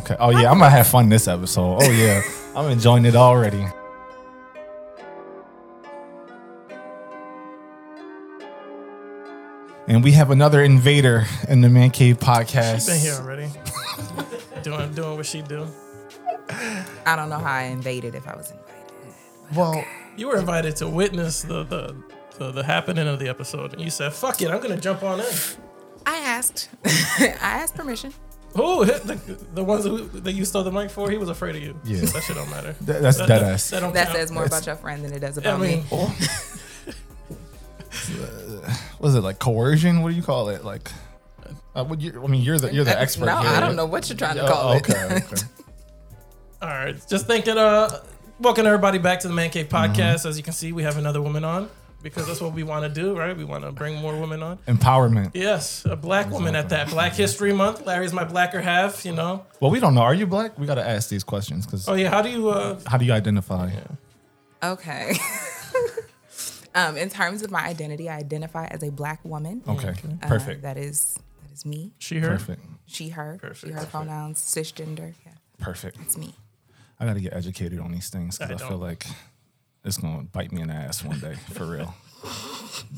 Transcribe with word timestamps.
okay. 0.00 0.16
Oh 0.18 0.30
yeah, 0.30 0.50
I'm 0.50 0.58
gonna 0.58 0.70
have 0.70 0.86
fun 0.86 1.08
this 1.08 1.28
episode. 1.28 1.78
Oh 1.82 1.90
yeah, 1.90 2.22
I'm 2.56 2.70
enjoying 2.70 3.04
it 3.04 3.16
already. 3.16 3.64
And 9.88 10.04
we 10.04 10.12
have 10.12 10.30
another 10.30 10.62
invader 10.62 11.26
in 11.48 11.62
the 11.62 11.68
Man 11.68 11.90
Cave 11.90 12.18
podcast. 12.18 12.74
She's 12.74 12.86
been 12.86 13.00
here 13.00 13.14
already. 13.14 13.50
doing 14.62 14.92
doing 14.94 15.16
what 15.16 15.26
she 15.26 15.42
do. 15.42 15.66
I 17.06 17.16
don't 17.16 17.28
know 17.28 17.38
how 17.38 17.52
I 17.52 17.62
invaded 17.64 18.14
if 18.14 18.26
I 18.28 18.36
was 18.36 18.50
invited. 18.50 18.66
Well, 19.54 19.84
You 20.16 20.28
were 20.28 20.36
invited 20.36 20.76
to 20.76 20.88
witness 20.88 21.42
the 21.42 21.64
the, 21.64 21.96
the, 22.38 22.52
the 22.52 22.62
happening 22.62 23.08
of 23.08 23.18
the 23.18 23.28
episode, 23.28 23.72
and 23.72 23.82
you 23.82 23.90
said, 23.90 24.12
"Fuck 24.12 24.42
it, 24.42 24.50
I'm 24.50 24.60
gonna 24.60 24.80
jump 24.80 25.02
on 25.02 25.20
in." 25.20 25.26
I 26.06 26.18
asked. 26.18 26.68
I 26.84 27.34
asked 27.40 27.74
permission. 27.74 28.12
Who 28.56 28.82
hit 28.82 29.04
the 29.04 29.14
the 29.54 29.62
ones 29.62 29.84
who, 29.84 29.98
that 30.08 30.32
you 30.32 30.44
stole 30.44 30.64
the 30.64 30.72
mic 30.72 30.90
for? 30.90 31.08
He 31.10 31.16
was 31.18 31.28
afraid 31.28 31.54
of 31.56 31.62
you. 31.62 31.78
Yeah. 31.84 32.00
that 32.00 32.22
shit 32.24 32.34
don't 32.36 32.50
matter. 32.50 32.74
That- 32.82 33.00
that's 33.02 33.18
that, 33.18 33.28
dead 33.28 33.42
that- 33.42 33.52
ass. 33.52 33.70
That, 33.70 33.80
don't 33.80 33.94
That 33.94 34.12
says 34.12 34.32
more 34.32 34.44
about 34.44 34.66
your 34.66 34.74
friend 34.76 35.04
than 35.04 35.12
it 35.12 35.20
does 35.20 35.36
about 35.38 35.54
I 35.60 35.62
mean, 35.62 35.84
me. 35.84 35.86
was 38.98 39.14
it 39.14 39.20
like 39.20 39.38
coercion? 39.38 40.02
What 40.02 40.10
do 40.10 40.16
you 40.16 40.22
call 40.22 40.48
it? 40.48 40.64
Like, 40.64 40.90
uh, 41.74 41.84
what 41.84 42.00
you, 42.00 42.22
I 42.22 42.26
mean, 42.26 42.42
you're 42.42 42.58
the 42.58 42.72
you're 42.74 42.84
the 42.84 42.98
expert. 42.98 43.26
No, 43.26 43.36
here. 43.38 43.50
I 43.50 43.60
don't 43.60 43.76
know 43.76 43.86
what 43.86 44.08
you're 44.08 44.18
trying 44.18 44.36
to 44.36 44.46
Oh, 44.46 44.52
call 44.52 44.76
okay, 44.78 44.92
it. 44.94 45.22
okay. 45.32 45.42
all 46.62 46.68
right. 46.68 47.00
Just 47.08 47.26
thinking. 47.26 47.56
Uh, 47.56 48.00
welcome 48.40 48.66
everybody 48.66 48.98
back 48.98 49.20
to 49.20 49.28
the 49.28 49.34
Man 49.34 49.50
Cave 49.50 49.68
Mm-hmm. 49.68 49.92
podcast. 49.94 50.26
As 50.26 50.36
you 50.36 50.42
can 50.42 50.52
see, 50.52 50.72
we 50.72 50.82
have 50.82 50.96
another 50.96 51.22
woman 51.22 51.44
on 51.44 51.70
because 52.02 52.26
that's 52.26 52.40
what 52.40 52.52
we 52.52 52.62
want 52.62 52.82
to 52.84 52.88
do, 53.00 53.16
right? 53.16 53.36
We 53.36 53.44
want 53.44 53.64
to 53.64 53.72
bring 53.72 53.96
more 53.96 54.18
women 54.18 54.42
on. 54.42 54.58
Empowerment. 54.68 55.30
Yes, 55.34 55.84
a 55.84 55.96
black 55.96 56.30
woman 56.30 56.54
at 56.56 56.68
that. 56.70 56.88
Black 56.90 57.12
History 57.14 57.52
Month. 57.52 57.86
Larry's 57.86 58.12
my 58.12 58.24
blacker 58.24 58.60
half. 58.60 59.04
You 59.04 59.12
know. 59.12 59.44
Well, 59.60 59.70
we 59.70 59.80
don't 59.80 59.94
know. 59.94 60.02
Are 60.02 60.14
you 60.14 60.26
black? 60.26 60.58
We 60.58 60.66
got 60.66 60.76
to 60.76 60.86
ask 60.88 61.08
these 61.08 61.24
questions 61.24 61.66
because 61.66 61.88
Oh 61.88 61.94
yeah. 61.94 62.10
How 62.10 62.22
do 62.22 62.28
you? 62.30 62.48
Uh, 62.50 62.78
how 62.86 62.96
do 62.98 63.04
you 63.04 63.12
identify? 63.12 63.70
Okay. 64.62 65.14
um, 66.74 66.96
in 66.96 67.08
terms 67.08 67.42
of 67.42 67.50
my 67.50 67.60
identity, 67.66 68.08
I 68.08 68.16
identify 68.18 68.66
as 68.66 68.82
a 68.82 68.90
black 68.90 69.24
woman. 69.24 69.62
Okay, 69.66 69.94
Uh, 70.22 70.26
perfect, 70.28 70.62
that 70.62 70.76
is 70.76 71.18
that 71.42 71.52
is 71.52 71.64
me. 71.64 71.92
she 71.98 72.18
her. 72.18 72.28
perfect, 72.28 72.62
She, 72.86 73.08
her. 73.10 73.38
Perfect, 73.40 73.60
She, 73.60 73.68
her 73.68 73.74
perfect. 73.74 73.90
pronouns, 73.92 74.38
cisgender. 74.40 75.14
Yeah, 75.24 75.32
perfect. 75.58 75.98
it's 76.02 76.16
me. 76.16 76.34
I 76.98 77.06
got 77.06 77.14
to 77.14 77.20
get 77.20 77.32
educated 77.32 77.78
on 77.80 77.92
these 77.92 78.10
things 78.10 78.36
because 78.38 78.56
I, 78.56 78.56
don't. 78.58 78.68
feel 78.68 78.78
like 78.78 79.06
it's 79.84 79.96
gonna 79.98 80.24
bite 80.24 80.52
me 80.52 80.62
in 80.62 80.68
the 80.68 80.74
ass 80.74 81.04
one 81.04 81.18
day 81.20 81.34
for 81.52 81.66
real. 81.66 81.94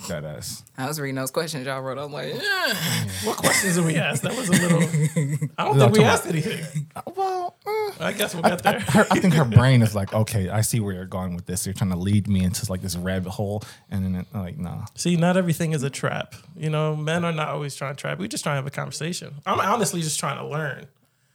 That 0.09 0.25
ass. 0.25 0.65
I 0.77 0.89
was 0.89 0.99
reading 0.99 1.15
those 1.15 1.31
questions 1.31 1.65
y'all 1.67 1.81
wrote. 1.81 1.97
I'm 1.99 2.13
like, 2.13 2.35
yeah. 2.35 2.75
What 3.25 3.37
questions 3.37 3.77
did 3.77 3.85
we 3.85 3.95
ask? 3.97 4.23
That 4.23 4.37
was 4.37 4.49
a 4.49 4.53
little. 4.53 4.81
I 5.59 5.65
don't 5.65 5.77
No, 5.77 5.85
think 5.85 5.93
we 5.97 5.99
talking 6.01 6.05
asked 6.05 6.27
anything. 6.27 6.87
Uh, 6.97 7.03
Well, 7.15 7.57
uh, 7.65 8.05
I 8.05 8.13
guess 8.13 8.35
we'll 8.35 8.45
I, 8.45 8.51
get 8.51 8.67
I, 8.67 8.73
there. 8.73 8.81
her, 8.81 9.07
I 9.13 9.21
think 9.21 9.35
her 9.35 9.45
brain 9.45 9.83
is 9.83 9.95
like, 9.95 10.13
okay, 10.13 10.49
I 10.49 10.61
see 10.63 10.81
where 10.81 10.93
you're 10.93 11.05
going 11.05 11.37
with 11.37 11.47
this. 11.47 11.65
You're 11.67 11.73
trying 11.75 11.91
to 11.91 11.97
lead 11.97 12.27
me 12.27 12.43
into 12.43 12.69
like 12.71 12.81
this 12.83 12.97
rabbit 12.97 13.31
hole, 13.31 13.63
and 13.91 14.05
then 14.05 14.15
it, 14.17 14.27
like, 14.37 14.59
no. 14.59 14.85
See, 14.97 15.15
not 15.17 15.37
everything 15.37 15.71
is 15.73 15.85
a 15.85 15.91
trap. 15.91 16.35
You 16.57 16.71
know, 16.71 16.97
men 16.97 17.25
are 17.25 17.33
not 17.33 17.49
always 17.49 17.77
trying 17.77 17.95
to 17.95 18.01
trap. 18.01 18.19
We 18.19 18.27
just 18.27 18.43
trying 18.43 18.55
to 18.55 18.57
have 18.57 18.67
a 18.67 18.71
conversation. 18.71 19.35
I'm 19.47 19.61
honestly 19.61 20.01
just 20.01 20.19
trying 20.19 20.39
to 20.39 20.47
learn. 20.47 20.87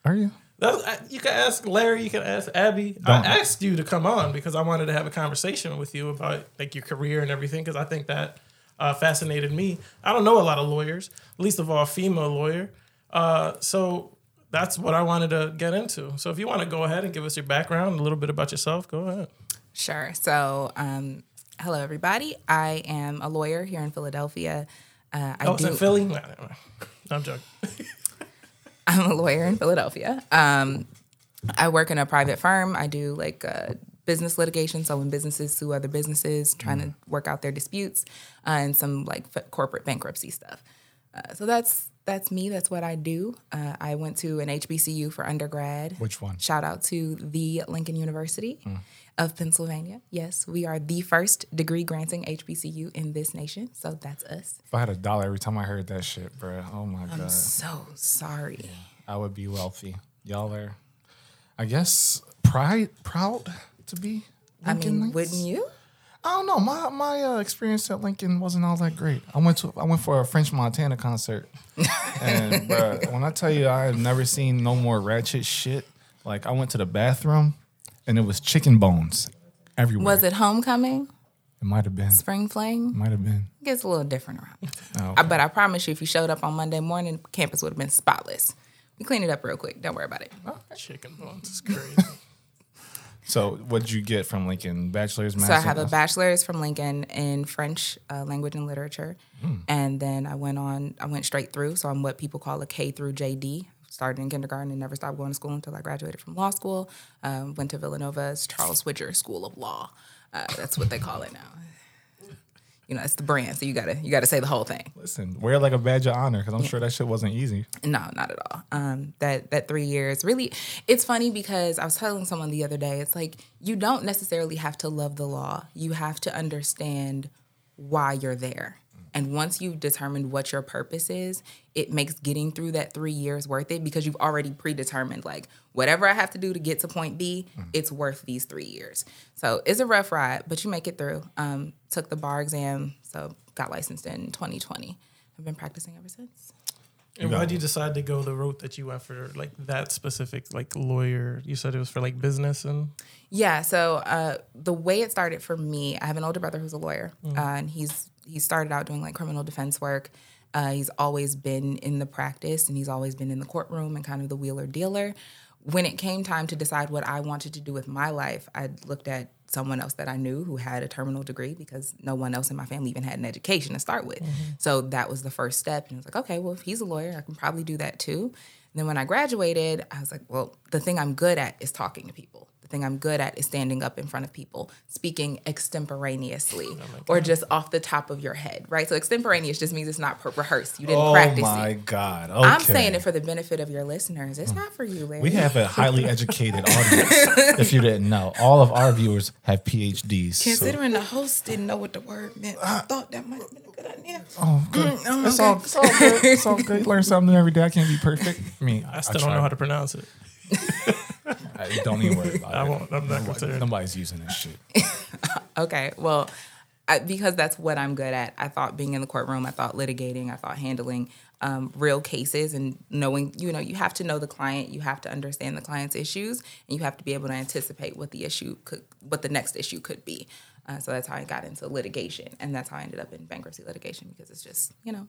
Are 0.03 0.15
you? 0.15 0.31
That's, 0.59 1.11
you 1.11 1.19
can 1.19 1.33
ask 1.33 1.67
Larry. 1.67 2.03
You 2.03 2.09
can 2.09 2.23
ask 2.23 2.49
Abby. 2.55 2.93
Don't. 2.93 3.25
I 3.25 3.39
asked 3.39 3.61
you 3.61 3.75
to 3.75 3.83
come 3.83 4.05
on 4.07 4.31
because 4.31 4.55
I 4.55 4.61
wanted 4.61 4.87
to 4.87 4.93
have 4.93 5.05
a 5.05 5.11
conversation 5.11 5.77
with 5.77 5.93
you 5.93 6.09
about 6.09 6.45
like 6.57 6.73
your 6.73 6.83
career 6.83 7.21
and 7.21 7.29
everything 7.29 7.63
because 7.63 7.75
I 7.75 7.83
think 7.83 8.07
that 8.07 8.39
uh, 8.79 8.93
fascinated 8.95 9.51
me. 9.51 9.77
I 10.03 10.13
don't 10.13 10.23
know 10.23 10.39
a 10.39 10.43
lot 10.43 10.57
of 10.57 10.67
lawyers, 10.67 11.09
least 11.37 11.59
of 11.59 11.69
all 11.69 11.83
a 11.83 11.85
female 11.85 12.29
lawyer. 12.29 12.71
Uh, 13.11 13.53
so 13.59 14.17
that's 14.49 14.79
what 14.79 14.93
I 14.95 15.03
wanted 15.03 15.29
to 15.29 15.53
get 15.57 15.73
into. 15.75 16.17
So 16.17 16.31
if 16.31 16.39
you 16.39 16.47
want 16.47 16.61
to 16.61 16.65
go 16.67 16.83
ahead 16.83 17.03
and 17.03 17.13
give 17.13 17.23
us 17.23 17.35
your 17.37 17.45
background, 17.45 17.99
a 17.99 18.03
little 18.03 18.17
bit 18.17 18.29
about 18.31 18.51
yourself, 18.51 18.87
go 18.87 19.07
ahead. 19.07 19.27
Sure. 19.73 20.11
So, 20.15 20.71
um, 20.75 21.23
hello 21.59 21.79
everybody. 21.79 22.35
I 22.47 22.81
am 22.87 23.21
a 23.21 23.29
lawyer 23.29 23.63
here 23.63 23.81
in 23.81 23.91
Philadelphia. 23.91 24.65
Uh, 25.13 25.35
I 25.39 25.45
Oh, 25.45 25.53
it's 25.53 25.63
do. 25.63 25.69
in 25.69 25.77
Philly. 25.77 26.03
Nah, 26.05 26.15
never 26.21 26.41
mind. 26.41 26.55
I'm 27.11 27.23
joking. 27.23 27.43
I'm 28.87 29.11
a 29.11 29.13
lawyer 29.13 29.43
in 29.45 29.57
Philadelphia. 29.57 30.23
Um, 30.31 30.87
I 31.57 31.69
work 31.69 31.91
in 31.91 31.97
a 31.97 32.05
private 32.05 32.39
firm. 32.39 32.75
I 32.75 32.87
do 32.87 33.13
like 33.13 33.45
uh, 33.45 33.73
business 34.05 34.37
litigation, 34.37 34.83
so 34.85 34.97
when 34.97 35.09
businesses 35.09 35.55
sue 35.55 35.73
other 35.73 35.87
businesses, 35.87 36.55
trying 36.55 36.79
to 36.79 36.93
work 37.07 37.27
out 37.27 37.41
their 37.41 37.51
disputes, 37.51 38.05
uh, 38.45 38.51
and 38.51 38.75
some 38.75 39.05
like 39.05 39.25
f- 39.35 39.51
corporate 39.51 39.85
bankruptcy 39.85 40.31
stuff. 40.31 40.63
Uh, 41.13 41.33
so 41.33 41.45
that's 41.45 41.89
that's 42.05 42.31
me. 42.31 42.49
That's 42.49 42.71
what 42.71 42.83
I 42.83 42.95
do. 42.95 43.35
Uh, 43.51 43.75
I 43.79 43.95
went 43.95 44.17
to 44.19 44.39
an 44.39 44.47
HBCU 44.47 45.11
for 45.11 45.27
undergrad. 45.27 45.99
Which 45.99 46.21
one? 46.21 46.37
Shout 46.37 46.63
out 46.63 46.81
to 46.83 47.15
the 47.15 47.63
Lincoln 47.67 47.95
University 47.97 48.59
of 49.17 49.35
Pennsylvania. 49.35 50.01
Yes, 50.11 50.47
we 50.47 50.65
are 50.65 50.79
the 50.79 51.01
first 51.01 51.45
degree 51.55 51.83
granting 51.83 52.23
HBCU 52.25 52.95
in 52.95 53.13
this 53.13 53.33
nation. 53.33 53.69
So 53.73 53.97
that's 53.99 54.23
us. 54.25 54.59
If 54.65 54.73
I 54.73 54.79
had 54.79 54.89
a 54.89 54.95
dollar 54.95 55.25
every 55.25 55.39
time 55.39 55.57
I 55.57 55.63
heard 55.63 55.87
that 55.87 56.03
shit, 56.05 56.37
bro, 56.39 56.63
oh 56.73 56.85
my 56.85 57.05
god, 57.05 57.21
I'm 57.21 57.29
So 57.29 57.87
sorry. 57.95 58.69
I 59.07 59.17
would 59.17 59.33
be 59.33 59.47
wealthy. 59.47 59.95
Y'all 60.23 60.53
are, 60.53 60.75
I 61.57 61.65
guess, 61.65 62.21
pride, 62.43 62.89
proud 63.03 63.51
to 63.87 63.95
be. 63.95 64.25
I 64.65 64.73
Lincoln 64.73 64.91
mean, 64.91 64.99
Knights? 65.01 65.15
wouldn't 65.15 65.47
you? 65.47 65.67
I 66.23 66.31
don't 66.31 66.45
know. 66.47 66.59
My 66.59 66.89
my 66.89 67.23
uh, 67.23 67.37
experience 67.37 67.89
at 67.89 68.01
Lincoln 68.01 68.39
wasn't 68.41 68.65
all 68.65 68.75
that 68.77 68.97
great. 68.97 69.21
I 69.33 69.37
went 69.37 69.57
to 69.59 69.71
I 69.77 69.83
went 69.85 70.01
for 70.01 70.19
a 70.19 70.25
French 70.25 70.51
Montana 70.51 70.97
concert, 70.97 71.47
and 72.21 72.69
bruh, 72.69 73.11
when 73.13 73.23
I 73.23 73.29
tell 73.31 73.49
you 73.51 73.69
I 73.69 73.85
have 73.85 73.97
never 73.97 74.25
seen 74.25 74.61
no 74.61 74.75
more 74.75 74.99
ratchet 74.99 75.45
shit. 75.45 75.87
Like 76.25 76.45
I 76.45 76.51
went 76.51 76.71
to 76.71 76.77
the 76.77 76.85
bathroom, 76.85 77.53
and 78.07 78.17
it 78.17 78.21
was 78.21 78.39
chicken 78.39 78.77
bones 78.79 79.29
everywhere. 79.77 80.05
Was 80.05 80.23
it 80.23 80.33
homecoming? 80.33 81.07
It 81.61 81.65
might 81.65 81.85
have 81.85 81.95
been. 81.95 82.11
Spring 82.11 82.47
Fling? 82.47 82.97
Might 82.97 83.09
have 83.11 83.23
been. 83.23 83.47
It 83.61 83.65
gets 83.65 83.83
a 83.83 83.87
little 83.87 84.03
different 84.03 84.41
around. 84.41 84.71
Oh, 84.99 85.13
I- 85.17 85.23
But 85.23 85.39
I 85.39 85.47
promise 85.47 85.87
you, 85.87 85.91
if 85.91 86.01
you 86.01 86.07
showed 86.07 86.29
up 86.29 86.43
on 86.43 86.53
Monday 86.53 86.79
morning, 86.79 87.19
campus 87.31 87.61
would 87.63 87.71
have 87.73 87.77
been 87.77 87.89
spotless. 87.89 88.53
We 88.99 89.05
cleaned 89.05 89.23
it 89.23 89.29
up 89.29 89.43
real 89.43 89.57
quick. 89.57 89.81
Don't 89.81 89.95
worry 89.95 90.05
about 90.05 90.21
it. 90.21 90.31
Chicken 90.75 91.15
bones 91.19 91.49
is 91.49 91.61
crazy. 91.61 91.95
So 93.29 93.57
what 93.67 93.81
did 93.81 93.91
you 93.91 94.01
get 94.01 94.25
from 94.25 94.47
Lincoln? 94.47 94.89
Bachelor's, 94.91 95.35
master's. 95.35 95.49
So 95.49 95.53
I 95.55 95.59
have 95.59 95.77
a 95.77 95.85
bachelor's 95.85 96.45
from 96.45 96.61
Lincoln 96.61 97.03
in 97.05 97.43
French 97.43 97.99
uh, 98.09 98.23
language 98.23 98.55
and 98.55 98.65
literature, 98.65 99.17
Hmm. 99.41 99.55
and 99.67 99.99
then 99.99 100.25
I 100.25 100.35
went 100.35 100.57
on. 100.57 100.95
I 101.01 101.07
went 101.07 101.25
straight 101.25 101.51
through. 101.51 101.75
So 101.75 101.89
I'm 101.89 102.03
what 102.03 102.17
people 102.17 102.39
call 102.39 102.61
a 102.61 102.65
K 102.65 102.91
through 102.91 103.13
JD. 103.13 103.65
Started 103.97 104.21
in 104.21 104.29
kindergarten 104.29 104.69
and 104.69 104.79
never 104.79 104.95
stopped 104.95 105.17
going 105.17 105.31
to 105.31 105.33
school 105.33 105.53
until 105.53 105.73
I 105.75 105.81
graduated 105.81 106.21
from 106.21 106.35
law 106.35 106.51
school. 106.51 106.87
Um, 107.23 107.55
went 107.55 107.71
to 107.71 107.79
Villanova's 107.79 108.45
Charles 108.45 108.85
Widger 108.85 109.11
School 109.11 109.43
of 109.43 109.57
Law. 109.57 109.89
Uh, 110.31 110.45
that's 110.55 110.77
what 110.77 110.91
they 110.91 110.99
call 110.99 111.23
it 111.23 111.33
now. 111.33 112.29
You 112.87 112.95
know, 112.95 113.01
it's 113.01 113.15
the 113.15 113.23
brand, 113.23 113.57
so 113.57 113.65
you 113.65 113.73
gotta 113.73 113.95
you 113.95 114.11
gotta 114.11 114.27
say 114.27 114.39
the 114.39 114.45
whole 114.45 114.65
thing. 114.65 114.93
Listen, 114.95 115.39
wear 115.41 115.57
like 115.57 115.73
a 115.73 115.79
badge 115.79 116.05
of 116.05 116.15
honor 116.15 116.43
because 116.45 116.53
I'm 116.53 116.61
sure 116.61 116.79
that 116.79 116.93
shit 116.93 117.07
wasn't 117.07 117.33
easy. 117.33 117.65
No, 117.83 118.07
not 118.13 118.29
at 118.29 118.37
all. 118.51 118.61
Um, 118.71 119.15
that 119.17 119.49
that 119.49 119.67
three 119.67 119.85
years 119.85 120.23
really, 120.23 120.53
it's 120.87 121.03
funny 121.03 121.31
because 121.31 121.79
I 121.79 121.83
was 121.83 121.95
telling 121.95 122.25
someone 122.25 122.51
the 122.51 122.63
other 122.65 122.77
day. 122.77 123.01
It's 123.01 123.15
like 123.15 123.37
you 123.59 123.75
don't 123.75 124.03
necessarily 124.03 124.57
have 124.57 124.77
to 124.77 124.89
love 124.89 125.15
the 125.15 125.25
law. 125.25 125.65
You 125.73 125.93
have 125.93 126.21
to 126.21 126.35
understand 126.35 127.31
why 127.77 128.13
you're 128.13 128.35
there. 128.35 128.79
And 129.17 129.33
once 129.33 129.59
you've 129.61 129.79
determined 129.79 130.31
what 130.31 130.51
your 130.51 130.61
purpose 130.61 131.09
is, 131.09 131.41
it 131.73 131.91
makes 131.91 132.13
getting 132.19 132.51
through 132.51 132.73
that 132.73 132.93
three 132.93 133.11
years 133.11 133.47
worth 133.47 133.71
it 133.71 133.83
because 133.83 134.05
you've 134.05 134.15
already 134.17 134.51
predetermined 134.51 135.25
like 135.25 135.47
whatever 135.71 136.07
I 136.07 136.13
have 136.13 136.29
to 136.31 136.37
do 136.37 136.53
to 136.53 136.59
get 136.59 136.81
to 136.81 136.87
point 136.87 137.17
B, 137.17 137.47
it's 137.73 137.91
worth 137.91 138.21
these 138.27 138.45
three 138.45 138.65
years. 138.65 139.05
So 139.33 139.63
it's 139.65 139.79
a 139.79 139.87
rough 139.87 140.11
ride, 140.11 140.43
but 140.47 140.63
you 140.63 140.69
make 140.69 140.87
it 140.87 140.99
through. 140.99 141.23
Um, 141.35 141.73
took 141.89 142.09
the 142.09 142.15
bar 142.15 142.41
exam, 142.41 142.93
so 143.01 143.35
got 143.55 143.71
licensed 143.71 144.05
in 144.05 144.31
2020. 144.33 144.99
I've 145.39 145.45
been 145.45 145.55
practicing 145.55 145.95
ever 145.97 146.09
since. 146.09 146.53
And 147.19 147.31
why 147.31 147.39
did 147.39 147.53
you 147.53 147.57
decide 147.57 147.95
to 147.95 148.03
go 148.03 148.21
the 148.21 148.35
route 148.35 148.59
that 148.59 148.77
you 148.77 148.85
went 148.85 149.01
for, 149.01 149.31
like 149.35 149.49
that 149.65 149.91
specific, 149.91 150.53
like 150.53 150.75
lawyer? 150.75 151.41
You 151.43 151.55
said 151.55 151.73
it 151.73 151.79
was 151.79 151.89
for 151.89 152.01
like 152.01 152.21
business 152.21 152.65
and 152.65 152.89
Yeah. 153.31 153.63
So 153.63 153.95
uh, 153.95 154.37
the 154.53 154.73
way 154.73 155.01
it 155.01 155.09
started 155.09 155.41
for 155.41 155.57
me, 155.57 155.97
I 155.97 156.05
have 156.05 156.17
an 156.17 156.23
older 156.23 156.39
brother 156.39 156.59
who's 156.59 156.73
a 156.73 156.77
lawyer, 156.77 157.13
uh, 157.25 157.39
and 157.39 157.69
he's 157.71 158.11
he 158.27 158.39
started 158.39 158.71
out 158.71 158.85
doing 158.85 159.01
like 159.01 159.15
criminal 159.15 159.43
defense 159.43 159.79
work. 159.79 160.11
Uh, 160.53 160.71
he's 160.71 160.89
always 160.97 161.35
been 161.35 161.77
in 161.77 161.99
the 161.99 162.05
practice, 162.05 162.67
and 162.67 162.77
he's 162.77 162.89
always 162.89 163.15
been 163.15 163.31
in 163.31 163.39
the 163.39 163.45
courtroom 163.45 163.95
and 163.95 164.05
kind 164.05 164.21
of 164.21 164.29
the 164.29 164.35
wheeler 164.35 164.65
dealer. 164.65 165.13
When 165.61 165.85
it 165.85 165.97
came 165.97 166.23
time 166.23 166.47
to 166.47 166.55
decide 166.55 166.89
what 166.89 167.05
I 167.05 167.19
wanted 167.19 167.53
to 167.55 167.61
do 167.61 167.73
with 167.73 167.87
my 167.87 168.09
life, 168.09 168.47
I 168.55 168.69
looked 168.85 169.07
at 169.07 169.31
someone 169.47 169.79
else 169.81 169.93
that 169.93 170.07
I 170.07 170.17
knew 170.17 170.43
who 170.43 170.57
had 170.57 170.83
a 170.83 170.87
terminal 170.87 171.23
degree 171.23 171.53
because 171.53 171.93
no 172.01 172.15
one 172.15 172.33
else 172.33 172.49
in 172.49 172.55
my 172.55 172.65
family 172.65 172.89
even 172.89 173.03
had 173.03 173.17
an 173.19 173.25
education 173.25 173.73
to 173.73 173.79
start 173.79 174.05
with. 174.05 174.21
So 174.59 174.81
that 174.81 175.09
was 175.09 175.23
the 175.23 175.31
first 175.31 175.59
step. 175.59 175.87
And 175.89 175.97
I 175.97 175.99
was 175.99 176.05
like, 176.05 176.15
okay, 176.17 176.39
well, 176.39 176.53
if 176.53 176.61
he's 176.61 176.81
a 176.81 176.85
lawyer, 176.85 177.15
I 177.17 177.21
can 177.21 177.35
probably 177.35 177.63
do 177.63 177.77
that 177.77 177.99
too. 177.99 178.25
And 178.73 178.79
then 178.79 178.87
when 178.87 178.97
I 178.97 179.05
graduated, 179.05 179.85
I 179.91 179.99
was 179.99 180.11
like, 180.11 180.21
well, 180.27 180.55
the 180.71 180.79
thing 180.79 180.99
I'm 180.99 181.13
good 181.13 181.37
at 181.37 181.55
is 181.59 181.71
talking 181.71 182.07
to 182.07 182.13
people. 182.13 182.47
The 182.67 182.71
thing 182.71 182.83
I'm 182.83 182.97
good 182.97 183.21
at 183.21 183.37
is 183.37 183.45
standing 183.45 183.81
up 183.81 183.97
in 183.97 184.07
front 184.07 184.25
of 184.25 184.33
people, 184.33 184.69
speaking 184.87 185.39
extemporaneously 185.45 186.67
oh 186.69 186.99
or 187.07 187.21
just 187.21 187.45
off 187.49 187.71
the 187.71 187.79
top 187.79 188.09
of 188.09 188.19
your 188.19 188.33
head, 188.33 188.65
right? 188.67 188.89
So 188.89 188.95
extemporaneous 188.95 189.57
just 189.57 189.71
means 189.71 189.87
it's 189.87 189.99
not 189.99 190.19
pre- 190.19 190.33
rehearsed. 190.35 190.77
You 190.79 190.87
didn't 190.87 191.01
Oh 191.01 191.13
practice 191.13 191.45
Oh 191.45 191.55
my 191.55 191.69
it. 191.69 191.85
god! 191.85 192.29
Okay. 192.29 192.39
I'm 192.41 192.59
saying 192.59 192.93
it 192.95 193.01
for 193.01 193.13
the 193.13 193.21
benefit 193.21 193.61
of 193.61 193.69
your 193.69 193.85
listeners. 193.85 194.37
It's 194.37 194.51
hmm. 194.51 194.57
not 194.57 194.73
for 194.73 194.83
you, 194.83 195.05
Larry. 195.05 195.21
We 195.21 195.31
have 195.31 195.55
a 195.55 195.65
highly 195.65 196.03
educated 196.05 196.67
audience. 196.67 197.09
if 197.59 197.71
you 197.71 197.79
didn't 197.79 198.09
know, 198.09 198.33
all 198.37 198.61
of 198.61 198.73
our 198.73 198.91
viewers 198.91 199.31
have 199.43 199.63
PhDs. 199.63 200.35
so- 200.35 200.49
Considering 200.49 200.91
the 200.91 201.01
host 201.01 201.45
didn't 201.45 201.67
know 201.67 201.77
what 201.77 201.93
the 201.93 202.01
word 202.01 202.35
meant, 202.35 202.57
I 202.57 202.79
ah. 202.79 202.85
thought 202.87 203.11
that 203.11 203.27
might 203.29 203.41
have 203.41 203.49
been 203.49 203.63
a 203.63 203.75
good 203.81 203.97
idea. 203.97 204.21
Oh, 204.41 204.67
good. 204.73 204.97
Mm, 204.99 205.25
it's, 205.25 205.39
oh 205.39 205.43
all, 205.45 205.55
it's 205.55 205.75
all 205.75 205.99
good. 205.99 206.25
It's 206.25 206.45
all 206.45 206.61
good. 206.61 206.85
Learn 206.87 207.03
something 207.03 207.33
every 207.33 207.51
day. 207.51 207.63
I 207.63 207.69
can't 207.69 207.87
be 207.87 207.97
perfect. 207.97 208.41
I 208.59 208.65
mean, 208.65 208.85
I 208.91 208.99
still 208.99 209.21
don't 209.21 209.31
know 209.31 209.41
how 209.41 209.47
to 209.47 209.55
pronounce 209.55 209.95
it. 209.95 210.03
I, 211.59 211.79
don't 211.83 212.01
even 212.03 212.17
worry 212.17 212.35
about 212.35 212.51
it. 212.51 212.55
I 212.57 212.65
it. 212.65 212.69
won't. 212.69 212.81
I'm 212.93 213.07
not 213.07 213.21
Nobody- 213.21 213.25
concerned. 213.25 213.59
nobody's 213.59 213.95
using 213.97 214.19
this 214.19 214.35
shit. 214.35 214.57
Okay, 215.57 215.91
well, 215.97 216.29
I, 216.87 216.99
because 216.99 217.35
that's 217.35 217.57
what 217.57 217.79
I'm 217.79 217.95
good 217.95 218.13
at. 218.13 218.35
I 218.37 218.47
thought 218.47 218.77
being 218.77 218.93
in 218.93 219.01
the 219.01 219.07
courtroom, 219.07 219.43
I 219.45 219.49
thought 219.49 219.75
litigating, 219.75 220.31
I 220.31 220.35
thought 220.35 220.59
handling 220.59 221.09
um, 221.41 221.73
real 221.75 221.99
cases 221.99 222.53
and 222.53 222.77
knowing, 222.91 223.33
you 223.39 223.51
know, 223.51 223.57
you 223.57 223.73
have 223.73 223.91
to 223.95 224.03
know 224.03 224.19
the 224.19 224.27
client, 224.27 224.69
you 224.69 224.81
have 224.81 225.01
to 225.01 225.11
understand 225.11 225.57
the 225.57 225.61
client's 225.61 225.95
issues, 225.95 226.43
and 226.69 226.77
you 226.77 226.83
have 226.83 226.95
to 226.97 227.03
be 227.03 227.15
able 227.15 227.27
to 227.29 227.33
anticipate 227.33 227.97
what 227.97 228.11
the 228.11 228.23
issue 228.23 228.55
could, 228.65 228.83
what 229.01 229.23
the 229.23 229.29
next 229.29 229.55
issue 229.55 229.79
could 229.79 230.05
be. 230.05 230.27
Uh, 230.67 230.77
so 230.77 230.91
that's 230.91 231.07
how 231.07 231.15
I 231.15 231.23
got 231.23 231.43
into 231.43 231.67
litigation, 231.67 232.27
and 232.39 232.53
that's 232.53 232.69
how 232.69 232.77
I 232.77 232.83
ended 232.83 232.99
up 232.99 233.11
in 233.11 233.25
bankruptcy 233.25 233.63
litigation 233.63 234.09
because 234.09 234.29
it's 234.29 234.43
just, 234.43 234.73
you 234.83 234.91
know, 234.91 235.07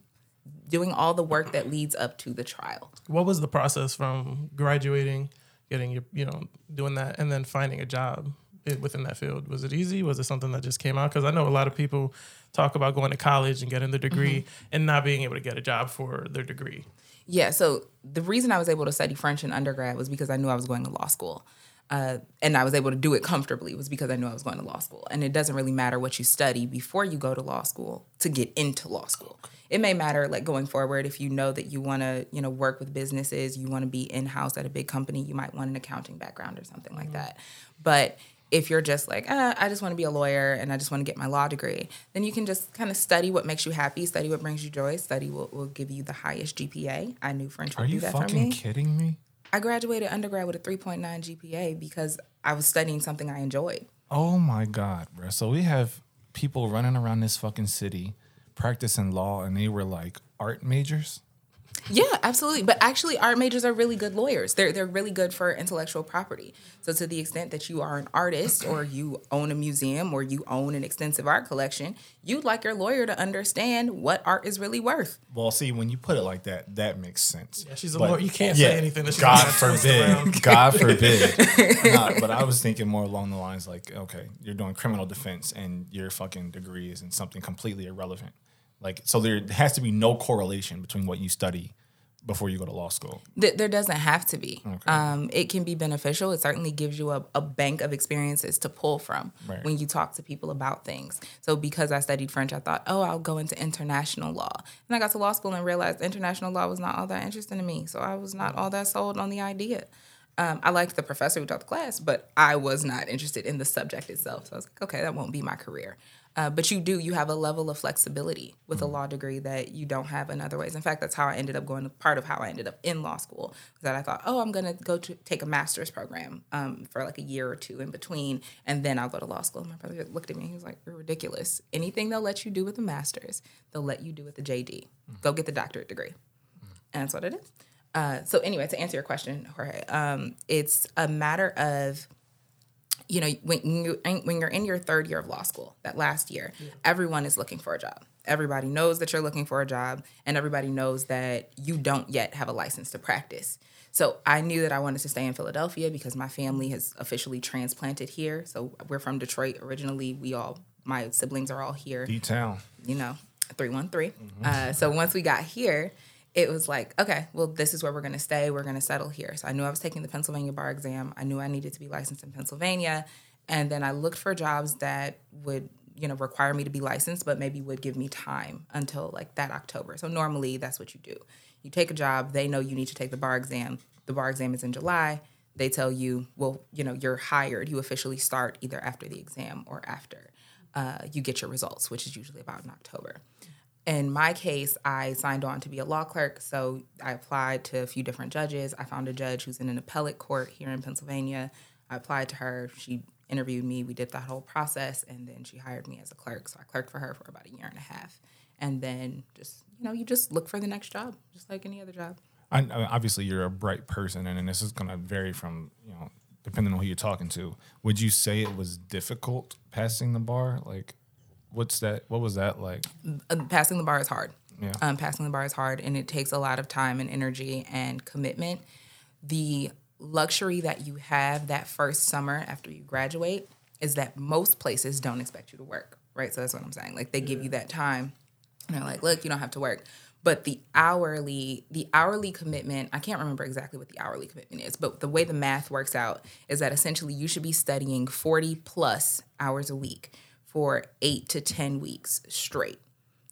doing 0.67 0.91
all 0.91 1.13
the 1.13 1.21
work 1.23 1.51
that 1.51 1.69
leads 1.69 1.93
up 1.95 2.17
to 2.19 2.33
the 2.33 2.43
trial. 2.43 2.91
What 3.05 3.25
was 3.27 3.39
the 3.39 3.47
process 3.47 3.93
from 3.93 4.49
graduating, 4.55 5.29
getting 5.69 5.91
your, 5.91 6.03
you 6.13 6.25
know, 6.25 6.43
doing 6.73 6.95
that, 6.95 7.19
and 7.19 7.31
then 7.31 7.43
finding 7.43 7.81
a 7.81 7.85
job 7.85 8.31
within 8.79 9.03
that 9.03 9.17
field? 9.17 9.47
Was 9.47 9.63
it 9.63 9.73
easy? 9.73 10.03
Was 10.03 10.19
it 10.19 10.25
something 10.25 10.51
that 10.51 10.63
just 10.63 10.79
came 10.79 10.97
out? 10.97 11.11
Because 11.11 11.25
I 11.25 11.31
know 11.31 11.47
a 11.47 11.49
lot 11.49 11.67
of 11.67 11.75
people 11.75 12.13
talk 12.53 12.75
about 12.75 12.95
going 12.95 13.11
to 13.11 13.17
college 13.17 13.61
and 13.61 13.71
getting 13.71 13.91
their 13.91 13.99
degree 13.99 14.41
mm-hmm. 14.41 14.65
and 14.71 14.85
not 14.85 15.03
being 15.03 15.23
able 15.23 15.35
to 15.35 15.41
get 15.41 15.57
a 15.57 15.61
job 15.61 15.89
for 15.89 16.27
their 16.29 16.43
degree. 16.43 16.85
Yeah, 17.25 17.51
so 17.51 17.85
the 18.03 18.21
reason 18.21 18.51
I 18.51 18.57
was 18.57 18.69
able 18.69 18.85
to 18.85 18.91
study 18.91 19.13
French 19.13 19.43
in 19.43 19.53
undergrad 19.53 19.95
was 19.95 20.09
because 20.09 20.29
I 20.31 20.37
knew 20.37 20.49
I 20.49 20.55
was 20.55 20.65
going 20.65 20.83
to 20.85 20.89
law 20.89 21.05
school. 21.05 21.45
Uh, 21.89 22.19
and 22.41 22.55
I 22.55 22.63
was 22.63 22.73
able 22.73 22.91
to 22.91 22.97
do 22.97 23.13
it 23.15 23.23
comfortably 23.23 23.73
was 23.73 23.89
because 23.89 24.11
I 24.11 24.15
knew 24.15 24.27
I 24.27 24.33
was 24.33 24.43
going 24.43 24.57
to 24.57 24.63
law 24.63 24.79
school. 24.79 25.07
And 25.09 25.23
it 25.23 25.33
doesn't 25.33 25.55
really 25.55 25.71
matter 25.71 25.97
what 25.97 26.19
you 26.19 26.25
study 26.25 26.65
before 26.65 27.03
you 27.03 27.17
go 27.17 27.33
to 27.33 27.41
law 27.41 27.63
school 27.63 28.05
to 28.19 28.29
get 28.29 28.53
into 28.55 28.87
law 28.87 29.07
school. 29.07 29.39
It 29.69 29.81
may 29.81 29.93
matter 29.93 30.27
like 30.27 30.43
going 30.43 30.65
forward 30.65 31.05
if 31.05 31.19
you 31.19 31.29
know 31.29 31.51
that 31.51 31.67
you 31.67 31.81
want 31.81 32.01
to, 32.01 32.25
you 32.31 32.41
know, 32.41 32.49
work 32.49 32.79
with 32.79 32.93
businesses, 32.93 33.57
you 33.57 33.67
want 33.67 33.83
to 33.83 33.87
be 33.87 34.03
in-house 34.03 34.57
at 34.57 34.65
a 34.65 34.69
big 34.69 34.87
company, 34.87 35.21
you 35.21 35.35
might 35.35 35.53
want 35.53 35.69
an 35.69 35.75
accounting 35.75 36.17
background 36.17 36.59
or 36.59 36.63
something 36.63 36.95
like 36.95 37.11
that. 37.13 37.37
But 37.81 38.17
if 38.51 38.69
you're 38.69 38.81
just 38.81 39.07
like, 39.07 39.25
ah, 39.29 39.53
I 39.57 39.69
just 39.69 39.81
want 39.81 39.91
to 39.91 39.95
be 39.95 40.03
a 40.03 40.09
lawyer 40.09 40.53
and 40.53 40.73
I 40.73 40.77
just 40.77 40.91
want 40.91 41.01
to 41.01 41.05
get 41.05 41.17
my 41.17 41.27
law 41.27 41.47
degree, 41.47 41.89
then 42.13 42.23
you 42.23 42.31
can 42.31 42.45
just 42.45 42.73
kind 42.73 42.89
of 42.89 42.97
study 42.97 43.29
what 43.29 43.45
makes 43.45 43.65
you 43.65 43.71
happy, 43.71 44.05
study 44.05 44.29
what 44.29 44.41
brings 44.41 44.63
you 44.63 44.71
joy, 44.71 44.95
study 44.97 45.29
what 45.29 45.53
will 45.53 45.67
give 45.67 45.91
you 45.91 46.03
the 46.03 46.13
highest 46.13 46.57
GPA. 46.57 47.15
I 47.21 47.31
knew 47.31 47.49
French 47.49 47.77
would 47.77 47.83
Are 47.83 47.87
do 47.87 47.93
you 47.93 47.99
that 47.99 48.11
for 48.11 48.21
fucking 48.21 48.51
kidding 48.51 48.97
me? 48.97 49.17
I 49.51 49.59
graduated 49.59 50.09
undergrad 50.11 50.45
with 50.45 50.55
a 50.55 50.59
3.9 50.59 50.99
GPA 51.01 51.79
because 51.79 52.19
I 52.43 52.53
was 52.53 52.65
studying 52.65 53.01
something 53.01 53.29
I 53.29 53.39
enjoyed. 53.39 53.87
Oh 54.11 54.37
my 54.37 54.65
god, 54.65 55.07
bro. 55.15 55.29
So 55.29 55.49
we 55.49 55.63
have 55.63 56.01
people 56.33 56.69
running 56.69 56.95
around 56.95 57.19
this 57.19 57.37
fucking 57.37 57.67
city 57.67 58.15
practicing 58.55 59.11
law, 59.11 59.43
and 59.43 59.55
they 59.55 59.67
were 59.67 59.83
like 59.83 60.17
art 60.39 60.63
majors. 60.63 61.21
Yeah, 61.91 62.03
absolutely. 62.21 62.61
But 62.63 62.77
actually, 62.81 63.17
art 63.17 63.37
majors 63.39 63.65
are 63.65 63.73
really 63.73 63.95
good 63.95 64.13
lawyers. 64.13 64.53
They're 64.53 64.71
they're 64.71 64.85
really 64.85 65.09
good 65.11 65.33
for 65.33 65.51
intellectual 65.51 66.03
property. 66.03 66.53
So 66.81 66.93
to 66.93 67.07
the 67.07 67.19
extent 67.19 67.49
that 67.51 67.67
you 67.69 67.81
are 67.81 67.97
an 67.97 68.07
artist, 68.13 68.65
or 68.65 68.83
you 68.83 69.21
own 69.31 69.51
a 69.51 69.55
museum, 69.55 70.13
or 70.13 70.21
you 70.21 70.43
own 70.47 70.75
an 70.75 70.83
extensive 70.83 71.25
art 71.27 71.47
collection, 71.47 71.95
you'd 72.23 72.43
like 72.43 72.63
your 72.63 72.75
lawyer 72.75 73.05
to 73.07 73.17
understand 73.19 73.89
what 73.89 74.21
art 74.25 74.45
is 74.45 74.59
really 74.59 74.79
worth. 74.79 75.17
Well, 75.33 75.49
see, 75.51 75.71
when 75.71 75.89
you 75.89 75.97
put 75.97 76.15
it 76.17 76.21
like 76.21 76.43
that, 76.43 76.75
that 76.75 76.99
makes 76.99 77.23
sense. 77.23 77.65
Yeah, 77.67 77.75
she's 77.75 77.95
a 77.95 77.99
But- 77.99 78.09
lawyer. 78.11 78.19
You 78.19 78.29
can't 78.29 78.57
yeah, 78.57 78.69
say 78.69 78.77
anything 78.77 79.05
that 79.05 79.13
she's 79.15 79.21
God 79.23 79.47
forbid. 79.47 80.41
God 80.43 80.71
forbid. 80.79 81.33
Nah, 81.89 82.19
but 82.19 82.29
I 82.29 82.43
was 82.43 82.61
thinking 82.61 82.87
more 82.87 83.03
along 83.03 83.31
the 83.31 83.37
lines 83.37 83.67
like, 83.67 83.91
okay, 83.95 84.27
you're 84.43 84.53
doing 84.53 84.75
criminal 84.75 85.05
defense, 85.05 85.51
and 85.51 85.87
your 85.91 86.09
fucking 86.11 86.51
degree 86.51 86.91
is 86.91 87.01
in 87.01 87.09
something 87.11 87.41
completely 87.41 87.87
irrelevant. 87.87 88.33
Like, 88.81 89.01
so 89.05 89.19
there 89.19 89.41
has 89.51 89.73
to 89.73 89.81
be 89.81 89.91
no 89.91 90.15
correlation 90.15 90.81
between 90.81 91.05
what 91.05 91.19
you 91.19 91.29
study 91.29 91.73
before 92.25 92.49
you 92.49 92.59
go 92.59 92.65
to 92.65 92.71
law 92.71 92.89
school. 92.89 93.21
There 93.35 93.67
doesn't 93.69 93.95
have 93.95 94.25
to 94.27 94.37
be. 94.37 94.61
Um, 94.85 95.29
it 95.33 95.49
can 95.49 95.63
be 95.63 95.73
beneficial. 95.73 96.31
It 96.31 96.41
certainly 96.41 96.71
gives 96.71 96.99
you 96.99 97.11
a, 97.11 97.25
a 97.33 97.41
bank 97.41 97.81
of 97.81 97.91
experiences 97.93 98.59
to 98.59 98.69
pull 98.69 98.99
from 98.99 99.31
Right. 99.47 99.63
when 99.63 99.77
you 99.77 99.87
talk 99.87 100.13
to 100.15 100.23
people 100.23 100.51
about 100.51 100.85
things. 100.85 101.19
So 101.41 101.55
because 101.55 101.91
I 101.91 102.01
studied 102.01 102.29
French, 102.29 102.51
I 102.53 102.59
thought, 102.59 102.83
oh, 102.87 103.01
I'll 103.01 103.19
go 103.19 103.37
into 103.37 103.59
international 103.59 104.33
law. 104.33 104.51
And 104.87 104.95
I 104.95 104.99
got 104.99 105.11
to 105.11 105.17
law 105.17 105.31
school 105.31 105.53
and 105.53 105.65
realized 105.65 106.01
international 106.01 106.51
law 106.51 106.67
was 106.67 106.79
not 106.79 106.97
all 106.97 107.07
that 107.07 107.23
interesting 107.23 107.57
to 107.57 107.63
me. 107.63 107.85
So 107.85 107.99
I 107.99 108.15
was 108.15 108.35
not 108.35 108.53
all 108.55 108.69
that 108.69 108.87
sold 108.87 109.17
on 109.17 109.29
the 109.29 109.41
idea. 109.41 109.85
Um, 110.37 110.59
I 110.63 110.69
liked 110.69 110.95
the 110.95 111.03
professor 111.03 111.39
who 111.39 111.45
taught 111.45 111.61
the 111.61 111.65
class, 111.65 111.99
but 111.99 112.29
I 112.37 112.55
was 112.57 112.85
not 112.85 113.09
interested 113.09 113.45
in 113.45 113.57
the 113.57 113.65
subject 113.65 114.09
itself. 114.09 114.47
So 114.47 114.53
I 114.53 114.55
was 114.57 114.65
like, 114.67 114.81
okay, 114.83 115.01
that 115.01 115.13
won't 115.15 115.33
be 115.33 115.41
my 115.41 115.55
career. 115.55 115.97
Uh, 116.35 116.49
but 116.49 116.69
you 116.71 116.79
do, 116.79 116.99
you 116.99 117.13
have 117.13 117.27
a 117.27 117.35
level 117.35 117.69
of 117.69 117.77
flexibility 117.77 118.55
with 118.67 118.81
a 118.81 118.85
law 118.85 119.07
degree 119.07 119.39
that 119.39 119.71
you 119.71 119.85
don't 119.85 120.05
have 120.05 120.29
in 120.29 120.39
other 120.39 120.57
ways. 120.57 120.75
In 120.75 120.81
fact, 120.81 121.01
that's 121.01 121.15
how 121.15 121.27
I 121.27 121.35
ended 121.35 121.55
up 121.55 121.65
going, 121.65 121.89
part 121.99 122.17
of 122.17 122.25
how 122.25 122.37
I 122.37 122.49
ended 122.49 122.67
up 122.67 122.79
in 122.83 123.01
law 123.01 123.17
school, 123.17 123.49
was 123.73 123.81
that 123.81 123.95
I 123.95 124.01
thought, 124.01 124.21
oh, 124.25 124.39
I'm 124.39 124.51
going 124.51 124.65
to 124.65 124.73
go 124.73 124.97
to 124.97 125.15
take 125.15 125.41
a 125.41 125.45
master's 125.45 125.89
program 125.89 126.43
um, 126.51 126.85
for 126.91 127.03
like 127.03 127.17
a 127.17 127.23
year 127.23 127.49
or 127.49 127.55
two 127.55 127.81
in 127.81 127.89
between, 127.89 128.41
and 128.65 128.83
then 128.83 128.99
I'll 128.99 129.09
go 129.09 129.19
to 129.19 129.25
law 129.25 129.41
school. 129.41 129.65
My 129.65 129.75
brother 129.75 130.05
looked 130.05 130.29
at 130.29 130.37
me, 130.37 130.47
he 130.47 130.53
was 130.53 130.63
like, 130.63 130.77
you're 130.85 130.95
ridiculous. 130.95 131.61
Anything 131.73 132.09
they'll 132.09 132.21
let 132.21 132.45
you 132.45 132.51
do 132.51 132.63
with 132.63 132.77
a 132.77 132.81
master's, 132.81 133.41
they'll 133.71 133.81
let 133.81 134.03
you 134.03 134.13
do 134.13 134.23
with 134.23 134.37
a 134.37 134.43
JD. 134.43 134.87
Go 135.21 135.33
get 135.33 135.45
the 135.45 135.51
doctorate 135.51 135.89
degree. 135.89 136.13
And 136.93 137.03
that's 137.03 137.13
what 137.13 137.23
it 137.23 137.33
is. 137.33 137.51
Uh, 137.95 138.23
so 138.23 138.39
anyway, 138.39 138.67
to 138.67 138.79
answer 138.79 138.97
your 138.97 139.03
question, 139.03 139.45
Jorge, 139.55 139.83
um, 139.85 140.35
it's 140.47 140.87
a 140.95 141.07
matter 141.07 141.49
of 141.57 142.07
you 143.09 143.19
know 143.19 143.29
when 143.41 143.59
you 143.65 143.99
when 144.23 144.39
you're 144.39 144.49
in 144.49 144.63
your 144.65 144.77
third 144.77 145.07
year 145.07 145.19
of 145.19 145.27
law 145.27 145.41
school, 145.43 145.75
that 145.83 145.97
last 145.97 146.31
year, 146.31 146.53
everyone 146.85 147.25
is 147.25 147.37
looking 147.37 147.57
for 147.57 147.73
a 147.73 147.79
job. 147.79 148.05
Everybody 148.25 148.67
knows 148.67 148.99
that 148.99 149.11
you're 149.11 149.21
looking 149.23 149.45
for 149.45 149.61
a 149.61 149.65
job, 149.65 150.05
and 150.25 150.37
everybody 150.37 150.69
knows 150.69 151.05
that 151.05 151.49
you 151.57 151.77
don't 151.77 152.07
yet 152.09 152.35
have 152.35 152.47
a 152.47 152.53
license 152.53 152.91
to 152.91 152.99
practice. 152.99 153.57
So 153.91 154.17
I 154.25 154.41
knew 154.41 154.61
that 154.61 154.71
I 154.71 154.79
wanted 154.79 155.01
to 155.01 155.09
stay 155.09 155.25
in 155.25 155.33
Philadelphia 155.33 155.89
because 155.89 156.15
my 156.15 156.27
family 156.27 156.69
has 156.69 156.93
officially 156.99 157.41
transplanted 157.41 158.09
here. 158.09 158.43
So 158.45 158.75
we're 158.87 158.99
from 158.99 159.17
Detroit 159.17 159.57
originally. 159.61 160.13
We 160.13 160.35
all 160.35 160.59
my 160.85 161.09
siblings 161.09 161.49
are 161.49 161.61
all 161.61 161.73
here 161.73 162.05
D 162.05 162.19
town. 162.19 162.59
you 162.85 162.95
know, 162.95 163.17
313. 163.57 164.13
Uh, 164.43 164.73
so 164.73 164.91
once 164.91 165.13
we 165.15 165.21
got 165.23 165.43
here, 165.43 165.91
it 166.41 166.49
was 166.49 166.67
like, 166.67 166.99
okay, 166.99 167.27
well, 167.33 167.47
this 167.47 167.73
is 167.73 167.83
where 167.83 167.91
we're 167.91 168.01
going 168.01 168.13
to 168.13 168.19
stay. 168.19 168.49
We're 168.51 168.63
going 168.63 168.75
to 168.75 168.81
settle 168.81 169.09
here. 169.09 169.35
So 169.35 169.47
I 169.47 169.51
knew 169.51 169.63
I 169.63 169.69
was 169.69 169.79
taking 169.79 170.01
the 170.01 170.07
Pennsylvania 170.07 170.53
bar 170.53 170.71
exam. 170.71 171.13
I 171.17 171.23
knew 171.23 171.39
I 171.39 171.47
needed 171.47 171.73
to 171.73 171.79
be 171.79 171.87
licensed 171.87 172.23
in 172.23 172.31
Pennsylvania. 172.31 173.05
And 173.47 173.69
then 173.69 173.83
I 173.83 173.91
looked 173.91 174.17
for 174.17 174.33
jobs 174.35 174.75
that 174.75 175.19
would, 175.31 175.69
you 175.95 176.07
know, 176.07 176.15
require 176.15 176.53
me 176.53 176.63
to 176.63 176.69
be 176.69 176.79
licensed, 176.79 177.25
but 177.25 177.39
maybe 177.39 177.61
would 177.61 177.81
give 177.81 177.95
me 177.95 178.07
time 178.07 178.65
until 178.73 179.09
like 179.13 179.35
that 179.35 179.51
October. 179.51 179.97
So 179.97 180.07
normally 180.07 180.57
that's 180.57 180.79
what 180.79 180.93
you 180.93 180.99
do. 181.01 181.15
You 181.63 181.69
take 181.69 181.91
a 181.91 181.95
job, 181.95 182.31
they 182.31 182.47
know 182.47 182.59
you 182.59 182.75
need 182.75 182.87
to 182.87 182.95
take 182.95 183.11
the 183.11 183.17
bar 183.17 183.35
exam. 183.35 183.79
The 184.05 184.13
bar 184.13 184.29
exam 184.29 184.53
is 184.53 184.63
in 184.63 184.71
July. 184.71 185.21
They 185.55 185.67
tell 185.67 185.91
you, 185.91 186.27
well, 186.37 186.61
you 186.71 186.83
know, 186.83 186.93
you're 186.93 187.17
hired. 187.17 187.67
You 187.67 187.79
officially 187.79 188.17
start 188.17 188.57
either 188.61 188.81
after 188.81 189.09
the 189.09 189.19
exam 189.19 189.65
or 189.67 189.81
after 189.85 190.29
uh, 190.73 190.99
you 191.11 191.21
get 191.21 191.41
your 191.41 191.49
results, 191.49 191.89
which 191.89 192.05
is 192.05 192.15
usually 192.15 192.39
about 192.39 192.63
in 192.63 192.69
October. 192.69 193.17
In 193.85 194.11
my 194.11 194.33
case, 194.33 194.77
I 194.85 195.13
signed 195.13 195.43
on 195.43 195.61
to 195.61 195.69
be 195.69 195.79
a 195.79 195.85
law 195.85 196.03
clerk, 196.03 196.41
so 196.41 196.81
I 197.03 197.13
applied 197.13 197.63
to 197.65 197.79
a 197.79 197.87
few 197.87 198.03
different 198.03 198.31
judges. 198.31 198.75
I 198.77 198.83
found 198.83 199.07
a 199.07 199.13
judge 199.13 199.45
who's 199.45 199.59
in 199.59 199.69
an 199.69 199.77
appellate 199.77 200.19
court 200.19 200.49
here 200.49 200.69
in 200.69 200.81
Pennsylvania. 200.81 201.49
I 201.89 201.95
applied 201.95 202.29
to 202.29 202.35
her. 202.35 202.69
She 202.77 203.03
interviewed 203.29 203.63
me. 203.63 203.83
We 203.83 203.93
did 203.93 204.11
that 204.11 204.23
whole 204.23 204.41
process, 204.41 205.03
and 205.03 205.27
then 205.27 205.43
she 205.43 205.57
hired 205.57 205.87
me 205.87 205.99
as 206.01 206.11
a 206.11 206.15
clerk. 206.15 206.49
So 206.49 206.59
I 206.59 206.63
clerked 206.63 206.91
for 206.91 206.99
her 206.99 207.13
for 207.13 207.29
about 207.29 207.47
a 207.47 207.49
year 207.49 207.67
and 207.67 207.77
a 207.77 207.81
half, 207.81 208.19
and 208.59 208.81
then 208.81 209.23
just 209.33 209.63
you 209.79 209.85
know, 209.85 209.93
you 209.93 210.03
just 210.03 210.31
look 210.31 210.49
for 210.49 210.59
the 210.59 210.67
next 210.67 210.91
job, 210.91 211.15
just 211.33 211.49
like 211.49 211.65
any 211.65 211.81
other 211.81 211.93
job. 211.93 212.19
I, 212.51 212.65
obviously, 212.71 213.25
you're 213.25 213.43
a 213.43 213.49
bright 213.49 213.87
person, 213.87 214.27
and, 214.27 214.37
and 214.37 214.49
this 214.49 214.61
is 214.61 214.71
going 214.71 214.89
to 214.89 214.97
vary 214.97 215.33
from 215.33 215.71
you 215.85 215.93
know 215.93 216.09
depending 216.43 216.73
on 216.73 216.79
who 216.79 216.85
you're 216.85 216.95
talking 216.95 217.29
to. 217.29 217.55
Would 217.83 217.99
you 217.99 218.09
say 218.09 218.41
it 218.41 218.55
was 218.55 218.77
difficult 218.77 219.55
passing 219.71 220.13
the 220.13 220.19
bar? 220.19 220.59
Like, 220.65 220.95
what's 221.51 221.79
that? 221.79 222.03
What 222.07 222.21
was 222.21 222.35
that 222.35 222.61
like? 222.61 222.85
uh, 223.29 223.35
passing 223.49 223.77
the 223.77 223.83
bar 223.83 223.99
is 223.99 224.07
hard. 224.07 224.31
Yeah. 224.61 224.73
Um, 224.81 224.97
passing 224.97 225.25
the 225.25 225.31
bar 225.31 225.45
is 225.45 225.53
hard, 225.53 225.79
and 225.79 225.95
it 225.95 226.07
takes 226.07 226.31
a 226.31 226.37
lot 226.37 226.59
of 226.59 226.67
time 226.67 226.99
and 226.99 227.09
energy 227.09 227.65
and 227.71 228.03
commitment. 228.03 228.61
The 229.23 229.71
luxury 229.99 230.61
that 230.61 230.85
you 230.85 230.95
have 230.95 231.47
that 231.47 231.67
first 231.67 232.03
summer 232.03 232.43
after 232.47 232.71
you 232.71 232.83
graduate 232.83 233.49
is 233.79 233.95
that 233.95 234.17
most 234.17 234.59
places 234.59 234.99
don't 234.99 235.21
expect 235.21 235.51
you 235.51 235.57
to 235.57 235.63
work, 235.63 235.97
right? 236.13 236.33
So 236.33 236.41
that's 236.41 236.53
what 236.53 236.63
I'm 236.63 236.71
saying. 236.71 236.95
Like 236.95 237.11
they 237.11 237.21
give 237.21 237.43
you 237.43 237.49
that 237.51 237.69
time, 237.69 238.11
and 238.67 238.77
they're 238.77 238.83
like, 238.83 239.03
"Look, 239.03 239.23
you 239.23 239.29
don't 239.29 239.39
have 239.39 239.51
to 239.51 239.59
work." 239.59 239.83
but 240.23 240.43
the 240.43 240.59
hourly 240.75 241.65
the 241.71 241.87
hourly 241.93 242.31
commitment 242.31 242.89
i 242.93 242.99
can't 242.99 243.19
remember 243.19 243.43
exactly 243.43 243.77
what 243.79 243.89
the 243.89 243.99
hourly 243.99 244.27
commitment 244.27 244.61
is 244.61 244.75
but 244.75 244.99
the 244.99 245.07
way 245.07 245.23
the 245.23 245.33
math 245.33 245.71
works 245.71 245.95
out 245.95 246.23
is 246.47 246.59
that 246.59 246.71
essentially 246.71 247.13
you 247.13 247.27
should 247.27 247.43
be 247.43 247.51
studying 247.51 248.07
40 248.07 248.55
plus 248.55 249.21
hours 249.39 249.69
a 249.69 249.75
week 249.75 250.13
for 250.51 250.83
8 251.01 251.29
to 251.29 251.41
10 251.41 251.79
weeks 251.79 252.21
straight 252.27 252.79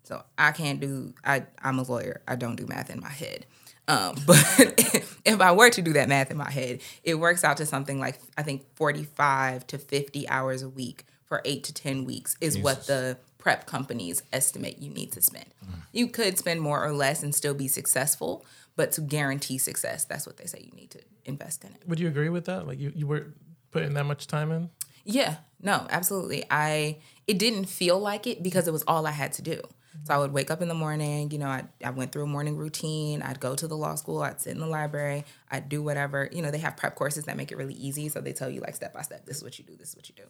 so 0.04 0.24
i 0.38 0.52
can't 0.52 0.80
do 0.80 1.14
i 1.24 1.44
i'm 1.64 1.80
a 1.80 1.84
lawyer 1.84 2.22
i 2.28 2.36
don't 2.36 2.56
do 2.56 2.66
math 2.66 2.90
in 2.90 3.00
my 3.00 3.10
head 3.10 3.46
um, 3.88 4.16
but 4.26 4.38
if 5.26 5.42
I 5.42 5.52
were 5.52 5.70
to 5.70 5.82
do 5.82 5.94
that 5.94 6.10
math 6.10 6.32
in 6.32 6.38
my 6.38 6.52
head, 6.52 6.82
it 7.04 7.16
works 7.16 7.44
out 7.44 7.58
to 7.58 7.66
something 7.66 8.00
like 8.00 8.20
I 8.38 8.44
think 8.44 8.66
45 8.76 9.66
to 9.68 9.78
50 9.78 10.30
hours 10.30 10.62
a 10.62 10.70
week 10.70 11.06
for 11.26 11.42
eight 11.46 11.64
to 11.66 11.74
10 11.74 12.06
weeks 12.06 12.38
is 12.40 12.58
what 12.58 12.88
the 12.88 13.18
prep 13.38 13.66
companies 13.66 14.24
estimate 14.32 14.80
you 14.80 14.90
need 14.90 15.12
to 15.14 15.22
spend. 15.22 15.46
You 15.92 16.08
could 16.08 16.38
spend 16.38 16.62
more 16.62 16.84
or 16.84 16.92
less 16.92 17.24
and 17.24 17.34
still 17.34 17.54
be 17.54 17.68
successful, 17.68 18.46
but 18.76 18.92
to 18.94 19.02
guarantee 19.02 19.58
success, 19.58 20.06
that's 20.06 20.26
what 20.26 20.38
they 20.38 20.46
say 20.46 20.70
you 20.70 20.76
need 20.76 20.92
to 20.92 21.00
invest 21.26 21.64
in 21.64 21.72
it. 21.72 21.84
Would 21.88 22.00
you 22.00 22.08
agree 22.08 22.30
with 22.30 22.46
that? 22.46 22.68
Like 22.68 22.80
you, 22.80 22.92
you 22.96 23.08
were 23.08 23.28
putting 23.72 23.94
that 23.96 24.06
much 24.06 24.28
time 24.28 24.52
in? 24.52 24.70
Yeah, 25.08 25.38
no, 25.62 25.88
absolutely. 25.90 26.44
I 26.52 26.98
it 27.28 27.40
didn't 27.40 27.66
feel 27.66 28.00
like 28.00 28.28
it 28.28 28.44
because 28.44 28.68
it 28.68 28.72
was 28.72 28.84
all 28.88 29.08
I 29.08 29.12
had 29.12 29.34
to 29.34 29.42
do. 29.42 29.62
So 30.04 30.14
I 30.14 30.18
would 30.20 30.32
wake 30.32 30.52
up 30.52 30.62
in 30.62 30.68
the 30.68 30.74
morning, 30.76 31.32
you 31.32 31.38
know, 31.38 31.48
I, 31.48 31.66
I 31.84 31.90
went 31.90 32.12
through 32.12 32.24
a 32.24 32.28
morning 32.28 32.56
routine. 32.56 33.22
I'd 33.22 33.40
go 33.40 33.56
to 33.56 33.68
the 33.68 33.76
law 33.76 33.96
school, 33.96 34.22
I'd 34.22 34.40
sit 34.40 34.52
in 34.54 34.60
the 34.60 34.68
library, 34.68 35.26
I'd 35.52 35.70
do 35.70 35.84
whatever. 35.84 36.30
You 36.32 36.42
know, 36.42 36.52
they 36.52 36.60
have 36.60 36.78
prep 36.78 36.96
courses 36.96 37.26
that 37.26 37.36
make 37.38 37.52
it 37.52 37.58
really 37.58 37.74
easy. 37.74 38.10
So 38.10 38.22
they 38.22 38.34
tell 38.34 38.50
you 38.50 38.62
like 38.62 38.76
step 38.76 38.94
by 38.94 39.02
step, 39.02 39.26
this 39.26 39.38
is 39.38 39.44
what 39.44 39.60
you 39.60 39.66
do, 39.66 39.76
this 39.76 39.90
is 39.90 39.96
what 39.98 40.08
you 40.10 40.16
do. 40.16 40.24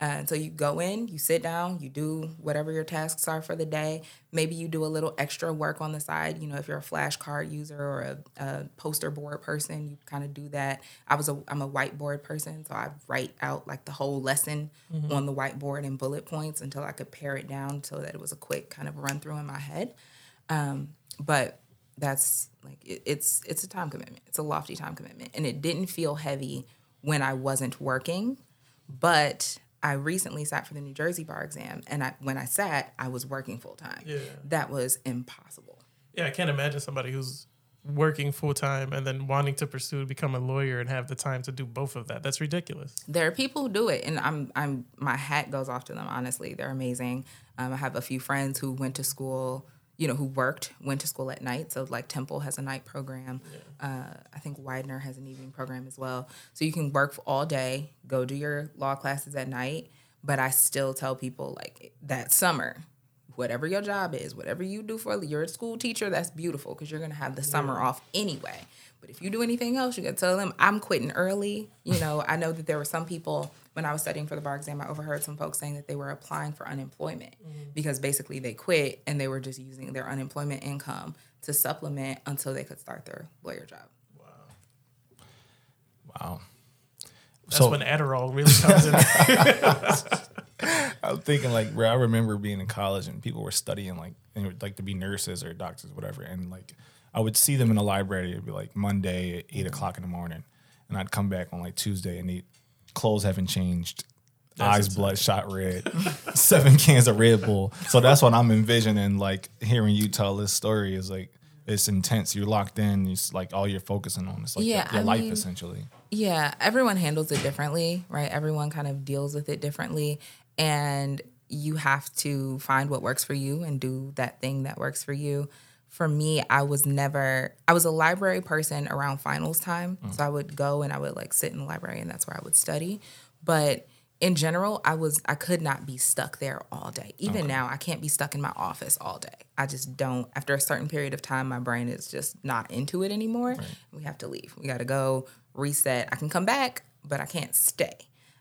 And 0.00 0.28
so 0.28 0.36
you 0.36 0.50
go 0.50 0.78
in, 0.78 1.08
you 1.08 1.18
sit 1.18 1.42
down, 1.42 1.80
you 1.80 1.88
do 1.88 2.30
whatever 2.40 2.70
your 2.70 2.84
tasks 2.84 3.26
are 3.26 3.42
for 3.42 3.56
the 3.56 3.66
day. 3.66 4.02
Maybe 4.30 4.54
you 4.54 4.68
do 4.68 4.84
a 4.84 4.86
little 4.86 5.12
extra 5.18 5.52
work 5.52 5.80
on 5.80 5.90
the 5.90 5.98
side. 5.98 6.40
You 6.40 6.46
know, 6.46 6.54
if 6.54 6.68
you're 6.68 6.78
a 6.78 6.82
flashcard 6.82 7.50
user 7.50 7.76
or 7.80 8.00
a, 8.02 8.18
a 8.44 8.64
poster 8.76 9.10
board 9.10 9.42
person, 9.42 9.90
you 9.90 9.98
kind 10.06 10.22
of 10.22 10.32
do 10.32 10.48
that. 10.50 10.82
I 11.08 11.16
was 11.16 11.28
a 11.28 11.42
I'm 11.48 11.62
a 11.62 11.68
whiteboard 11.68 12.22
person, 12.22 12.64
so 12.64 12.74
I 12.74 12.90
write 13.08 13.32
out 13.42 13.66
like 13.66 13.86
the 13.86 13.92
whole 13.92 14.22
lesson 14.22 14.70
on 15.10 15.26
the 15.26 15.34
whiteboard 15.34 15.82
in 15.82 15.96
bullet 15.96 16.26
points 16.26 16.60
until 16.60 16.84
I 16.84 16.92
could 16.92 17.10
pare 17.10 17.36
it 17.36 17.48
down 17.48 17.82
so 17.82 17.96
that 17.98 18.14
it 18.14 18.20
was 18.20 18.30
a 18.30 18.36
quick 18.36 18.70
kind 18.70 18.86
of 18.86 18.98
run 18.98 19.18
through 19.18 19.38
in 19.38 19.46
my 19.46 19.58
head. 19.58 19.94
Um, 20.48 20.90
but 21.18 21.58
that's 21.98 22.50
like 22.64 22.78
it, 22.84 23.02
it's 23.04 23.42
it's 23.48 23.64
a 23.64 23.68
time 23.68 23.90
commitment. 23.90 24.22
It's 24.28 24.38
a 24.38 24.42
lofty 24.44 24.76
time 24.76 24.94
commitment, 24.94 25.30
and 25.34 25.44
it 25.44 25.60
didn't 25.60 25.86
feel 25.86 26.14
heavy 26.14 26.66
when 27.00 27.20
I 27.20 27.32
wasn't 27.32 27.80
working, 27.80 28.38
but 28.88 29.58
I 29.82 29.92
recently 29.92 30.44
sat 30.44 30.66
for 30.66 30.74
the 30.74 30.80
New 30.80 30.94
Jersey 30.94 31.24
bar 31.24 31.42
exam, 31.44 31.82
and 31.86 32.02
I, 32.02 32.14
when 32.20 32.36
I 32.36 32.44
sat, 32.44 32.94
I 32.98 33.08
was 33.08 33.26
working 33.26 33.58
full 33.58 33.76
time. 33.76 34.02
Yeah. 34.04 34.18
That 34.44 34.70
was 34.70 34.98
impossible. 35.04 35.78
Yeah, 36.14 36.26
I 36.26 36.30
can't 36.30 36.50
imagine 36.50 36.80
somebody 36.80 37.12
who's 37.12 37.46
working 37.84 38.32
full 38.32 38.54
time 38.54 38.92
and 38.92 39.06
then 39.06 39.26
wanting 39.26 39.54
to 39.54 39.66
pursue 39.66 40.00
to 40.00 40.06
become 40.06 40.34
a 40.34 40.38
lawyer 40.38 40.80
and 40.80 40.88
have 40.90 41.08
the 41.08 41.14
time 41.14 41.42
to 41.42 41.52
do 41.52 41.64
both 41.64 41.96
of 41.96 42.08
that. 42.08 42.22
That's 42.22 42.40
ridiculous. 42.40 42.96
There 43.06 43.26
are 43.26 43.30
people 43.30 43.62
who 43.62 43.68
do 43.68 43.88
it, 43.88 44.04
and 44.04 44.18
I'm 44.18 44.52
I'm 44.54 44.84
my 44.96 45.16
hat 45.16 45.50
goes 45.50 45.68
off 45.68 45.84
to 45.84 45.94
them. 45.94 46.06
Honestly, 46.08 46.54
they're 46.54 46.70
amazing. 46.70 47.24
Um, 47.56 47.72
I 47.72 47.76
have 47.76 47.96
a 47.96 48.02
few 48.02 48.20
friends 48.20 48.58
who 48.58 48.72
went 48.72 48.96
to 48.96 49.04
school, 49.04 49.66
you 49.98 50.06
know, 50.06 50.14
who 50.14 50.24
worked, 50.24 50.72
went 50.82 51.00
to 51.02 51.06
school 51.06 51.30
at 51.30 51.42
night. 51.42 51.72
So 51.72 51.86
like 51.90 52.08
Temple 52.08 52.40
has 52.40 52.56
a 52.56 52.62
night 52.62 52.84
program. 52.84 53.40
Uh, 53.80 54.14
I 54.32 54.38
think 54.38 54.56
Widener 54.58 55.00
has 55.00 55.18
an 55.18 55.26
evening 55.26 55.50
program 55.50 55.86
as 55.86 55.98
well. 55.98 56.28
So 56.54 56.64
you 56.64 56.72
can 56.72 56.92
work 56.92 57.18
all 57.26 57.44
day, 57.44 57.90
go 58.06 58.24
do 58.24 58.34
your 58.34 58.70
law 58.76 58.94
classes 58.94 59.34
at 59.34 59.48
night. 59.48 59.90
But 60.22 60.38
I 60.38 60.50
still 60.50 60.94
tell 60.94 61.14
people 61.14 61.56
like 61.56 61.92
that 62.02 62.32
summer, 62.32 62.76
whatever 63.34 63.66
your 63.66 63.82
job 63.82 64.14
is, 64.14 64.34
whatever 64.34 64.62
you 64.62 64.82
do 64.82 64.98
for 64.98 65.22
you're 65.22 65.42
a 65.42 65.48
school 65.48 65.76
teacher, 65.76 66.10
that's 66.10 66.30
beautiful 66.30 66.74
because 66.74 66.90
you're 66.90 67.00
gonna 67.00 67.14
have 67.14 67.36
the 67.36 67.42
summer 67.42 67.80
off 67.80 68.00
anyway. 68.14 68.66
But 69.00 69.10
if 69.10 69.22
you 69.22 69.30
do 69.30 69.42
anything 69.42 69.76
else, 69.76 69.96
you 69.96 70.02
gotta 70.02 70.16
tell 70.16 70.36
them 70.36 70.52
I'm 70.58 70.80
quitting 70.80 71.12
early. 71.12 71.70
You 71.84 71.98
know, 72.00 72.24
I 72.26 72.36
know 72.36 72.52
that 72.52 72.66
there 72.66 72.78
were 72.78 72.84
some 72.84 73.06
people 73.06 73.52
when 73.78 73.84
I 73.84 73.92
was 73.92 74.02
studying 74.02 74.26
for 74.26 74.34
the 74.34 74.40
bar 74.40 74.56
exam, 74.56 74.80
I 74.80 74.88
overheard 74.88 75.22
some 75.22 75.36
folks 75.36 75.56
saying 75.56 75.76
that 75.76 75.86
they 75.86 75.94
were 75.94 76.10
applying 76.10 76.50
for 76.50 76.66
unemployment 76.66 77.36
mm-hmm. 77.40 77.70
because 77.74 78.00
basically 78.00 78.40
they 78.40 78.52
quit 78.52 79.00
and 79.06 79.20
they 79.20 79.28
were 79.28 79.38
just 79.38 79.60
using 79.60 79.92
their 79.92 80.08
unemployment 80.08 80.64
income 80.64 81.14
to 81.42 81.52
supplement 81.52 82.18
until 82.26 82.52
they 82.52 82.64
could 82.64 82.80
start 82.80 83.04
their 83.04 83.28
lawyer 83.44 83.64
job. 83.66 83.84
Wow. 84.18 84.26
Wow. 86.20 86.40
That's 87.44 87.58
So- 87.58 87.70
when 87.70 87.82
Adderall 87.82 88.34
really 88.34 88.52
comes 88.52 88.86
in. 88.86 88.94
I'm 91.04 91.20
thinking 91.20 91.52
like 91.52 91.72
where 91.72 91.86
I 91.86 91.94
remember 91.94 92.36
being 92.36 92.58
in 92.58 92.66
college 92.66 93.06
and 93.06 93.22
people 93.22 93.44
were 93.44 93.52
studying 93.52 93.96
like 93.96 94.14
and 94.34 94.44
would 94.44 94.60
like 94.60 94.74
to 94.76 94.82
be 94.82 94.92
nurses 94.92 95.44
or 95.44 95.54
doctors, 95.54 95.92
whatever. 95.92 96.22
And 96.22 96.50
like 96.50 96.72
I 97.18 97.20
would 97.20 97.36
see 97.36 97.56
them 97.56 97.68
in 97.70 97.76
the 97.76 97.82
library. 97.82 98.30
It'd 98.30 98.46
be 98.46 98.52
like 98.52 98.76
Monday 98.76 99.38
at 99.38 99.46
eight 99.52 99.66
o'clock 99.66 99.96
in 99.98 100.02
the 100.02 100.08
morning, 100.08 100.44
and 100.88 100.96
I'd 100.96 101.10
come 101.10 101.28
back 101.28 101.48
on 101.52 101.60
like 101.60 101.74
Tuesday 101.74 102.18
and 102.18 102.30
the 102.30 102.44
clothes 102.94 103.24
haven't 103.24 103.48
changed. 103.48 104.04
Eyes 104.60 104.88
bloodshot 104.88 105.52
red, 105.52 105.88
seven 106.34 106.76
cans 106.78 107.06
of 107.06 107.18
Red 107.18 107.42
Bull. 107.42 107.72
So 107.88 108.00
that's 108.00 108.22
what 108.22 108.34
I'm 108.34 108.50
envisioning. 108.50 109.16
Like 109.18 109.50
hearing 109.60 109.94
you 109.94 110.08
tell 110.08 110.36
this 110.36 110.52
story 110.52 110.94
is 110.96 111.08
like 111.10 111.32
it's 111.66 111.86
intense. 111.88 112.34
You're 112.34 112.46
locked 112.46 112.78
in. 112.78 113.06
It's 113.08 113.32
like 113.32 113.52
all 113.52 113.68
you're 113.68 113.78
focusing 113.80 114.26
on. 114.26 114.42
It's 114.42 114.56
like 114.56 114.64
Yeah, 114.66 114.84
your, 114.90 114.94
your 114.94 115.04
life 115.04 115.20
mean- 115.20 115.32
essentially. 115.32 115.84
Yeah, 116.10 116.52
everyone 116.60 116.96
handles 116.96 117.30
it 117.32 117.40
differently, 117.42 118.04
right? 118.08 118.30
Everyone 118.30 118.70
kind 118.70 118.88
of 118.88 119.04
deals 119.04 119.34
with 119.34 119.48
it 119.48 119.60
differently. 119.60 120.18
And 120.56 121.20
you 121.48 121.76
have 121.76 122.12
to 122.16 122.58
find 122.58 122.90
what 122.90 123.00
works 123.02 123.22
for 123.24 123.34
you 123.34 123.62
and 123.62 123.78
do 123.80 124.12
that 124.16 124.40
thing 124.40 124.64
that 124.64 124.76
works 124.78 125.02
for 125.04 125.12
you. 125.12 125.48
For 125.88 126.06
me, 126.08 126.42
I 126.48 126.62
was 126.62 126.86
never, 126.86 127.54
I 127.66 127.72
was 127.72 127.84
a 127.84 127.90
library 127.90 128.40
person 128.40 128.88
around 128.88 129.18
finals 129.18 129.58
time. 129.58 129.98
So 130.12 130.22
I 130.24 130.28
would 130.28 130.54
go 130.54 130.82
and 130.82 130.92
I 130.92 130.98
would 130.98 131.16
like 131.16 131.32
sit 131.32 131.52
in 131.52 131.58
the 131.58 131.64
library 131.64 132.00
and 132.00 132.10
that's 132.10 132.26
where 132.26 132.36
I 132.36 132.40
would 132.44 132.54
study. 132.56 133.00
But 133.42 133.86
in 134.20 134.34
general, 134.34 134.80
I 134.84 134.94
was, 134.94 135.20
I 135.26 135.34
could 135.34 135.62
not 135.62 135.86
be 135.86 135.96
stuck 135.96 136.38
there 136.40 136.60
all 136.72 136.90
day. 136.90 137.14
Even 137.18 137.46
now, 137.46 137.68
I 137.70 137.76
can't 137.76 138.00
be 138.00 138.08
stuck 138.08 138.34
in 138.34 138.40
my 138.40 138.52
office 138.56 138.98
all 139.00 139.18
day. 139.18 139.28
I 139.56 139.66
just 139.66 139.96
don't, 139.96 140.28
after 140.34 140.54
a 140.54 140.60
certain 140.60 140.88
period 140.88 141.14
of 141.14 141.22
time, 141.22 141.48
my 141.48 141.60
brain 141.60 141.88
is 141.88 142.08
just 142.08 142.42
not 142.44 142.70
into 142.70 143.02
it 143.02 143.12
anymore. 143.12 143.56
We 143.92 144.02
have 144.02 144.18
to 144.18 144.28
leave. 144.28 144.54
We 144.58 144.66
got 144.66 144.78
to 144.78 144.84
go 144.84 145.26
reset. 145.54 146.08
I 146.12 146.16
can 146.16 146.28
come 146.28 146.44
back, 146.44 146.82
but 147.04 147.20
I 147.20 147.26
can't 147.26 147.54
stay. 147.54 147.96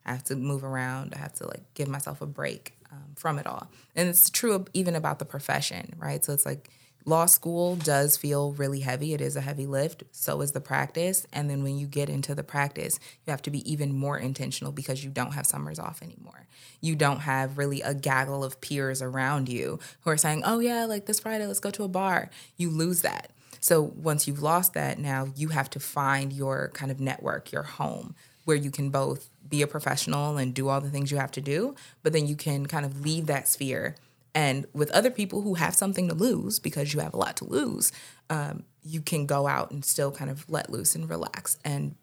I 0.05 0.11
have 0.11 0.23
to 0.25 0.35
move 0.35 0.63
around. 0.63 1.13
I 1.15 1.19
have 1.19 1.33
to 1.35 1.47
like 1.47 1.63
give 1.75 1.87
myself 1.87 2.21
a 2.21 2.25
break 2.25 2.73
um, 2.91 3.13
from 3.15 3.37
it 3.37 3.45
all. 3.45 3.69
And 3.95 4.09
it's 4.09 4.29
true 4.29 4.65
even 4.73 4.95
about 4.95 5.19
the 5.19 5.25
profession, 5.25 5.93
right? 5.97 6.23
So 6.25 6.33
it's 6.33 6.45
like 6.45 6.69
law 7.07 7.25
school 7.25 7.77
does 7.77 8.17
feel 8.17 8.51
really 8.51 8.81
heavy. 8.81 9.13
It 9.13 9.21
is 9.21 9.37
a 9.37 9.41
heavy 9.41 9.65
lift. 9.65 10.03
So 10.11 10.41
is 10.41 10.51
the 10.51 10.61
practice. 10.61 11.25
And 11.31 11.49
then 11.49 11.63
when 11.63 11.77
you 11.79 11.87
get 11.87 12.09
into 12.09 12.35
the 12.35 12.43
practice, 12.43 12.99
you 13.25 13.31
have 13.31 13.41
to 13.43 13.49
be 13.49 13.69
even 13.71 13.95
more 13.95 14.17
intentional 14.17 14.73
because 14.73 15.03
you 15.03 15.09
don't 15.09 15.33
have 15.33 15.47
summers 15.47 15.79
off 15.79 16.03
anymore. 16.03 16.45
You 16.81 16.95
don't 16.95 17.21
have 17.21 17.57
really 17.57 17.81
a 17.81 17.93
gaggle 17.93 18.43
of 18.43 18.59
peers 18.59 19.01
around 19.01 19.47
you 19.47 19.79
who 20.01 20.09
are 20.09 20.17
saying, 20.17 20.43
oh, 20.45 20.59
yeah, 20.59 20.85
like 20.85 21.05
this 21.05 21.21
Friday, 21.21 21.47
let's 21.47 21.61
go 21.61 21.71
to 21.71 21.83
a 21.83 21.87
bar. 21.87 22.29
You 22.57 22.69
lose 22.69 23.01
that. 23.03 23.31
So 23.61 23.81
once 23.81 24.27
you've 24.27 24.43
lost 24.43 24.73
that, 24.73 24.99
now 24.99 25.29
you 25.35 25.49
have 25.49 25.69
to 25.71 25.79
find 25.79 26.33
your 26.33 26.71
kind 26.73 26.91
of 26.91 26.99
network, 26.99 27.51
your 27.53 27.63
home, 27.63 28.15
where 28.43 28.57
you 28.57 28.69
can 28.69 28.89
both 28.89 29.29
be 29.47 29.61
a 29.61 29.67
professional 29.67 30.37
and 30.37 30.53
do 30.53 30.67
all 30.67 30.81
the 30.81 30.89
things 30.89 31.09
you 31.09 31.17
have 31.17 31.31
to 31.31 31.41
do, 31.41 31.73
but 32.03 32.11
then 32.11 32.27
you 32.27 32.35
can 32.35 32.65
kind 32.65 32.85
of 32.85 33.01
leave 33.01 33.27
that 33.27 33.47
sphere. 33.47 33.95
And 34.37 34.67
with 34.71 34.91
other 34.91 35.09
people 35.09 35.41
who 35.41 35.55
have 35.55 35.73
something 35.73 36.07
to 36.09 36.13
lose, 36.13 36.59
because 36.59 36.93
you 36.93 36.99
have 36.99 37.15
a 37.15 37.17
lot 37.17 37.37
to 37.37 37.45
lose, 37.45 37.91
um, 38.29 38.65
you 38.83 39.01
can 39.01 39.25
go 39.25 39.47
out 39.47 39.71
and 39.71 39.83
still 39.83 40.11
kind 40.11 40.29
of 40.29 40.47
let 40.47 40.69
loose 40.69 40.93
and 40.93 41.09
relax 41.09 41.57
and 41.65 41.95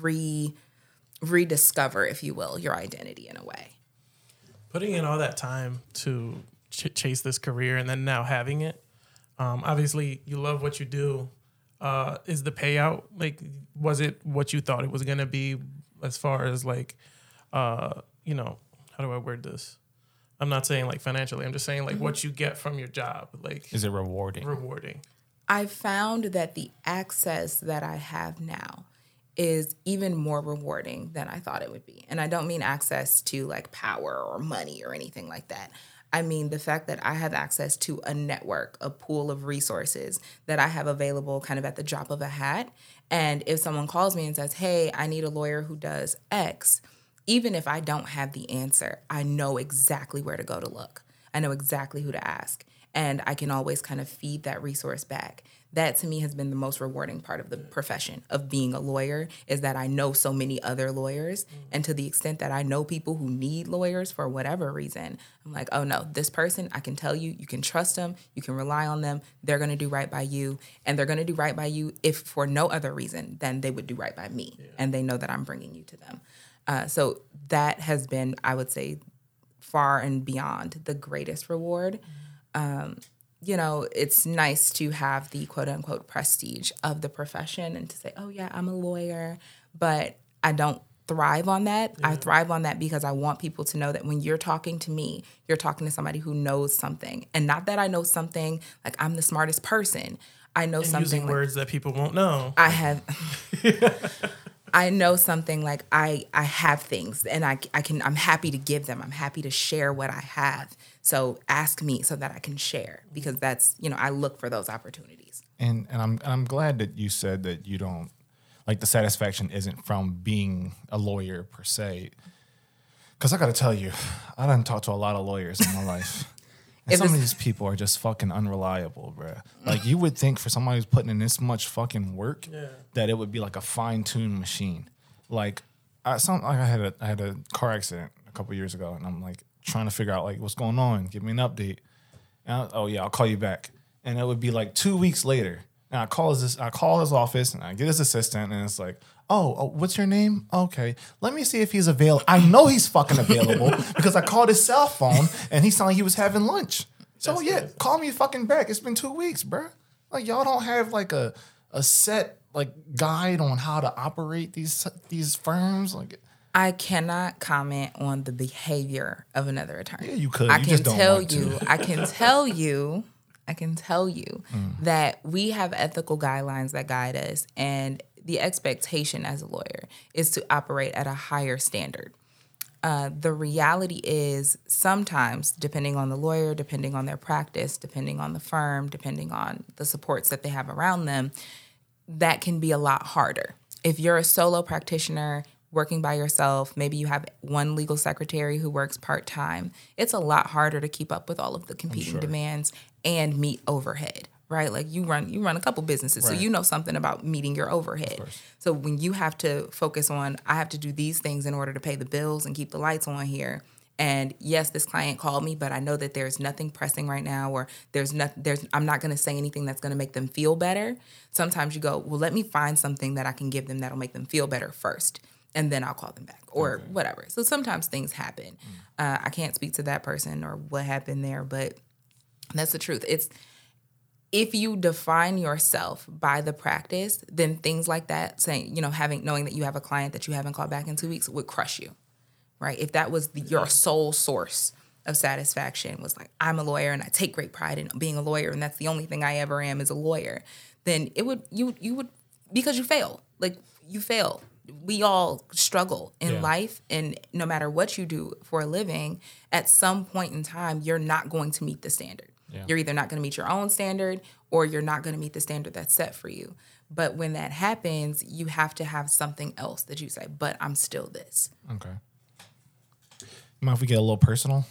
re 0.00 0.52
rediscover, 1.22 2.04
if 2.04 2.24
you 2.24 2.34
will, 2.34 2.58
your 2.58 2.74
identity 2.74 3.28
in 3.28 3.36
a 3.36 3.44
way. 3.44 3.68
Putting 4.70 4.94
in 4.94 5.04
all 5.04 5.18
that 5.18 5.36
time 5.36 5.80
to 5.94 6.42
ch- 6.70 6.92
chase 6.92 7.20
this 7.20 7.38
career 7.38 7.76
and 7.76 7.88
then 7.88 8.04
now 8.04 8.24
having 8.24 8.62
it. 8.62 8.82
Um, 9.38 9.62
obviously, 9.64 10.22
you 10.26 10.38
love 10.38 10.62
what 10.62 10.80
you 10.80 10.86
do. 10.86 11.28
Uh, 11.80 12.18
is 12.26 12.42
the 12.42 12.50
payout 12.50 13.04
like? 13.16 13.40
Was 13.76 14.00
it 14.00 14.20
what 14.26 14.52
you 14.52 14.60
thought 14.60 14.82
it 14.82 14.90
was 14.90 15.04
gonna 15.04 15.24
be? 15.24 15.56
As 16.02 16.16
far 16.16 16.46
as 16.46 16.64
like, 16.64 16.96
uh, 17.52 18.00
you 18.24 18.34
know, 18.34 18.58
how 18.90 19.04
do 19.04 19.12
I 19.12 19.18
word 19.18 19.44
this? 19.44 19.78
I'm 20.40 20.48
not 20.48 20.66
saying 20.66 20.86
like 20.86 21.00
financially. 21.00 21.46
I'm 21.46 21.52
just 21.52 21.64
saying 21.64 21.84
like 21.84 21.98
what 21.98 22.14
mm-hmm. 22.14 22.28
you 22.28 22.32
get 22.32 22.58
from 22.58 22.78
your 22.78 22.88
job, 22.88 23.28
like 23.42 23.72
Is 23.72 23.84
it 23.84 23.90
rewarding? 23.90 24.46
rewarding. 24.46 25.00
I 25.48 25.66
found 25.66 26.24
that 26.24 26.54
the 26.54 26.70
access 26.84 27.60
that 27.60 27.82
I 27.82 27.96
have 27.96 28.40
now 28.40 28.86
is 29.36 29.76
even 29.84 30.14
more 30.14 30.40
rewarding 30.40 31.10
than 31.12 31.28
I 31.28 31.38
thought 31.38 31.62
it 31.62 31.70
would 31.70 31.86
be. 31.86 32.04
And 32.08 32.20
I 32.20 32.26
don't 32.26 32.46
mean 32.46 32.62
access 32.62 33.20
to 33.22 33.46
like 33.46 33.70
power 33.70 34.18
or 34.18 34.38
money 34.38 34.82
or 34.84 34.94
anything 34.94 35.28
like 35.28 35.48
that. 35.48 35.70
I 36.12 36.22
mean 36.22 36.48
the 36.48 36.58
fact 36.58 36.86
that 36.86 37.04
I 37.04 37.14
have 37.14 37.34
access 37.34 37.76
to 37.78 38.00
a 38.04 38.14
network, 38.14 38.78
a 38.80 38.88
pool 38.90 39.30
of 39.30 39.44
resources 39.44 40.20
that 40.46 40.58
I 40.58 40.68
have 40.68 40.86
available 40.86 41.40
kind 41.40 41.58
of 41.58 41.64
at 41.64 41.76
the 41.76 41.82
drop 41.82 42.10
of 42.10 42.22
a 42.22 42.28
hat. 42.28 42.72
And 43.10 43.42
if 43.46 43.60
someone 43.60 43.86
calls 43.86 44.16
me 44.16 44.26
and 44.26 44.34
says, 44.34 44.54
hey, 44.54 44.90
I 44.94 45.06
need 45.06 45.24
a 45.24 45.30
lawyer 45.30 45.62
who 45.62 45.76
does 45.76 46.16
X, 46.30 46.80
even 47.26 47.54
if 47.54 47.66
I 47.66 47.80
don't 47.80 48.08
have 48.10 48.32
the 48.32 48.48
answer, 48.50 49.00
I 49.10 49.22
know 49.22 49.56
exactly 49.56 50.22
where 50.22 50.36
to 50.36 50.44
go 50.44 50.60
to 50.60 50.68
look. 50.68 51.02
I 51.34 51.40
know 51.40 51.50
exactly 51.50 52.02
who 52.02 52.12
to 52.12 52.26
ask. 52.26 52.64
and 52.96 53.22
I 53.26 53.34
can 53.34 53.50
always 53.50 53.82
kind 53.82 54.00
of 54.00 54.08
feed 54.08 54.44
that 54.44 54.62
resource 54.62 55.04
back. 55.04 55.44
That 55.74 55.96
to 55.98 56.06
me 56.06 56.20
has 56.20 56.34
been 56.34 56.48
the 56.48 56.56
most 56.56 56.80
rewarding 56.80 57.20
part 57.20 57.40
of 57.40 57.50
the 57.50 57.58
profession 57.58 58.22
of 58.30 58.48
being 58.48 58.72
a 58.72 58.80
lawyer 58.80 59.28
is 59.46 59.60
that 59.60 59.76
I 59.76 59.86
know 59.86 60.14
so 60.14 60.32
many 60.32 60.62
other 60.62 60.90
lawyers. 60.90 61.44
Mm-hmm. 61.44 61.60
And 61.72 61.84
to 61.84 61.92
the 61.92 62.06
extent 62.06 62.38
that 62.38 62.50
I 62.50 62.62
know 62.62 62.82
people 62.84 63.16
who 63.16 63.28
need 63.28 63.68
lawyers 63.68 64.10
for 64.10 64.26
whatever 64.26 64.72
reason, 64.72 65.18
I'm 65.44 65.52
like, 65.52 65.68
oh 65.72 65.84
no, 65.84 66.06
this 66.10 66.30
person, 66.30 66.70
I 66.72 66.80
can 66.80 66.96
tell 66.96 67.14
you, 67.14 67.36
you 67.38 67.46
can 67.46 67.60
trust 67.60 67.96
them, 67.96 68.16
you 68.34 68.40
can 68.40 68.54
rely 68.54 68.86
on 68.86 69.02
them, 69.02 69.20
they're 69.44 69.58
gonna 69.58 69.76
do 69.76 69.90
right 69.90 70.10
by 70.10 70.22
you. 70.22 70.58
And 70.86 70.98
they're 70.98 71.04
gonna 71.04 71.24
do 71.24 71.34
right 71.34 71.54
by 71.54 71.66
you 71.66 71.92
if 72.02 72.20
for 72.20 72.46
no 72.46 72.68
other 72.68 72.94
reason 72.94 73.36
than 73.40 73.60
they 73.60 73.70
would 73.70 73.86
do 73.86 73.94
right 73.96 74.16
by 74.16 74.28
me. 74.30 74.56
And 74.78 74.94
they 74.94 75.02
know 75.02 75.18
that 75.18 75.28
I'm 75.28 75.44
bringing 75.44 75.74
you 75.74 75.82
to 75.82 75.98
them. 75.98 76.22
Uh, 76.66 76.86
so 76.86 77.22
that 77.48 77.80
has 77.80 78.06
been, 78.06 78.34
I 78.42 78.54
would 78.54 78.70
say, 78.70 78.98
far 79.60 80.00
and 80.00 80.24
beyond 80.24 80.82
the 80.84 80.94
greatest 80.94 81.48
reward. 81.48 81.98
Um, 82.54 82.98
you 83.42 83.56
know, 83.56 83.86
it's 83.94 84.24
nice 84.26 84.70
to 84.70 84.90
have 84.90 85.30
the 85.30 85.46
quote 85.46 85.68
unquote 85.68 86.06
prestige 86.06 86.72
of 86.82 87.00
the 87.02 87.08
profession 87.08 87.76
and 87.76 87.88
to 87.90 87.96
say, 87.96 88.12
oh, 88.16 88.28
yeah, 88.28 88.48
I'm 88.52 88.68
a 88.68 88.74
lawyer, 88.74 89.38
but 89.78 90.18
I 90.42 90.52
don't 90.52 90.80
thrive 91.06 91.48
on 91.48 91.64
that. 91.64 91.94
I 92.02 92.16
thrive 92.16 92.50
on 92.50 92.62
that 92.62 92.78
because 92.78 93.04
I 93.04 93.12
want 93.12 93.38
people 93.38 93.64
to 93.66 93.78
know 93.78 93.92
that 93.92 94.04
when 94.04 94.20
you're 94.20 94.38
talking 94.38 94.78
to 94.80 94.90
me, 94.90 95.22
you're 95.46 95.56
talking 95.56 95.86
to 95.86 95.90
somebody 95.90 96.18
who 96.18 96.34
knows 96.34 96.76
something. 96.76 97.26
And 97.32 97.46
not 97.46 97.66
that 97.66 97.78
I 97.78 97.86
know 97.86 98.02
something 98.02 98.60
like 98.84 98.96
I'm 98.98 99.14
the 99.14 99.22
smartest 99.22 99.62
person. 99.62 100.18
I 100.56 100.66
know 100.66 100.78
And 100.78 100.86
something 100.86 101.02
using 101.02 101.22
like 101.22 101.30
words 101.30 101.54
that 101.54 101.68
people 101.68 101.92
won't 101.92 102.14
know. 102.14 102.54
I 102.56 102.70
have 102.70 103.02
I 104.74 104.90
know 104.90 105.16
something 105.16 105.62
like 105.62 105.84
I 105.92 106.26
I 106.34 106.42
have 106.42 106.82
things 106.82 107.24
and 107.24 107.44
I 107.44 107.58
I 107.72 107.82
can 107.82 108.02
I'm 108.02 108.16
happy 108.16 108.50
to 108.50 108.58
give 108.58 108.86
them. 108.86 109.00
I'm 109.02 109.12
happy 109.12 109.42
to 109.42 109.50
share 109.50 109.92
what 109.92 110.10
I 110.10 110.20
have. 110.20 110.76
So 111.02 111.38
ask 111.48 111.82
me 111.82 112.02
so 112.02 112.16
that 112.16 112.32
I 112.32 112.38
can 112.38 112.56
share 112.56 113.04
because 113.12 113.36
that's, 113.36 113.76
you 113.78 113.88
know, 113.88 113.96
I 113.98 114.10
look 114.10 114.38
for 114.38 114.50
those 114.50 114.68
opportunities. 114.68 115.42
And 115.58 115.86
and 115.90 116.02
I'm 116.02 116.12
and 116.22 116.32
I'm 116.32 116.44
glad 116.44 116.78
that 116.78 116.98
you 116.98 117.08
said 117.08 117.42
that 117.44 117.66
you 117.66 117.78
don't 117.78 118.10
like 118.66 118.80
the 118.80 118.86
satisfaction 118.86 119.50
isn't 119.50 119.86
from 119.86 120.18
being 120.22 120.74
a 120.90 120.98
lawyer 120.98 121.44
per 121.44 121.62
se. 121.62 122.10
Cause 123.18 123.32
I 123.32 123.38
gotta 123.38 123.52
tell 123.52 123.72
you, 123.72 123.92
I 124.36 124.46
done 124.46 124.62
talked 124.62 124.84
to 124.86 124.90
a 124.90 124.92
lot 124.92 125.16
of 125.16 125.24
lawyers 125.24 125.60
in 125.60 125.74
my 125.74 125.84
life. 125.96 126.24
And 126.86 126.92
If 126.92 126.98
some 127.00 127.12
of 127.14 127.20
these 127.20 127.34
people 127.34 127.66
are 127.66 127.74
just 127.74 127.98
fucking 127.98 128.30
unreliable, 128.30 129.12
bruh. 129.18 129.40
Like 129.64 129.84
you 129.84 129.98
would 129.98 130.16
think 130.16 130.38
for 130.38 130.48
somebody 130.48 130.76
who's 130.78 130.86
putting 130.86 131.10
in 131.10 131.18
this 131.18 131.40
much 131.40 131.66
fucking 131.66 132.14
work 132.14 132.46
Yeah. 132.50 132.68
that 132.94 133.10
it 133.10 133.14
would 133.18 133.32
be 133.32 133.40
like 133.40 133.56
a 133.56 133.60
fine 133.60 134.04
tuned 134.04 134.38
machine. 134.38 134.88
Like 135.28 135.62
I 136.04 136.18
some 136.18 136.42
like 136.42 136.58
I 136.58 136.64
had 136.64 136.80
a 136.80 136.94
I 137.00 137.06
had 137.06 137.20
a 137.20 137.36
car 137.52 137.72
accident 137.72 138.12
a 138.28 138.30
couple 138.32 138.54
years 138.54 138.74
ago 138.74 138.94
and 138.94 139.04
I'm 139.04 139.20
like 139.20 139.38
trying 139.64 139.86
to 139.86 139.90
figure 139.90 140.12
out 140.12 140.22
like 140.24 140.38
what's 140.38 140.54
going 140.54 140.78
on. 140.78 141.06
Give 141.06 141.24
me 141.24 141.32
an 141.32 141.38
update. 141.38 141.78
And 142.46 142.62
I- 142.62 142.68
oh 142.72 142.86
yeah, 142.86 143.02
I'll 143.02 143.10
call 143.10 143.26
you 143.26 143.36
back. 143.36 143.70
And 144.04 144.16
it 144.18 144.24
would 144.24 144.38
be 144.38 144.52
like 144.52 144.74
two 144.74 144.96
weeks 144.96 145.24
later. 145.24 145.62
And 145.90 146.00
I 146.00 146.06
call 146.06 146.30
his 146.34 146.56
I 146.58 146.70
call 146.70 147.00
his 147.00 147.12
office 147.12 147.52
and 147.52 147.64
I 147.64 147.74
get 147.74 147.88
his 147.88 147.98
assistant 147.98 148.52
and 148.52 148.64
it's 148.64 148.78
like, 148.78 149.00
oh, 149.28 149.54
oh, 149.58 149.64
what's 149.74 149.96
your 149.96 150.06
name? 150.06 150.46
Okay, 150.52 150.94
let 151.20 151.34
me 151.34 151.44
see 151.44 151.60
if 151.60 151.72
he's 151.72 151.86
available. 151.88 152.24
I 152.28 152.38
know 152.38 152.66
he's 152.66 152.86
fucking 152.86 153.18
available 153.18 153.70
because 153.96 154.16
I 154.16 154.20
called 154.20 154.48
his 154.48 154.64
cell 154.64 154.86
phone 154.86 155.26
and 155.50 155.64
he 155.64 155.70
sounded 155.70 155.90
like 155.90 155.96
he 155.96 156.02
was 156.02 156.14
having 156.14 156.42
lunch. 156.42 156.84
So 157.18 157.32
That's 157.34 157.44
yeah, 157.44 157.58
crazy. 157.60 157.74
call 157.78 157.98
me 157.98 158.10
fucking 158.10 158.46
back. 158.46 158.70
It's 158.70 158.80
been 158.80 158.94
two 158.94 159.12
weeks, 159.12 159.42
bro. 159.42 159.68
Like 160.10 160.26
y'all 160.26 160.44
don't 160.44 160.62
have 160.64 160.92
like 160.92 161.12
a 161.12 161.34
a 161.72 161.82
set 161.82 162.38
like 162.54 162.70
guide 162.94 163.40
on 163.40 163.58
how 163.58 163.80
to 163.80 163.94
operate 163.96 164.52
these 164.52 164.86
these 165.08 165.34
firms. 165.34 165.94
Like 165.94 166.20
I 166.54 166.72
cannot 166.72 167.38
comment 167.40 167.90
on 167.96 168.24
the 168.24 168.32
behavior 168.32 169.26
of 169.34 169.46
another 169.48 169.76
attorney. 169.78 170.08
Yeah, 170.08 170.14
you 170.14 170.30
could. 170.30 170.50
I 170.50 170.58
You 170.58 170.64
can 170.64 170.70
just 170.70 170.84
don't 170.84 170.96
tell 170.96 171.14
want 171.16 171.30
to. 171.30 171.36
you. 171.38 171.58
I 171.66 171.76
can 171.78 172.06
tell 172.06 172.46
you. 172.46 173.04
I 173.48 173.54
can 173.54 173.74
tell 173.76 174.08
you 174.08 174.42
Mm. 174.54 174.80
that 174.80 175.20
we 175.24 175.50
have 175.50 175.72
ethical 175.72 176.18
guidelines 176.18 176.72
that 176.72 176.86
guide 176.88 177.14
us, 177.16 177.46
and 177.56 178.02
the 178.26 178.40
expectation 178.40 179.24
as 179.24 179.40
a 179.40 179.46
lawyer 179.46 179.88
is 180.12 180.30
to 180.30 180.44
operate 180.50 180.92
at 180.92 181.06
a 181.06 181.14
higher 181.14 181.56
standard. 181.56 182.12
Uh, 182.82 183.10
the 183.18 183.32
reality 183.32 184.00
is 184.04 184.58
sometimes, 184.66 185.50
depending 185.52 185.96
on 185.96 186.08
the 186.08 186.16
lawyer, 186.16 186.54
depending 186.54 186.94
on 186.94 187.06
their 187.06 187.16
practice, 187.16 187.76
depending 187.76 188.20
on 188.20 188.32
the 188.32 188.40
firm, 188.40 188.88
depending 188.88 189.32
on 189.32 189.64
the 189.76 189.84
supports 189.84 190.28
that 190.28 190.42
they 190.42 190.50
have 190.50 190.68
around 190.68 191.06
them, 191.06 191.32
that 192.06 192.40
can 192.40 192.60
be 192.60 192.70
a 192.70 192.78
lot 192.78 193.02
harder. 193.02 193.54
If 193.82 193.98
you're 193.98 194.18
a 194.18 194.24
solo 194.24 194.62
practitioner 194.62 195.44
working 195.72 196.00
by 196.00 196.14
yourself, 196.14 196.76
maybe 196.76 196.96
you 196.96 197.06
have 197.06 197.26
one 197.40 197.74
legal 197.74 197.96
secretary 197.96 198.58
who 198.58 198.70
works 198.70 198.96
part 198.96 199.26
time, 199.26 199.72
it's 199.96 200.12
a 200.12 200.18
lot 200.18 200.48
harder 200.48 200.80
to 200.80 200.88
keep 200.88 201.10
up 201.10 201.28
with 201.28 201.40
all 201.40 201.54
of 201.54 201.66
the 201.66 201.74
competing 201.74 202.20
demands 202.20 202.72
and 203.04 203.36
meet 203.38 203.60
overhead. 203.66 204.28
Right, 204.48 204.72
like 204.72 204.86
you 204.88 205.02
run, 205.02 205.28
you 205.28 205.40
run 205.42 205.56
a 205.56 205.60
couple 205.60 205.82
businesses, 205.82 206.24
so 206.24 206.30
you 206.40 206.48
know 206.50 206.62
something 206.62 206.94
about 206.94 207.24
meeting 207.24 207.56
your 207.56 207.68
overhead. 207.68 208.20
So 208.60 208.72
when 208.72 208.96
you 208.98 209.10
have 209.12 209.36
to 209.38 209.66
focus 209.72 210.08
on, 210.08 210.36
I 210.46 210.54
have 210.54 210.68
to 210.68 210.78
do 210.78 210.92
these 210.92 211.18
things 211.18 211.46
in 211.46 211.54
order 211.54 211.72
to 211.72 211.80
pay 211.80 211.96
the 211.96 212.04
bills 212.04 212.46
and 212.46 212.54
keep 212.54 212.70
the 212.70 212.78
lights 212.78 213.08
on 213.08 213.26
here. 213.26 213.62
And 213.98 214.34
yes, 214.38 214.70
this 214.70 214.84
client 214.84 215.18
called 215.18 215.42
me, 215.42 215.56
but 215.56 215.72
I 215.72 215.80
know 215.80 215.96
that 215.96 216.14
there's 216.14 216.38
nothing 216.38 216.70
pressing 216.70 217.08
right 217.08 217.24
now, 217.24 217.50
or 217.50 217.66
there's 217.90 218.12
nothing. 218.12 218.42
there's, 218.44 218.64
I'm 218.72 218.86
not 218.86 219.00
going 219.00 219.10
to 219.10 219.16
say 219.16 219.36
anything 219.36 219.64
that's 219.64 219.80
going 219.80 219.90
to 219.90 219.96
make 219.96 220.12
them 220.12 220.28
feel 220.28 220.54
better. 220.54 220.96
Sometimes 221.32 221.74
you 221.74 221.80
go, 221.80 221.98
well, 221.98 222.20
let 222.20 222.32
me 222.32 222.42
find 222.44 222.78
something 222.78 223.14
that 223.14 223.26
I 223.26 223.32
can 223.32 223.50
give 223.50 223.66
them 223.66 223.80
that'll 223.80 223.98
make 223.98 224.12
them 224.12 224.26
feel 224.26 224.46
better 224.46 224.70
first, 224.70 225.18
and 225.56 225.72
then 225.72 225.82
I'll 225.82 225.94
call 225.94 226.12
them 226.12 226.26
back, 226.26 226.42
or 226.52 226.82
whatever. 226.92 227.24
So 227.28 227.42
sometimes 227.42 227.88
things 227.88 228.12
happen. 228.12 228.58
Uh, 228.98 229.18
I 229.24 229.30
can't 229.30 229.54
speak 229.56 229.72
to 229.74 229.82
that 229.84 230.02
person 230.04 230.44
or 230.44 230.56
what 230.56 230.84
happened 230.84 231.24
there, 231.24 231.42
but 231.42 231.74
that's 232.54 232.72
the 232.72 232.78
truth. 232.78 233.04
It's 233.08 233.28
if 234.32 234.54
you 234.54 234.76
define 234.76 235.38
yourself 235.38 236.04
by 236.08 236.40
the 236.40 236.52
practice, 236.52 237.24
then 237.30 237.56
things 237.56 237.86
like 237.88 238.08
that, 238.08 238.40
saying, 238.40 238.74
you 238.74 238.82
know, 238.82 238.90
having 238.90 239.24
knowing 239.24 239.44
that 239.44 239.54
you 239.54 239.64
have 239.64 239.76
a 239.76 239.80
client 239.80 240.12
that 240.12 240.26
you 240.26 240.34
haven't 240.34 240.52
called 240.52 240.70
back 240.70 240.88
in 240.88 240.96
two 240.96 241.08
weeks 241.08 241.28
would 241.28 241.46
crush 241.46 241.78
you. 241.78 241.94
Right. 242.58 242.78
If 242.78 242.92
that 242.92 243.10
was 243.10 243.28
the, 243.28 243.42
your 243.42 243.66
sole 243.66 244.12
source 244.12 244.72
of 245.04 245.16
satisfaction 245.16 246.02
was 246.02 246.16
like, 246.16 246.30
I'm 246.40 246.58
a 246.58 246.62
lawyer 246.64 246.90
and 246.92 247.02
I 247.02 247.08
take 247.12 247.34
great 247.34 247.52
pride 247.52 247.78
in 247.78 247.88
being 247.98 248.16
a 248.16 248.22
lawyer 248.22 248.50
and 248.50 248.62
that's 248.62 248.78
the 248.78 248.88
only 248.88 249.04
thing 249.06 249.22
I 249.22 249.36
ever 249.36 249.62
am 249.62 249.80
is 249.80 249.90
a 249.90 249.94
lawyer, 249.94 250.42
then 250.84 251.10
it 251.14 251.24
would 251.26 251.42
you 251.50 251.74
you 251.80 251.94
would 251.94 252.08
because 252.52 252.78
you 252.78 252.84
fail. 252.84 253.22
Like 253.38 253.56
you 253.88 254.00
fail. 254.00 254.42
We 254.82 255.02
all 255.02 255.44
struggle 255.52 256.12
in 256.18 256.34
Yeah. 256.34 256.40
life 256.40 256.80
and 256.90 257.18
no 257.32 257.46
matter 257.46 257.70
what 257.70 257.98
you 257.98 258.06
do 258.06 258.32
for 258.42 258.62
a 258.62 258.66
living, 258.66 259.20
at 259.52 259.68
some 259.68 260.04
point 260.06 260.32
in 260.32 260.42
time 260.42 260.80
you're 260.82 260.98
not 260.98 261.28
going 261.28 261.50
to 261.52 261.64
meet 261.64 261.82
the 261.82 261.90
standard. 261.90 262.32
Yeah. 262.50 262.64
You're 262.68 262.78
either 262.78 262.92
not 262.92 263.08
going 263.08 263.18
to 263.18 263.22
meet 263.22 263.36
your 263.36 263.48
own 263.50 263.70
standard 263.70 264.20
or 264.50 264.64
you're 264.64 264.82
not 264.82 265.02
going 265.02 265.14
to 265.14 265.20
meet 265.20 265.32
the 265.32 265.40
standard 265.40 265.74
that's 265.74 265.92
set 265.94 266.14
for 266.14 266.28
you. 266.28 266.54
But 266.90 267.16
when 267.16 267.32
that 267.32 267.50
happens, 267.50 268.22
you 268.24 268.46
have 268.46 268.74
to 268.76 268.84
have 268.84 269.10
something 269.10 269.52
else 269.56 269.82
that 269.82 270.00
you 270.00 270.08
say, 270.08 270.26
but 270.28 270.56
I'm 270.60 270.74
still 270.76 271.08
this. 271.08 271.50
okay. 271.72 271.90
Mind 273.60 273.76
if 273.76 273.80
we 273.80 273.86
get 273.86 273.98
a 273.98 274.00
little 274.00 274.16
personal? 274.18 274.64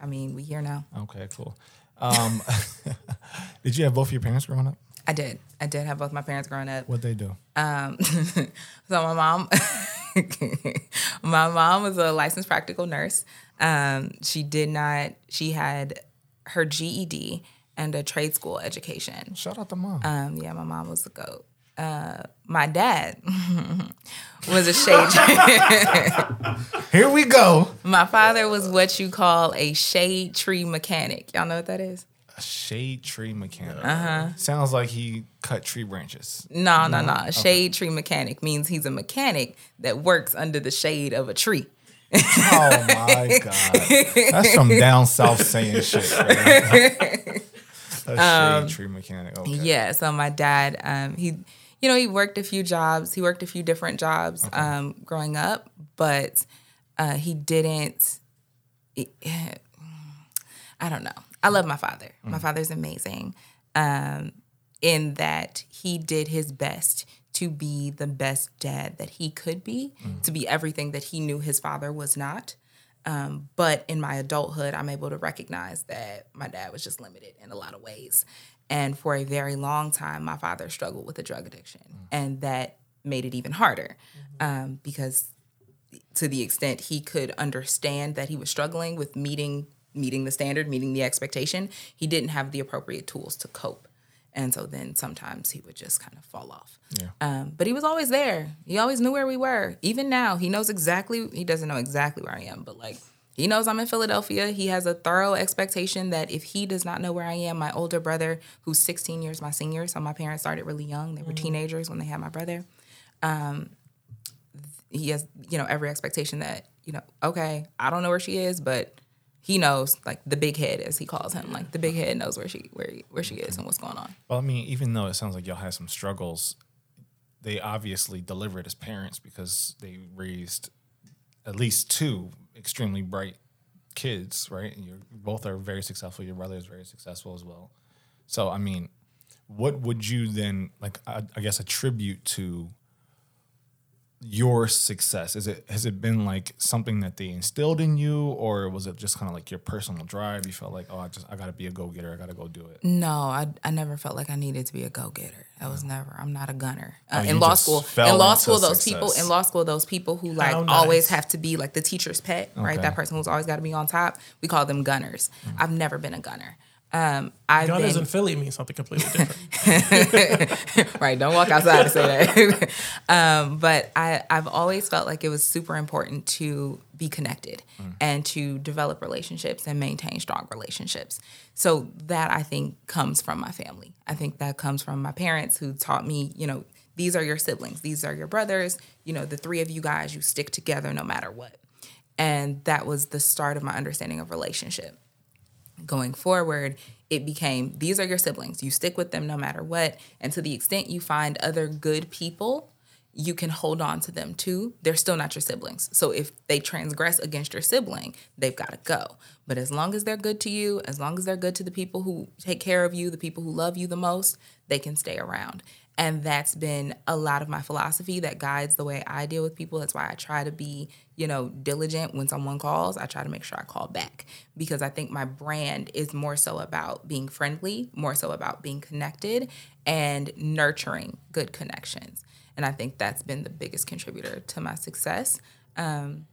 I 0.00 0.06
mean, 0.06 0.34
we 0.34 0.42
here 0.42 0.62
now. 0.62 0.84
Okay, 0.96 1.26
cool. 1.34 1.56
Um, 1.98 2.42
did 3.64 3.76
you 3.76 3.84
have 3.84 3.94
both 3.94 4.08
of 4.08 4.12
your 4.12 4.20
parents 4.20 4.46
growing 4.46 4.66
up? 4.66 4.76
I 5.06 5.12
did. 5.12 5.38
I 5.60 5.66
did 5.66 5.86
have 5.86 5.98
both 5.98 6.12
my 6.12 6.22
parents 6.22 6.48
growing 6.48 6.68
up. 6.68 6.88
What 6.88 7.02
they 7.02 7.14
do? 7.14 7.36
Um, 7.56 7.98
So 8.88 9.02
my 9.02 9.14
mom, 9.14 9.48
my 11.22 11.48
mom 11.48 11.82
was 11.82 11.98
a 11.98 12.12
licensed 12.12 12.48
practical 12.48 12.86
nurse. 12.86 13.24
Um, 13.58 14.12
she 14.22 14.42
did 14.42 14.68
not. 14.68 15.12
She 15.28 15.52
had 15.52 16.00
her 16.50 16.64
GED 16.64 17.42
and 17.76 17.94
a 17.94 18.02
trade 18.02 18.34
school 18.34 18.58
education. 18.58 19.34
Shout 19.34 19.58
out 19.58 19.68
to 19.70 19.76
mom. 19.76 20.00
Um, 20.04 20.36
yeah, 20.36 20.52
my 20.52 20.64
mom 20.64 20.88
was 20.88 21.06
a 21.06 21.10
goat. 21.10 21.44
Uh, 21.78 22.22
my 22.46 22.66
dad 22.66 23.22
was 24.50 24.68
a 24.68 24.74
shade. 24.74 25.08
Here 26.92 27.08
we 27.08 27.24
go. 27.24 27.68
my 27.82 28.04
father 28.04 28.48
was 28.48 28.68
what 28.68 28.98
you 29.00 29.08
call 29.08 29.54
a 29.54 29.72
shade 29.72 30.34
tree 30.34 30.64
mechanic. 30.64 31.32
Y'all 31.32 31.46
know 31.46 31.56
what 31.56 31.66
that 31.66 31.80
is? 31.80 32.04
A 32.36 32.42
shade 32.42 33.02
tree 33.02 33.32
mechanic. 33.32 33.82
Uh-huh. 33.82 34.28
Sounds 34.36 34.72
like 34.74 34.90
he 34.90 35.24
cut 35.42 35.62
tree 35.64 35.84
branches. 35.84 36.46
No, 36.50 36.86
no, 36.86 37.00
no. 37.02 37.14
A 37.26 37.32
shade 37.32 37.72
tree 37.72 37.90
mechanic 37.90 38.42
means 38.42 38.68
he's 38.68 38.84
a 38.84 38.90
mechanic 38.90 39.56
that 39.78 39.98
works 39.98 40.34
under 40.34 40.60
the 40.60 40.70
shade 40.70 41.14
of 41.14 41.28
a 41.30 41.34
tree. 41.34 41.66
Oh 42.12 42.84
my 42.88 43.38
god, 43.42 44.32
that's 44.32 44.54
some 44.54 44.68
down 44.68 45.06
south 45.06 45.42
saying 45.44 45.80
shit. 45.82 46.10
Right? 46.18 47.42
A 48.06 48.62
shade 48.62 48.68
tree 48.68 48.88
mechanic. 48.88 49.38
Okay. 49.38 49.52
Yeah. 49.52 49.92
So 49.92 50.10
my 50.10 50.30
dad, 50.30 50.80
um, 50.82 51.16
he, 51.16 51.38
you 51.80 51.88
know, 51.88 51.96
he 51.96 52.06
worked 52.06 52.38
a 52.38 52.42
few 52.42 52.62
jobs. 52.62 53.14
He 53.14 53.22
worked 53.22 53.42
a 53.42 53.46
few 53.46 53.62
different 53.62 54.00
jobs 54.00 54.48
um, 54.52 54.96
growing 55.04 55.36
up, 55.36 55.70
but 55.96 56.44
uh, 56.98 57.14
he 57.14 57.34
didn't. 57.34 58.18
I 60.80 60.88
don't 60.88 61.04
know. 61.04 61.10
I 61.42 61.48
love 61.48 61.66
my 61.66 61.76
father. 61.76 62.10
My 62.22 62.38
father's 62.38 62.70
amazing. 62.70 63.34
Um, 63.74 64.32
in 64.82 65.14
that 65.14 65.64
he 65.68 65.98
did 65.98 66.28
his 66.28 66.52
best 66.52 67.04
to 67.34 67.48
be 67.50 67.90
the 67.90 68.06
best 68.06 68.50
dad 68.58 68.98
that 68.98 69.10
he 69.10 69.30
could 69.30 69.62
be, 69.64 69.94
to 70.22 70.30
be 70.30 70.46
everything 70.48 70.90
that 70.92 71.04
he 71.04 71.20
knew 71.20 71.38
his 71.40 71.60
father 71.60 71.92
was 71.92 72.16
not. 72.16 72.56
Um, 73.06 73.48
but 73.56 73.84
in 73.88 74.00
my 74.00 74.16
adulthood, 74.16 74.74
I'm 74.74 74.88
able 74.88 75.08
to 75.10 75.16
recognize 75.16 75.84
that 75.84 76.26
my 76.34 76.48
dad 76.48 76.72
was 76.72 76.84
just 76.84 77.00
limited 77.00 77.34
in 77.42 77.50
a 77.50 77.54
lot 77.54 77.72
of 77.74 77.80
ways. 77.82 78.24
And 78.68 78.96
for 78.98 79.14
a 79.14 79.24
very 79.24 79.56
long 79.56 79.90
time, 79.90 80.24
my 80.24 80.36
father 80.36 80.68
struggled 80.68 81.06
with 81.06 81.18
a 81.18 81.22
drug 81.22 81.46
addiction, 81.46 81.80
and 82.12 82.40
that 82.42 82.76
made 83.02 83.24
it 83.24 83.34
even 83.34 83.52
harder 83.52 83.96
um, 84.38 84.78
because 84.82 85.28
to 86.14 86.28
the 86.28 86.42
extent 86.42 86.82
he 86.82 87.00
could 87.00 87.30
understand 87.32 88.14
that 88.14 88.28
he 88.28 88.36
was 88.36 88.50
struggling 88.50 88.96
with 88.96 89.16
meeting 89.16 89.66
meeting 89.92 90.24
the 90.24 90.30
standard, 90.30 90.68
meeting 90.68 90.92
the 90.92 91.02
expectation, 91.02 91.68
he 91.94 92.06
didn't 92.06 92.28
have 92.28 92.52
the 92.52 92.60
appropriate 92.60 93.08
tools 93.08 93.34
to 93.36 93.48
cope. 93.48 93.88
And 94.32 94.54
so 94.54 94.66
then 94.66 94.94
sometimes 94.94 95.50
he 95.50 95.60
would 95.60 95.74
just 95.74 96.00
kind 96.00 96.16
of 96.16 96.24
fall 96.24 96.52
off. 96.52 96.78
Yeah. 97.00 97.08
Um, 97.20 97.52
but 97.56 97.66
he 97.66 97.72
was 97.72 97.84
always 97.84 98.10
there. 98.10 98.50
He 98.64 98.78
always 98.78 99.00
knew 99.00 99.12
where 99.12 99.26
we 99.26 99.36
were. 99.36 99.76
Even 99.82 100.08
now, 100.08 100.36
he 100.36 100.48
knows 100.48 100.70
exactly, 100.70 101.28
he 101.32 101.44
doesn't 101.44 101.68
know 101.68 101.76
exactly 101.76 102.22
where 102.22 102.34
I 102.34 102.42
am, 102.42 102.62
but 102.62 102.78
like 102.78 102.96
he 103.40 103.46
knows 103.46 103.66
I'm 103.66 103.80
in 103.80 103.86
Philadelphia. 103.86 104.48
He 104.48 104.68
has 104.68 104.86
a 104.86 104.94
thorough 104.94 105.34
expectation 105.34 106.10
that 106.10 106.30
if 106.30 106.42
he 106.42 106.66
does 106.66 106.84
not 106.84 107.00
know 107.00 107.12
where 107.12 107.26
I 107.26 107.34
am, 107.34 107.58
my 107.58 107.72
older 107.72 107.98
brother, 107.98 108.40
who's 108.62 108.78
16 108.78 109.22
years 109.22 109.40
my 109.40 109.50
senior, 109.50 109.86
so 109.86 109.98
my 110.00 110.12
parents 110.12 110.42
started 110.42 110.66
really 110.66 110.84
young. 110.84 111.14
They 111.14 111.22
were 111.22 111.32
teenagers 111.32 111.88
when 111.88 111.98
they 111.98 112.04
had 112.04 112.20
my 112.20 112.28
brother. 112.28 112.64
Um, 113.22 113.70
he 114.90 115.10
has, 115.10 115.26
you 115.48 115.58
know, 115.58 115.66
every 115.68 115.88
expectation 115.88 116.40
that, 116.40 116.66
you 116.84 116.92
know, 116.92 117.02
okay, 117.22 117.66
I 117.78 117.90
don't 117.90 118.02
know 118.02 118.10
where 118.10 118.20
she 118.20 118.38
is, 118.38 118.60
but 118.60 118.99
he 119.42 119.58
knows, 119.58 119.96
like 120.04 120.20
the 120.26 120.36
big 120.36 120.56
head 120.56 120.80
as 120.80 120.98
he 120.98 121.06
calls 121.06 121.32
him, 121.32 121.52
like 121.52 121.72
the 121.72 121.78
big 121.78 121.94
head 121.94 122.16
knows 122.16 122.36
where 122.36 122.48
she 122.48 122.70
where 122.72 122.92
where 123.10 123.22
she 123.22 123.36
is 123.36 123.56
and 123.56 123.66
what's 123.66 123.78
going 123.78 123.96
on. 123.96 124.14
Well, 124.28 124.38
I 124.38 124.42
mean, 124.42 124.66
even 124.66 124.92
though 124.92 125.06
it 125.06 125.14
sounds 125.14 125.34
like 125.34 125.46
y'all 125.46 125.56
had 125.56 125.74
some 125.74 125.88
struggles, 125.88 126.56
they 127.42 127.60
obviously 127.60 128.20
delivered 128.20 128.66
as 128.66 128.74
parents 128.74 129.18
because 129.18 129.76
they 129.80 129.98
raised 130.14 130.70
at 131.46 131.56
least 131.56 131.90
two 131.90 132.30
extremely 132.54 133.02
bright 133.02 133.36
kids, 133.94 134.48
right? 134.50 134.74
And 134.76 134.84
you 134.84 135.00
both 135.10 135.46
are 135.46 135.56
very 135.56 135.82
successful. 135.82 136.24
Your 136.24 136.34
brother 136.34 136.56
is 136.56 136.66
very 136.66 136.84
successful 136.84 137.34
as 137.34 137.42
well. 137.42 137.70
So, 138.26 138.50
I 138.50 138.58
mean, 138.58 138.90
what 139.46 139.80
would 139.80 140.08
you 140.08 140.28
then 140.28 140.70
like? 140.80 140.98
I, 141.06 141.22
I 141.34 141.40
guess 141.40 141.60
attribute 141.60 142.24
to 142.26 142.68
your 144.22 144.68
success? 144.68 145.34
Is 145.34 145.46
it 145.46 145.64
has 145.70 145.86
it 145.86 146.00
been 146.00 146.26
like 146.26 146.52
something 146.58 147.00
that 147.00 147.16
they 147.16 147.28
instilled 147.28 147.80
in 147.80 147.96
you, 147.96 148.26
or 148.32 148.68
was 148.68 148.86
it 148.86 148.96
just 148.96 149.18
kind 149.18 149.28
of 149.30 149.34
like 149.34 149.50
your 149.50 149.58
personal 149.58 150.04
drive? 150.04 150.46
You 150.46 150.52
felt 150.52 150.72
like, 150.72 150.86
oh, 150.90 150.98
I 150.98 151.08
just 151.08 151.26
I 151.30 151.36
got 151.36 151.46
to 151.46 151.52
be 151.52 151.66
a 151.66 151.70
go 151.70 151.86
getter. 151.86 152.12
I 152.12 152.16
got 152.16 152.28
to 152.28 152.34
go 152.34 152.46
do 152.46 152.66
it. 152.66 152.84
No, 152.84 153.08
I, 153.08 153.48
I 153.64 153.70
never 153.70 153.96
felt 153.96 154.16
like 154.16 154.28
I 154.28 154.36
needed 154.36 154.66
to 154.66 154.72
be 154.72 154.84
a 154.84 154.90
go 154.90 155.08
getter. 155.08 155.46
I 155.60 155.68
was 155.68 155.82
never. 155.82 156.14
I'm 156.18 156.32
not 156.32 156.50
a 156.50 156.54
gunner. 156.54 156.96
Uh, 157.10 157.22
Oh, 157.24 157.28
in 157.30 157.40
law 157.40 157.54
school, 157.54 157.84
in 157.96 158.18
law 158.18 158.34
school, 158.34 158.58
those 158.58 158.84
people 158.84 159.12
in 159.18 159.28
law 159.28 159.42
school, 159.42 159.64
those 159.64 159.84
people 159.86 160.16
who 160.16 160.32
like 160.32 160.52
How 160.52 160.64
always 160.66 161.08
have 161.08 161.26
to 161.28 161.38
be 161.38 161.56
like 161.56 161.72
the 161.72 161.82
teacher's 161.82 162.20
pet, 162.20 162.50
right? 162.56 162.80
That 162.80 162.94
person 162.94 163.16
who's 163.16 163.28
always 163.28 163.46
got 163.46 163.56
to 163.56 163.62
be 163.62 163.72
on 163.72 163.86
top. 163.86 164.18
We 164.42 164.48
call 164.48 164.66
them 164.66 164.82
gunners. 164.82 165.30
Mm. 165.46 165.54
I've 165.58 165.70
never 165.72 165.96
been 165.98 166.14
a 166.14 166.20
gunner. 166.20 166.56
Um, 166.92 167.32
I've 167.48 167.68
Gunners 167.68 167.92
been 167.92 168.02
in 168.02 168.06
Philly 168.06 168.34
means 168.34 168.56
something 168.56 168.74
completely 168.74 169.06
different. 169.10 171.00
right. 171.00 171.16
Don't 171.18 171.34
walk 171.34 171.50
outside 171.50 171.82
and 171.82 171.90
say 171.90 172.24
that. 172.26 172.70
um, 173.08 173.58
but 173.58 173.92
I, 173.94 174.22
I've 174.28 174.48
always 174.48 174.88
felt 174.88 175.06
like 175.06 175.22
it 175.22 175.28
was 175.28 175.44
super 175.44 175.76
important 175.76 176.26
to 176.26 176.80
be 176.96 177.08
connected 177.08 177.62
and 178.00 178.26
to 178.26 178.58
develop 178.58 179.02
relationships 179.02 179.66
and 179.68 179.78
maintain 179.78 180.18
strong 180.18 180.48
relationships. 180.50 181.20
So 181.54 181.88
that 182.06 182.32
I 182.32 182.42
think 182.42 182.74
comes 182.86 183.22
from 183.22 183.40
my 183.40 183.52
family. 183.52 183.92
I 184.06 184.14
think 184.14 184.38
that 184.38 184.56
comes 184.56 184.82
from 184.82 185.00
my 185.00 185.12
parents 185.12 185.58
who 185.58 185.74
taught 185.74 186.06
me, 186.06 186.32
you 186.34 186.46
know, 186.46 186.64
these 186.96 187.14
are 187.14 187.22
your 187.22 187.38
siblings, 187.38 187.82
these 187.82 188.04
are 188.04 188.14
your 188.14 188.26
brothers. 188.26 188.78
You 189.04 189.12
know, 189.12 189.24
the 189.24 189.36
three 189.36 189.60
of 189.60 189.70
you 189.70 189.80
guys, 189.80 190.14
you 190.14 190.20
stick 190.20 190.50
together 190.50 190.92
no 190.92 191.04
matter 191.04 191.30
what. 191.30 191.56
And 192.18 192.62
that 192.64 192.84
was 192.84 193.06
the 193.06 193.20
start 193.20 193.56
of 193.56 193.62
my 193.62 193.74
understanding 193.76 194.20
of 194.20 194.30
relationship 194.30 194.98
going 195.86 196.14
forward, 196.14 196.76
it 197.08 197.26
became 197.26 197.74
these 197.78 197.98
are 197.98 198.04
your 198.04 198.18
siblings. 198.18 198.62
You 198.62 198.70
stick 198.70 198.96
with 198.96 199.10
them 199.10 199.26
no 199.26 199.36
matter 199.36 199.62
what. 199.62 199.98
And 200.20 200.32
to 200.32 200.42
the 200.42 200.54
extent 200.54 200.88
you 200.88 201.00
find 201.00 201.36
other 201.38 201.66
good 201.66 202.10
people, 202.10 202.72
you 203.12 203.34
can 203.34 203.50
hold 203.50 203.80
on 203.80 204.00
to 204.00 204.12
them 204.12 204.34
too. 204.34 204.74
They're 204.82 204.94
still 204.94 205.16
not 205.16 205.34
your 205.34 205.42
siblings. 205.42 205.90
So 205.92 206.12
if 206.12 206.30
they 206.46 206.60
transgress 206.60 207.18
against 207.18 207.52
your 207.52 207.62
sibling, 207.62 208.14
they've 208.38 208.54
got 208.54 208.70
to 208.70 208.78
go. 208.84 209.16
But 209.46 209.58
as 209.58 209.72
long 209.72 209.94
as 209.94 210.04
they're 210.04 210.16
good 210.16 210.40
to 210.40 210.50
you, 210.50 210.80
as 210.84 211.00
long 211.00 211.18
as 211.18 211.24
they're 211.24 211.36
good 211.36 211.56
to 211.56 211.64
the 211.64 211.72
people 211.72 212.02
who 212.02 212.28
take 212.38 212.60
care 212.60 212.84
of 212.84 212.94
you, 212.94 213.10
the 213.10 213.18
people 213.18 213.42
who 213.42 213.50
love 213.50 213.76
you 213.76 213.88
the 213.88 213.96
most, 213.96 214.38
they 214.68 214.78
can 214.78 214.94
stay 214.94 215.18
around. 215.18 215.62
And 216.00 216.22
that's 216.22 216.54
been 216.54 216.94
a 217.06 217.14
lot 217.14 217.42
of 217.42 217.50
my 217.50 217.60
philosophy 217.60 218.20
that 218.20 218.38
guides 218.38 218.76
the 218.76 218.84
way 218.84 219.04
I 219.06 219.26
deal 219.26 219.42
with 219.42 219.54
people. 219.54 219.78
That's 219.78 219.92
why 219.92 220.08
I 220.10 220.14
try 220.14 220.44
to 220.44 220.50
be, 220.50 220.88
you 221.14 221.26
know, 221.26 221.50
diligent 221.50 222.14
when 222.14 222.26
someone 222.26 222.58
calls. 222.58 222.96
I 222.96 223.04
try 223.04 223.22
to 223.22 223.28
make 223.28 223.44
sure 223.44 223.60
I 223.60 223.64
call 223.64 223.86
back 223.86 224.24
because 224.56 224.80
I 224.80 224.88
think 224.88 225.10
my 225.10 225.26
brand 225.26 225.90
is 225.92 226.14
more 226.14 226.36
so 226.36 226.58
about 226.58 227.06
being 227.06 227.28
friendly, 227.28 227.90
more 227.94 228.14
so 228.14 228.30
about 228.30 228.62
being 228.62 228.80
connected 228.80 229.50
and 229.84 230.32
nurturing 230.38 231.18
good 231.32 231.52
connections. 231.52 232.24
And 232.56 232.64
I 232.64 232.72
think 232.72 232.96
that's 232.96 233.22
been 233.22 233.42
the 233.42 233.50
biggest 233.50 233.86
contributor 233.86 234.40
to 234.40 234.60
my 234.62 234.76
success. 234.76 235.38
Um, 235.76 236.26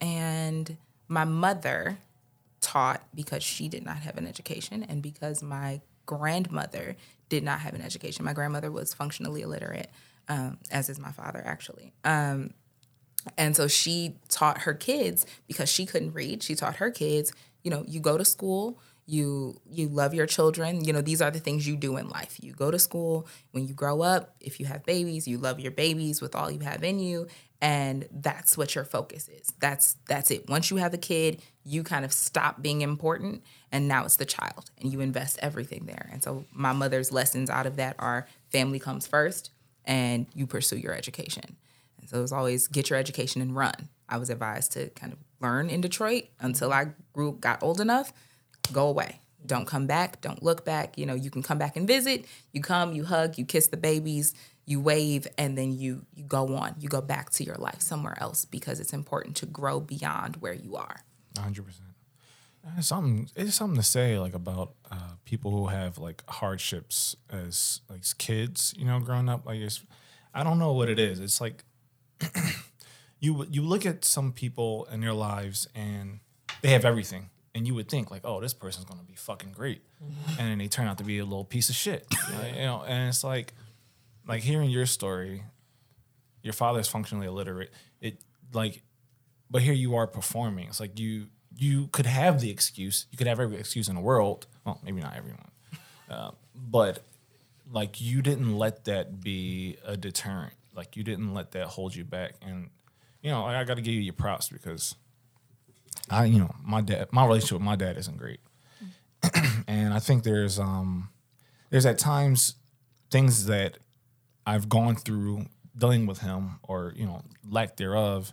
and 0.00 0.76
my 1.08 1.24
mother 1.24 1.98
taught 2.60 3.02
because 3.12 3.42
she 3.42 3.68
did 3.68 3.84
not 3.84 3.96
have 3.96 4.16
an 4.16 4.28
education 4.28 4.84
and 4.84 5.02
because 5.02 5.42
my 5.42 5.80
grandmother 6.06 6.96
did 7.32 7.42
not 7.42 7.60
have 7.60 7.72
an 7.72 7.80
education. 7.80 8.26
My 8.26 8.34
grandmother 8.34 8.70
was 8.70 8.92
functionally 8.92 9.40
illiterate, 9.40 9.90
um, 10.28 10.58
as 10.70 10.90
is 10.90 10.98
my 10.98 11.12
father, 11.12 11.42
actually. 11.42 11.94
Um, 12.04 12.50
and 13.38 13.56
so 13.56 13.68
she 13.68 14.18
taught 14.28 14.58
her 14.58 14.74
kids 14.74 15.24
because 15.48 15.70
she 15.70 15.86
couldn't 15.86 16.12
read. 16.12 16.42
She 16.42 16.54
taught 16.54 16.76
her 16.76 16.90
kids, 16.90 17.32
you 17.62 17.70
know, 17.70 17.84
you 17.88 18.00
go 18.00 18.18
to 18.18 18.24
school, 18.26 18.78
you 19.06 19.58
you 19.64 19.88
love 19.88 20.12
your 20.12 20.26
children. 20.26 20.84
You 20.84 20.92
know, 20.92 21.00
these 21.00 21.22
are 21.22 21.30
the 21.30 21.40
things 21.40 21.66
you 21.66 21.74
do 21.74 21.96
in 21.96 22.10
life. 22.10 22.36
You 22.38 22.52
go 22.52 22.70
to 22.70 22.78
school, 22.78 23.26
when 23.52 23.66
you 23.66 23.72
grow 23.72 24.02
up, 24.02 24.36
if 24.38 24.60
you 24.60 24.66
have 24.66 24.84
babies, 24.84 25.26
you 25.26 25.38
love 25.38 25.58
your 25.58 25.72
babies 25.72 26.20
with 26.20 26.34
all 26.34 26.50
you 26.50 26.60
have 26.60 26.84
in 26.84 26.98
you, 26.98 27.28
and 27.62 28.08
that's 28.10 28.58
what 28.58 28.74
your 28.74 28.84
focus 28.84 29.28
is. 29.28 29.52
That's 29.60 29.96
that's 30.08 30.32
it. 30.32 30.50
Once 30.50 30.70
you 30.70 30.78
have 30.78 30.92
a 30.92 30.98
kid, 30.98 31.40
you 31.64 31.84
kind 31.84 32.04
of 32.04 32.12
stop 32.12 32.60
being 32.60 32.82
important 32.82 33.44
and 33.70 33.86
now 33.86 34.04
it's 34.04 34.16
the 34.16 34.24
child 34.24 34.72
and 34.80 34.92
you 34.92 35.00
invest 35.00 35.38
everything 35.40 35.86
there. 35.86 36.10
And 36.12 36.22
so 36.22 36.44
my 36.52 36.72
mother's 36.72 37.12
lessons 37.12 37.48
out 37.48 37.66
of 37.66 37.76
that 37.76 37.94
are 38.00 38.26
family 38.50 38.80
comes 38.80 39.06
first 39.06 39.50
and 39.84 40.26
you 40.34 40.44
pursue 40.44 40.76
your 40.76 40.92
education. 40.92 41.56
And 42.00 42.10
so 42.10 42.18
it 42.18 42.22
was 42.22 42.32
always 42.32 42.66
get 42.66 42.90
your 42.90 42.98
education 42.98 43.40
and 43.40 43.54
run. 43.54 43.88
I 44.08 44.18
was 44.18 44.28
advised 44.28 44.72
to 44.72 44.88
kind 44.90 45.12
of 45.12 45.20
learn 45.40 45.70
in 45.70 45.80
Detroit 45.80 46.24
until 46.40 46.72
I 46.72 46.88
grew 47.12 47.38
got 47.40 47.62
old 47.62 47.80
enough, 47.80 48.12
go 48.72 48.88
away. 48.88 49.20
Don't 49.44 49.66
come 49.66 49.86
back, 49.86 50.20
don't 50.20 50.42
look 50.42 50.64
back. 50.64 50.98
You 50.98 51.06
know, 51.06 51.14
you 51.14 51.30
can 51.30 51.42
come 51.42 51.58
back 51.58 51.76
and 51.76 51.86
visit. 51.86 52.26
You 52.52 52.60
come, 52.60 52.92
you 52.92 53.04
hug, 53.04 53.38
you 53.38 53.44
kiss 53.44 53.68
the 53.68 53.76
babies, 53.76 54.34
you 54.72 54.80
wave 54.80 55.26
and 55.36 55.56
then 55.58 55.70
you 55.72 56.06
you 56.14 56.24
go 56.24 56.56
on. 56.56 56.74
You 56.78 56.88
go 56.88 57.02
back 57.02 57.30
to 57.36 57.44
your 57.44 57.56
life 57.56 57.80
somewhere 57.80 58.16
else 58.20 58.44
because 58.46 58.80
it's 58.80 58.94
important 58.94 59.36
to 59.36 59.46
grow 59.46 59.80
beyond 59.80 60.36
where 60.36 60.54
you 60.54 60.76
are. 60.76 61.04
hundred 61.38 61.66
percent. 61.66 61.88
It's 62.78 62.86
something. 62.86 63.28
It's 63.36 63.56
something 63.56 63.76
to 63.76 63.82
say 63.82 64.18
like 64.18 64.34
about 64.34 64.72
uh, 64.90 65.14
people 65.24 65.50
who 65.50 65.66
have 65.66 65.98
like 65.98 66.22
hardships 66.28 67.16
as 67.30 67.80
like 67.90 68.02
kids. 68.18 68.72
You 68.78 68.86
know, 68.86 68.98
growing 69.00 69.28
up. 69.28 69.44
Like, 69.44 69.60
it's, 69.60 69.84
I 70.32 70.42
don't 70.42 70.58
know 70.58 70.72
what 70.72 70.88
it 70.88 70.98
is. 70.98 71.20
It's 71.20 71.40
like 71.40 71.64
you 73.20 73.46
you 73.50 73.62
look 73.62 73.84
at 73.84 74.04
some 74.04 74.32
people 74.32 74.88
in 74.92 75.00
their 75.00 75.12
lives 75.12 75.68
and 75.74 76.20
they 76.62 76.70
have 76.70 76.84
everything, 76.84 77.30
and 77.54 77.66
you 77.66 77.74
would 77.74 77.88
think 77.88 78.10
like, 78.10 78.22
oh, 78.24 78.40
this 78.40 78.54
person's 78.54 78.84
gonna 78.86 79.02
be 79.02 79.16
fucking 79.16 79.52
great, 79.52 79.82
and 80.38 80.38
then 80.38 80.58
they 80.58 80.68
turn 80.68 80.86
out 80.86 80.98
to 80.98 81.04
be 81.04 81.18
a 81.18 81.24
little 81.24 81.44
piece 81.44 81.68
of 81.68 81.74
shit. 81.74 82.06
you 82.56 82.62
know, 82.62 82.84
and 82.86 83.08
it's 83.08 83.24
like, 83.24 83.54
like 84.26 84.42
hearing 84.42 84.70
your 84.70 84.86
story. 84.86 85.44
Your 86.42 86.52
father's 86.52 86.88
functionally 86.88 87.26
illiterate. 87.26 87.70
It 88.00 88.18
like 88.52 88.82
but 89.50 89.62
here 89.62 89.74
you 89.74 89.94
are 89.94 90.06
performing. 90.06 90.68
It's 90.68 90.80
like 90.80 90.98
you 90.98 91.26
you 91.54 91.88
could 91.88 92.06
have 92.06 92.40
the 92.40 92.50
excuse. 92.50 93.06
You 93.10 93.18
could 93.18 93.26
have 93.26 93.38
every 93.38 93.58
excuse 93.58 93.88
in 93.88 93.94
the 93.94 94.00
world. 94.00 94.46
Well, 94.64 94.80
maybe 94.82 95.00
not 95.00 95.14
everyone, 95.14 95.50
uh, 96.10 96.30
but 96.54 97.04
like 97.70 98.00
you 98.00 98.22
didn't 98.22 98.56
let 98.56 98.84
that 98.86 99.20
be 99.20 99.76
a 99.84 99.96
deterrent. 99.96 100.54
Like 100.74 100.96
you 100.96 101.04
didn't 101.04 101.34
let 101.34 101.52
that 101.52 101.66
hold 101.66 101.94
you 101.94 102.04
back. 102.04 102.34
And 102.40 102.70
you 103.20 103.30
know, 103.30 103.44
I, 103.44 103.60
I 103.60 103.64
got 103.64 103.74
to 103.74 103.82
give 103.82 103.94
you 103.94 104.00
your 104.00 104.14
props 104.14 104.48
because 104.48 104.94
I, 106.08 106.24
you 106.24 106.38
know, 106.38 106.54
my 106.64 106.80
dad, 106.80 107.08
my 107.12 107.26
relationship 107.26 107.58
with 107.58 107.62
my 107.62 107.76
dad 107.76 107.98
isn't 107.98 108.16
great, 108.16 108.40
and 109.68 109.92
I 109.92 109.98
think 109.98 110.22
there's 110.22 110.58
um 110.58 111.10
there's 111.68 111.86
at 111.86 111.98
times 111.98 112.54
things 113.10 113.44
that 113.46 113.78
I've 114.46 114.68
gone 114.68 114.96
through 114.96 115.46
dealing 115.76 116.06
with 116.06 116.18
him 116.18 116.60
or 116.62 116.92
you 116.96 117.06
know 117.06 117.22
lack 117.48 117.76
thereof. 117.76 118.32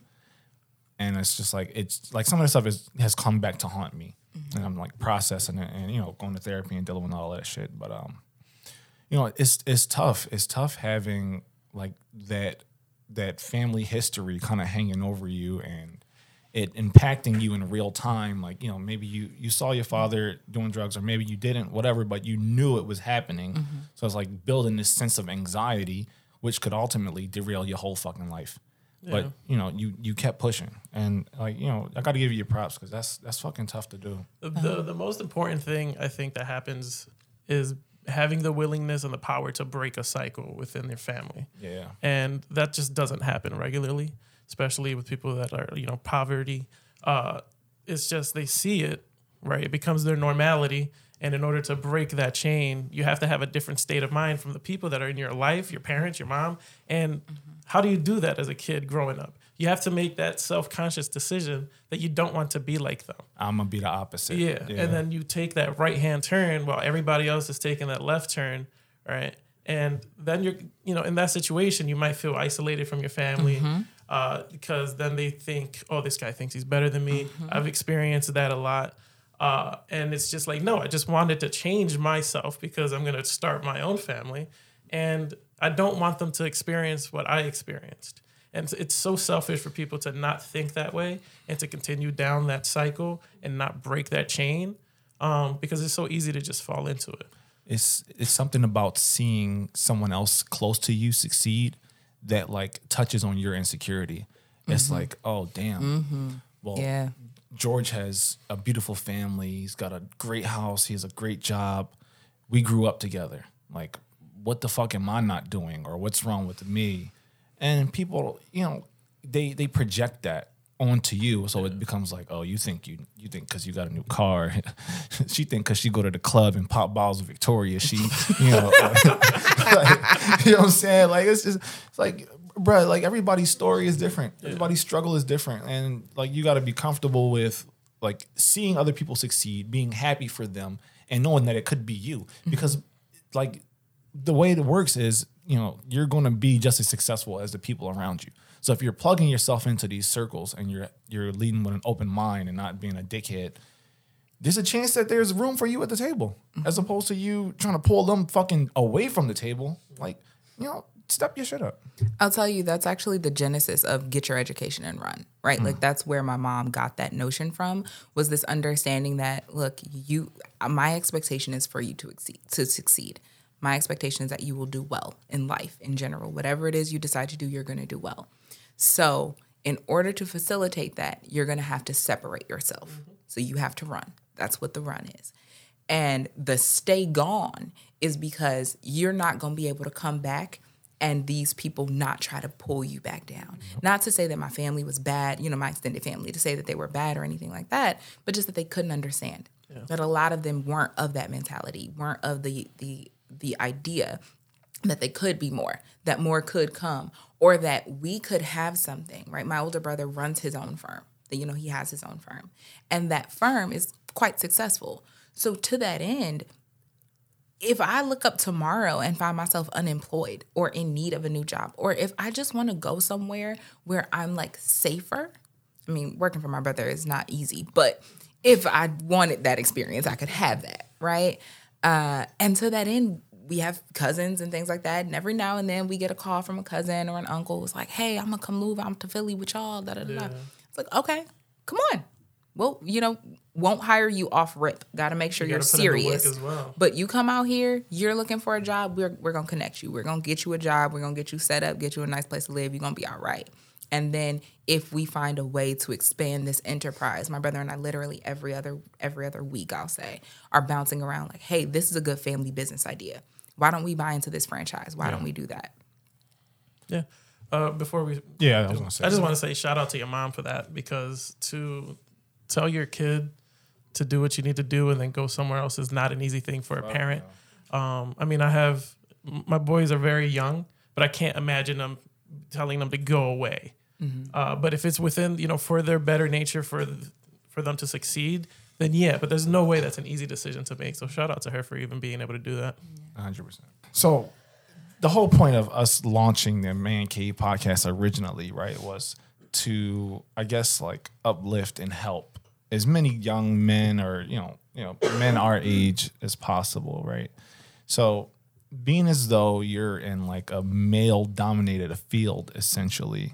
And 0.98 1.16
it's 1.16 1.38
just 1.38 1.54
like 1.54 1.72
it's 1.76 2.14
like 2.14 2.26
some 2.26 2.40
of 2.40 2.44
the 2.44 2.50
stuff 2.50 2.66
is 2.66 2.90
has 3.00 3.16
come 3.16 3.40
back 3.40 3.60
to 3.60 3.68
haunt 3.68 3.94
me. 3.94 4.16
And 4.56 4.64
i'm 4.64 4.78
like 4.78 4.98
processing 5.00 5.58
it 5.58 5.70
and 5.74 5.92
you 5.92 6.00
know 6.00 6.16
going 6.20 6.34
to 6.36 6.42
therapy 6.42 6.76
and 6.76 6.86
dealing 6.86 7.04
with 7.04 7.14
all 7.14 7.32
that 7.32 7.46
shit. 7.46 7.78
But 7.78 7.92
um 7.92 8.20
you 9.10 9.18
know 9.18 9.32
it's 9.38 9.60
it's 9.66 9.86
tough. 9.86 10.28
It's 10.32 10.48
tough 10.48 10.76
having 10.76 11.44
like 11.74 11.94
that 12.28 12.64
that 13.10 13.40
family 13.42 13.84
history 13.84 14.40
kind 14.40 14.62
of 14.62 14.68
hanging 14.68 15.02
over 15.02 15.28
you 15.28 15.60
and 15.62 16.04
it 16.54 16.74
impacting 16.74 17.42
you 17.42 17.54
in 17.54 17.70
real 17.70 17.92
time. 17.92 18.42
Like, 18.42 18.64
you 18.64 18.70
know, 18.70 18.80
maybe 18.80 19.06
you 19.06 19.30
you 19.38 19.50
saw 19.50 19.72
your 19.72 19.84
father 19.84 20.40
doing 20.50 20.72
drugs 20.72 20.98
or 20.98 21.02
maybe 21.02 21.26
you 21.26 21.38
didn't, 21.38 21.72
whatever, 21.72 22.04
but 22.04 22.26
you 22.26 22.38
knew 22.38 22.78
it 22.78 22.86
was 22.86 23.00
happening. 23.00 23.54
Mm-hmm. 23.54 23.78
So 23.96 24.06
it's 24.06 24.16
like 24.16 24.46
building 24.46 24.76
this 24.76 24.90
sense 24.90 25.18
of 25.18 25.30
anxiety, 25.30 26.08
which 26.42 26.62
could 26.62 26.74
ultimately 26.74 27.28
derail 27.28 27.66
your 27.66 27.78
whole 27.78 27.96
fucking 27.96 28.30
life. 28.30 28.60
But 29.02 29.32
you 29.48 29.58
know, 29.58 29.72
you 29.74 29.94
you 30.02 30.14
kept 30.14 30.40
pushing, 30.40 30.72
and 30.92 31.30
like 31.40 31.58
you 31.58 31.68
know, 31.68 31.90
I 31.96 32.02
got 32.02 32.14
to 32.14 32.20
give 32.20 32.32
you 32.32 32.38
your 32.38 32.46
props 32.46 32.76
because 32.76 32.92
that's 32.92 33.18
that's 33.18 33.40
fucking 33.40 33.68
tough 33.68 33.88
to 33.90 33.98
do. 33.98 34.26
The, 34.42 34.50
the 34.50 34.82
the 34.82 34.94
most 34.94 35.22
important 35.22 35.64
thing 35.64 35.96
I 35.98 36.10
think 36.10 36.34
that 36.34 36.46
happens 36.46 37.08
is 37.48 37.76
having 38.08 38.40
the 38.40 38.52
willingness 38.52 39.04
and 39.04 39.14
the 39.14 39.18
power 39.18 39.52
to 39.52 39.64
break 39.64 39.98
a 39.98 40.04
cycle 40.04 40.54
within 40.56 40.88
their 40.88 40.98
family. 40.98 41.46
Yeah. 41.62 41.90
and 42.02 42.46
that 42.52 42.74
just 42.74 42.94
doesn't 42.94 43.22
happen 43.22 43.56
regularly, 43.56 44.12
especially 44.50 44.96
with 44.96 45.08
people 45.08 45.36
that 45.36 45.54
are 45.54 45.70
you 45.76 45.86
know 45.86 46.00
poverty. 46.04 46.68
Uh, 47.04 47.42
it's 47.88 48.10
just 48.10 48.34
they 48.34 48.46
see 48.46 48.82
it 48.82 49.06
right; 49.42 49.64
it 49.64 49.72
becomes 49.72 50.04
their 50.04 50.18
normality. 50.18 50.92
And 51.22 51.36
in 51.36 51.44
order 51.44 51.62
to 51.64 51.76
break 51.76 52.12
that 52.12 52.34
chain, 52.34 52.88
you 52.92 53.04
have 53.04 53.20
to 53.20 53.28
have 53.28 53.42
a 53.42 53.46
different 53.46 53.82
state 53.82 54.04
of 54.04 54.12
mind 54.12 54.40
from 54.40 54.54
the 54.54 54.60
people 54.60 54.90
that 54.90 55.02
are 55.02 55.10
in 55.10 55.18
your 55.18 55.34
life, 55.34 55.70
your 55.70 55.82
parents, 55.82 56.18
your 56.18 56.30
mom. 56.30 56.60
And 56.88 57.22
how 57.66 57.82
do 57.82 57.90
you 57.90 57.98
do 57.98 58.22
that 58.22 58.40
as 58.40 58.48
a 58.48 58.56
kid 58.56 58.88
growing 58.88 59.20
up? 59.20 59.38
You 59.58 59.68
have 59.68 59.82
to 59.82 59.92
make 59.92 60.16
that 60.16 60.40
self 60.40 60.70
conscious 60.70 61.10
decision 61.10 61.70
that 61.90 62.00
you 62.00 62.08
don't 62.08 62.34
want 62.34 62.52
to 62.52 62.60
be 62.62 62.78
like 62.78 63.04
them. 63.04 63.18
I'm 63.38 63.58
gonna 63.58 63.70
be 63.70 63.82
the 63.82 63.90
opposite. 63.90 64.38
Yeah. 64.38 64.60
And 64.70 64.94
then 64.94 65.12
you 65.12 65.24
take 65.24 65.56
that 65.56 65.78
right 65.78 65.98
hand 65.98 66.24
turn 66.24 66.66
while 66.66 66.80
everybody 66.80 67.28
else 67.28 67.50
is 67.50 67.60
taking 67.60 67.88
that 67.88 68.02
left 68.02 68.30
turn, 68.30 68.68
right? 69.08 69.36
And 69.66 70.00
then 70.18 70.44
you're, 70.44 70.56
you 70.86 70.96
know, 70.96 71.02
in 71.02 71.16
that 71.16 71.32
situation, 71.32 71.90
you 71.90 71.98
might 71.98 72.16
feel 72.16 72.36
isolated 72.36 72.88
from 72.88 73.02
your 73.02 73.10
family 73.10 73.62
uh, 74.10 74.44
because 74.52 74.96
then 74.98 75.16
they 75.16 75.30
think, 75.30 75.84
oh, 75.90 76.02
this 76.02 76.18
guy 76.18 76.32
thinks 76.32 76.54
he's 76.54 76.66
better 76.66 76.90
than 76.90 77.06
me. 77.06 77.28
I've 77.50 77.68
experienced 77.68 78.34
that 78.34 78.52
a 78.52 78.56
lot. 78.56 78.96
Uh, 79.40 79.78
and 79.90 80.14
it's 80.14 80.30
just 80.30 80.48
like, 80.48 80.62
no, 80.62 80.80
I 80.80 80.88
just 80.88 81.08
wanted 81.08 81.40
to 81.42 81.50
change 81.50 81.98
myself 81.98 82.60
because 82.60 82.92
I'm 82.92 83.04
going 83.04 83.16
to 83.16 83.24
start 83.24 83.64
my 83.64 83.80
own 83.82 83.98
family. 83.98 84.48
And 84.90 85.34
I 85.62 85.70
don't 85.70 85.98
want 86.00 86.20
them 86.20 86.32
to 86.34 86.44
experience 86.46 87.14
what 87.14 87.30
I 87.30 87.42
experienced. 87.42 88.22
And 88.52 88.66
it's- 88.66 88.82
it's 88.82 88.96
so 88.96 89.16
selfish 89.16 89.60
for 89.62 89.70
people 89.70 90.00
to 90.00 90.12
not 90.12 90.44
think 90.44 90.74
that 90.74 90.94
way 90.94 91.20
and 91.48 91.58
to 91.60 91.68
continue 91.68 92.12
down 92.12 92.48
that 92.48 92.66
cycle 92.66 93.22
and 93.44 93.58
not 93.58 93.84
break 93.84 94.10
that 94.10 94.28
chain 94.28 94.76
um, 95.22 95.58
because 95.62 95.84
it's 95.84 95.94
so 95.94 96.08
easy 96.10 96.32
to 96.32 96.42
just 96.42 96.64
fall 96.64 96.88
into 96.88 97.12
it. 97.12 97.28
it's 97.68 98.04
it's 98.18 98.32
something 98.32 98.64
about 98.64 98.98
seeing 98.98 99.70
someone 99.76 100.12
else 100.12 100.42
close 100.42 100.80
to 100.80 100.92
you 100.94 101.12
succeed 101.12 101.78
that 102.24 102.50
like 102.50 102.80
touches 102.90 103.24
on 103.24 103.38
your 103.38 103.54
insecurity. 103.54 104.26
It's 104.68 104.86
mm-hmm. 104.86 104.94
like, 104.94 105.16
oh 105.24 105.50
damn. 105.54 105.82
Mm-hmm. 105.82 106.30
Well, 106.62 106.78
Yeah. 106.78 107.10
George 107.56 107.90
has 107.90 108.38
a 108.50 108.56
beautiful 108.56 108.96
family. 108.96 109.50
He's 109.50 109.76
got 109.76 109.92
a 109.92 110.04
great 110.18 110.46
house. 110.46 110.86
He 110.86 110.94
has 110.94 111.04
a 111.04 111.10
great 111.10 111.40
job. 111.40 111.90
We 112.48 112.62
grew 112.62 112.86
up 112.86 113.00
together. 113.00 113.46
Like, 113.74 113.98
what 114.44 114.62
the 114.62 114.70
fuck 114.70 114.96
am 114.96 115.10
I 115.10 115.20
not 115.22 115.50
doing, 115.50 115.86
or 115.86 115.98
what's 115.98 116.24
wrong 116.24 116.48
with 116.48 116.66
me? 116.66 117.12
And 117.60 117.92
people, 117.92 118.40
you 118.52 118.64
know, 118.64 118.86
they 119.24 119.54
they 119.54 119.68
project 119.68 120.24
that 120.24 120.52
onto 120.80 121.16
you, 121.16 121.48
so 121.48 121.66
it 121.66 121.78
becomes 121.78 122.14
like, 122.14 122.28
oh, 122.30 122.42
you 122.42 122.58
think 122.58 122.88
you 122.88 123.00
you 123.18 123.28
think 123.28 123.48
because 123.48 123.68
you 123.68 123.74
got 123.74 123.88
a 123.88 123.94
new 123.94 124.04
car, 124.04 124.54
she 125.28 125.44
think 125.44 125.66
because 125.66 125.78
she 125.78 125.90
go 125.90 126.02
to 126.02 126.12
the 126.12 126.20
club 126.20 126.56
and 126.56 126.70
pop 126.70 126.94
bottles 126.94 127.20
of 127.20 127.28
Victoria, 127.28 127.80
she, 127.80 127.98
you 128.40 128.52
know, 128.52 128.72
like, 129.76 130.46
you 130.46 130.52
know 130.52 130.58
what 130.60 130.66
I'm 130.66 130.72
saying? 130.72 131.10
Like 131.10 131.28
it's 131.28 131.44
just 131.44 131.58
it's 131.58 132.00
like, 132.00 132.30
bro, 132.58 132.88
like 132.88 133.04
everybody's 133.04 133.50
story 133.50 133.88
is 133.88 133.98
different. 133.98 134.34
Everybody's 134.44 134.82
struggle 134.82 135.16
is 135.16 135.24
different, 135.24 135.66
and 135.66 136.08
like 136.16 136.34
you 136.34 136.44
got 136.44 136.56
to 136.56 136.62
be 136.62 136.74
comfortable 136.74 137.32
with 137.32 137.66
like 138.02 138.28
seeing 138.36 138.78
other 138.78 138.94
people 138.94 139.16
succeed, 139.16 139.72
being 139.72 139.92
happy 139.92 140.28
for 140.28 140.48
them, 140.48 140.80
and 141.10 141.24
knowing 141.24 141.46
that 141.46 141.56
it 141.56 141.66
could 141.66 141.86
be 141.86 141.94
you 141.94 142.20
mm-hmm. 142.20 142.52
because 142.52 142.78
like 143.34 143.62
the 144.14 144.34
way 144.34 144.52
it 144.52 144.60
works 144.60 144.98
is 144.98 145.26
you 145.46 145.58
know 145.58 145.80
you're 145.90 146.08
going 146.08 146.24
to 146.24 146.32
be 146.32 146.58
just 146.58 146.80
as 146.80 146.88
successful 146.88 147.40
as 147.40 147.52
the 147.52 147.60
people 147.60 147.90
around 147.90 148.24
you. 148.24 148.32
So 148.62 148.74
if 148.74 148.82
you're 148.82 148.94
plugging 148.94 149.30
yourself 149.30 149.66
into 149.66 149.88
these 149.88 150.08
circles 150.08 150.54
and 150.54 150.70
you're 150.70 150.90
you're 151.08 151.32
leading 151.32 151.64
with 151.64 151.74
an 151.74 151.82
open 151.86 152.08
mind 152.08 152.50
and 152.50 152.58
not 152.58 152.80
being 152.80 152.98
a 152.98 153.04
dickhead, 153.04 153.54
there's 154.42 154.58
a 154.58 154.64
chance 154.64 154.94
that 154.94 155.10
there's 155.10 155.34
room 155.34 155.58
for 155.58 155.66
you 155.66 155.84
at 155.84 155.90
the 155.90 155.98
table, 155.98 156.38
as 156.66 156.76
mm-hmm. 156.76 156.86
opposed 156.86 157.08
to 157.10 157.16
you 157.16 157.54
trying 157.58 157.74
to 157.74 157.80
pull 157.80 158.06
them 158.06 158.26
fucking 158.28 158.72
away 158.76 159.10
from 159.10 159.28
the 159.28 159.34
table. 159.34 159.80
Like, 159.98 160.18
you 160.58 160.66
know, 160.66 160.86
step 161.10 161.38
your 161.38 161.46
shit 161.46 161.62
up. 161.62 161.82
I'll 162.20 162.30
tell 162.30 162.48
you, 162.48 162.64
that's 162.64 162.86
actually 162.86 163.18
the 163.18 163.32
genesis 163.32 163.84
of 163.84 164.10
get 164.10 164.30
your 164.30 164.38
education 164.38 164.86
and 164.86 165.02
run, 165.02 165.26
right? 165.44 165.62
Like 165.62 165.78
mm. 165.78 165.82
that's 165.82 166.08
where 166.08 166.24
my 166.24 166.38
mom 166.38 166.70
got 166.70 166.98
that 166.98 167.12
notion 167.12 167.52
from 167.52 167.84
was 168.16 168.30
this 168.30 168.44
understanding 168.46 169.18
that 169.18 169.54
look, 169.54 169.80
you 169.92 170.32
my 170.68 170.96
expectation 170.96 171.54
is 171.54 171.68
for 171.68 171.82
you 171.82 171.94
to 171.96 172.10
exceed 172.10 172.40
to 172.52 172.66
succeed. 172.66 173.20
My 173.62 173.76
expectation 173.76 174.24
is 174.24 174.30
that 174.30 174.44
you 174.44 174.56
will 174.56 174.66
do 174.66 174.82
well 174.82 175.16
in 175.30 175.48
life 175.48 175.78
in 175.82 175.98
general. 175.98 176.32
Whatever 176.32 176.68
it 176.70 176.76
is 176.76 176.94
you 176.94 177.00
decide 177.00 177.28
to 177.30 177.38
do, 177.38 177.46
you're 177.46 177.64
going 177.64 177.80
to 177.80 177.86
do 177.86 178.00
well. 178.00 178.30
So, 178.78 179.36
in 179.66 179.78
order 179.88 180.14
to 180.14 180.26
facilitate 180.26 180.96
that, 180.96 181.20
you're 181.28 181.46
going 181.46 181.58
to 181.58 181.64
have 181.64 181.84
to 181.86 181.94
separate 181.94 182.50
yourself. 182.50 182.90
Mm-hmm. 182.92 183.12
So 183.28 183.42
you 183.42 183.58
have 183.58 183.76
to 183.76 183.86
run. 183.86 184.14
That's 184.40 184.62
what 184.62 184.74
the 184.74 184.82
run 184.82 185.10
is. 185.20 185.34
And 185.88 186.30
the 186.38 186.58
stay 186.58 187.06
gone 187.06 187.72
is 188.00 188.16
because 188.16 188.78
you're 188.82 189.14
not 189.14 189.40
going 189.40 189.54
to 189.54 189.62
be 189.62 189.68
able 189.68 189.84
to 189.84 189.92
come 189.92 190.20
back 190.20 190.60
and 191.02 191.28
these 191.28 191.54
people 191.54 191.88
not 191.88 192.20
try 192.22 192.40
to 192.42 192.50
pull 192.50 192.84
you 192.84 193.00
back 193.00 193.26
down. 193.26 193.60
Mm-hmm. 193.60 193.80
Not 193.82 194.02
to 194.04 194.12
say 194.12 194.28
that 194.28 194.38
my 194.38 194.50
family 194.50 194.84
was 194.84 195.00
bad, 195.00 195.40
you 195.40 195.50
know, 195.50 195.56
my 195.56 195.70
extended 195.70 196.04
family, 196.04 196.32
to 196.32 196.40
say 196.40 196.56
that 196.56 196.66
they 196.66 196.76
were 196.76 196.88
bad 196.88 197.18
or 197.18 197.24
anything 197.24 197.50
like 197.50 197.70
that, 197.70 198.02
but 198.26 198.36
just 198.36 198.48
that 198.48 198.56
they 198.56 198.64
couldn't 198.64 198.92
understand. 198.92 199.50
That 199.86 200.00
a 200.00 200.08
lot 200.08 200.34
of 200.34 200.42
them 200.42 200.66
weren't 200.66 200.94
of 200.98 201.14
that 201.14 201.30
mentality, 201.30 201.92
weren't 201.96 202.24
of 202.24 202.42
the 202.42 202.68
the 202.80 203.12
the 203.30 203.56
idea 203.60 204.20
that 204.82 205.00
they 205.00 205.10
could 205.10 205.38
be 205.38 205.52
more, 205.52 205.82
that 206.06 206.20
more 206.20 206.42
could 206.42 206.74
come, 206.74 207.12
or 207.40 207.56
that 207.56 208.00
we 208.00 208.20
could 208.20 208.42
have 208.42 208.80
something, 208.80 209.26
right? 209.30 209.46
My 209.46 209.60
older 209.60 209.80
brother 209.80 210.08
runs 210.08 210.40
his 210.40 210.56
own 210.56 210.76
firm. 210.76 211.02
That 211.30 211.36
you 211.36 211.46
know, 211.46 211.54
he 211.54 211.68
has 211.68 211.92
his 211.92 212.04
own 212.04 212.18
firm. 212.18 212.50
And 212.90 213.12
that 213.12 213.32
firm 213.32 213.72
is 213.72 213.94
quite 214.14 214.40
successful. 214.40 215.04
So 215.34 215.56
to 215.56 215.78
that 215.78 216.02
end, 216.02 216.46
if 217.62 217.82
I 217.82 218.02
look 218.02 218.26
up 218.26 218.38
tomorrow 218.38 219.00
and 219.00 219.18
find 219.18 219.36
myself 219.36 219.70
unemployed 219.70 220.46
or 220.56 220.70
in 220.70 220.94
need 220.94 221.14
of 221.14 221.26
a 221.26 221.30
new 221.30 221.44
job, 221.44 221.74
or 221.78 221.94
if 221.94 222.14
I 222.18 222.32
just 222.32 222.54
want 222.54 222.70
to 222.70 222.76
go 222.76 223.00
somewhere 223.00 223.58
where 223.84 224.08
I'm 224.14 224.36
like 224.36 224.58
safer, 224.58 225.32
I 225.88 225.92
mean, 225.92 226.18
working 226.18 226.42
for 226.42 226.48
my 226.48 226.62
brother 226.62 226.88
is 226.88 227.06
not 227.06 227.26
easy, 227.30 227.68
but 227.74 228.02
if 228.44 228.66
I 228.66 228.90
wanted 229.04 229.44
that 229.44 229.60
experience, 229.60 230.08
I 230.08 230.16
could 230.16 230.30
have 230.30 230.62
that, 230.62 230.90
right? 231.00 231.40
Uh, 231.84 232.26
and 232.40 232.56
to 232.58 232.70
that 232.70 232.88
end, 232.88 233.22
we 233.48 233.60
have 233.60 233.82
cousins 233.94 234.42
and 234.42 234.52
things 234.52 234.70
like 234.70 234.84
that. 234.84 235.06
And 235.06 235.16
every 235.16 235.34
now 235.34 235.58
and 235.58 235.68
then 235.68 235.88
we 235.88 235.98
get 235.98 236.12
a 236.12 236.16
call 236.16 236.42
from 236.42 236.60
a 236.60 236.64
cousin 236.64 237.10
or 237.10 237.18
an 237.18 237.26
uncle 237.26 237.60
who's 237.60 237.76
like, 237.76 237.90
hey, 237.90 238.18
I'm 238.18 238.26
gonna 238.26 238.38
come 238.38 238.56
move 238.56 238.80
out 238.80 239.00
to 239.02 239.08
Philly 239.08 239.36
with 239.36 239.54
y'all. 239.54 239.82
Da, 239.82 239.96
da, 239.96 240.04
da, 240.04 240.20
da. 240.20 240.26
It's 240.70 240.78
like, 240.78 240.94
okay, 240.94 241.26
come 241.66 241.80
on. 241.92 242.04
Well, 242.60 242.82
you 242.84 243.00
know, 243.00 243.18
won't 243.54 243.82
hire 243.82 244.10
you 244.10 244.30
off 244.30 244.54
rip. 244.58 244.84
Gotta 244.94 245.16
make 245.16 245.32
sure 245.32 245.48
You 245.48 245.52
you 245.54 245.56
are 245.56 245.60
gotta 245.62 245.72
put 245.72 245.80
in 245.80 245.86
the 245.86 245.92
work 245.92 246.20
serious. 246.20 246.26
as 246.26 246.40
well. 246.42 246.76
But 246.78 246.94
you 246.94 247.08
come 247.08 247.30
out 247.30 247.44
here, 247.46 247.86
you're 247.90 248.14
looking 248.16 248.42
for 248.42 248.58
a 248.58 248.62
job, 248.62 248.98
we're, 248.98 249.18
we're 249.22 249.32
gonna 249.32 249.48
connect 249.48 249.82
you. 249.82 249.92
We're 249.94 250.04
gonna 250.04 250.20
get 250.20 250.44
you 250.44 250.52
a 250.52 250.58
job, 250.58 250.92
we're 250.92 251.00
gonna 251.00 251.16
get 251.16 251.32
you 251.32 251.40
set 251.40 251.64
up, 251.64 251.80
get 251.80 251.96
you 251.96 252.04
a 252.04 252.08
nice 252.08 252.26
place 252.26 252.48
to 252.48 252.52
live, 252.52 252.74
you're 252.74 252.82
gonna 252.82 252.96
be 252.96 253.08
all 253.08 253.18
right. 253.18 253.50
And 253.94 254.14
then 254.14 254.42
if 254.68 254.92
we 254.92 255.06
find 255.06 255.40
a 255.40 255.46
way 255.46 255.74
to 255.76 255.94
expand 255.94 256.46
this 256.46 256.62
enterprise, 256.66 257.30
my 257.30 257.40
brother 257.40 257.62
and 257.62 257.72
I 257.72 257.78
literally 257.78 258.22
every 258.26 258.54
other 258.54 258.78
every 259.00 259.26
other 259.26 259.42
week, 259.42 259.72
I'll 259.72 259.88
say, 259.88 260.20
are 260.52 260.62
bouncing 260.62 261.02
around 261.02 261.30
like, 261.30 261.42
hey, 261.42 261.64
this 261.64 261.90
is 261.90 261.96
a 261.96 262.02
good 262.02 262.20
family 262.20 262.52
business 262.52 262.86
idea. 262.86 263.24
Why 263.56 263.72
don't 263.72 263.84
we 263.84 263.96
buy 263.96 264.12
into 264.14 264.30
this 264.30 264.46
franchise? 264.46 264.98
Why 264.98 265.12
don't 265.12 265.24
we 265.24 265.32
do 265.32 265.48
that? 265.48 265.74
Yeah. 266.90 267.04
Uh, 267.52 267.72
before 267.72 268.04
we, 268.04 268.22
Yeah, 268.38 268.66
I 268.66 268.70
was 268.70 268.80
gonna 268.80 268.92
say. 268.92 269.06
I 269.06 269.10
just 269.10 269.22
want 269.22 269.32
to 269.32 269.38
say 269.40 269.54
shout 269.54 269.78
out 269.78 269.90
to 269.92 269.98
your 269.98 270.08
mom 270.08 270.34
for 270.34 270.42
that 270.44 270.74
because 270.74 271.36
to 271.42 271.98
tell 272.50 272.68
your 272.68 272.86
kid 272.86 273.30
to 273.94 274.06
do 274.06 274.22
what 274.22 274.38
you 274.38 274.44
need 274.44 274.56
to 274.58 274.64
do 274.64 274.90
and 274.90 275.00
then 275.00 275.12
go 275.12 275.28
somewhere 275.28 275.60
else 275.60 275.80
is 275.80 275.92
not 275.92 276.12
an 276.12 276.22
easy 276.22 276.40
thing 276.40 276.62
for 276.62 276.78
a 276.78 276.84
parent. 276.92 277.24
Um, 277.72 278.16
I 278.18 278.26
mean, 278.26 278.42
I 278.42 278.50
have 278.50 278.96
my 279.24 279.58
boys 279.58 279.92
are 279.92 279.98
very 279.98 280.28
young, 280.28 280.66
but 280.96 281.04
I 281.04 281.08
can't 281.08 281.38
imagine 281.38 281.78
them 281.78 281.98
telling 282.52 282.80
them 282.80 282.90
to 282.90 282.98
go 282.98 283.24
away. 283.24 283.74
Uh, 284.34 284.56
but 284.56 284.74
if 284.74 284.86
it's 284.86 285.00
within, 285.00 285.38
you 285.38 285.48
know, 285.48 285.58
for 285.58 285.82
their 285.82 286.00
better 286.00 286.30
nature, 286.30 286.64
for 286.64 286.86
th- 286.86 287.08
for 287.50 287.62
them 287.62 287.76
to 287.78 287.86
succeed, 287.86 288.48
then 288.78 288.94
yeah. 288.94 289.18
But 289.18 289.28
there's 289.30 289.46
no 289.46 289.66
way 289.66 289.82
that's 289.82 289.98
an 289.98 290.08
easy 290.08 290.26
decision 290.26 290.64
to 290.66 290.76
make. 290.78 290.96
So 290.96 291.06
shout 291.06 291.30
out 291.30 291.42
to 291.42 291.50
her 291.52 291.64
for 291.64 291.76
even 291.76 292.00
being 292.00 292.22
able 292.22 292.34
to 292.34 292.40
do 292.40 292.56
that. 292.56 292.78
hundred 293.18 293.44
percent. 293.46 293.68
So, 293.92 294.32
the 295.02 295.10
whole 295.10 295.28
point 295.28 295.58
of 295.58 295.70
us 295.70 296.06
launching 296.06 296.62
the 296.62 296.74
Man 296.74 297.08
Cave 297.08 297.36
podcast 297.36 297.92
originally, 297.92 298.54
right, 298.54 298.80
was 298.80 299.18
to, 299.52 300.24
I 300.38 300.46
guess, 300.46 300.80
like 300.80 301.12
uplift 301.26 301.80
and 301.80 301.92
help 301.92 302.39
as 302.72 302.86
many 302.86 303.10
young 303.10 303.66
men 303.66 304.00
or 304.00 304.22
you 304.22 304.38
know, 304.38 304.58
you 304.74 304.84
know, 304.84 304.98
men 305.18 305.38
our 305.38 305.58
age 305.58 306.12
as 306.22 306.36
possible, 306.36 307.04
right? 307.06 307.32
So, 307.86 308.30
being 308.84 309.08
as 309.08 309.30
though 309.30 309.62
you're 309.62 309.98
in 309.98 310.28
like 310.28 310.52
a 310.52 310.62
male-dominated 310.62 311.98
field, 311.98 312.52
essentially, 312.54 313.34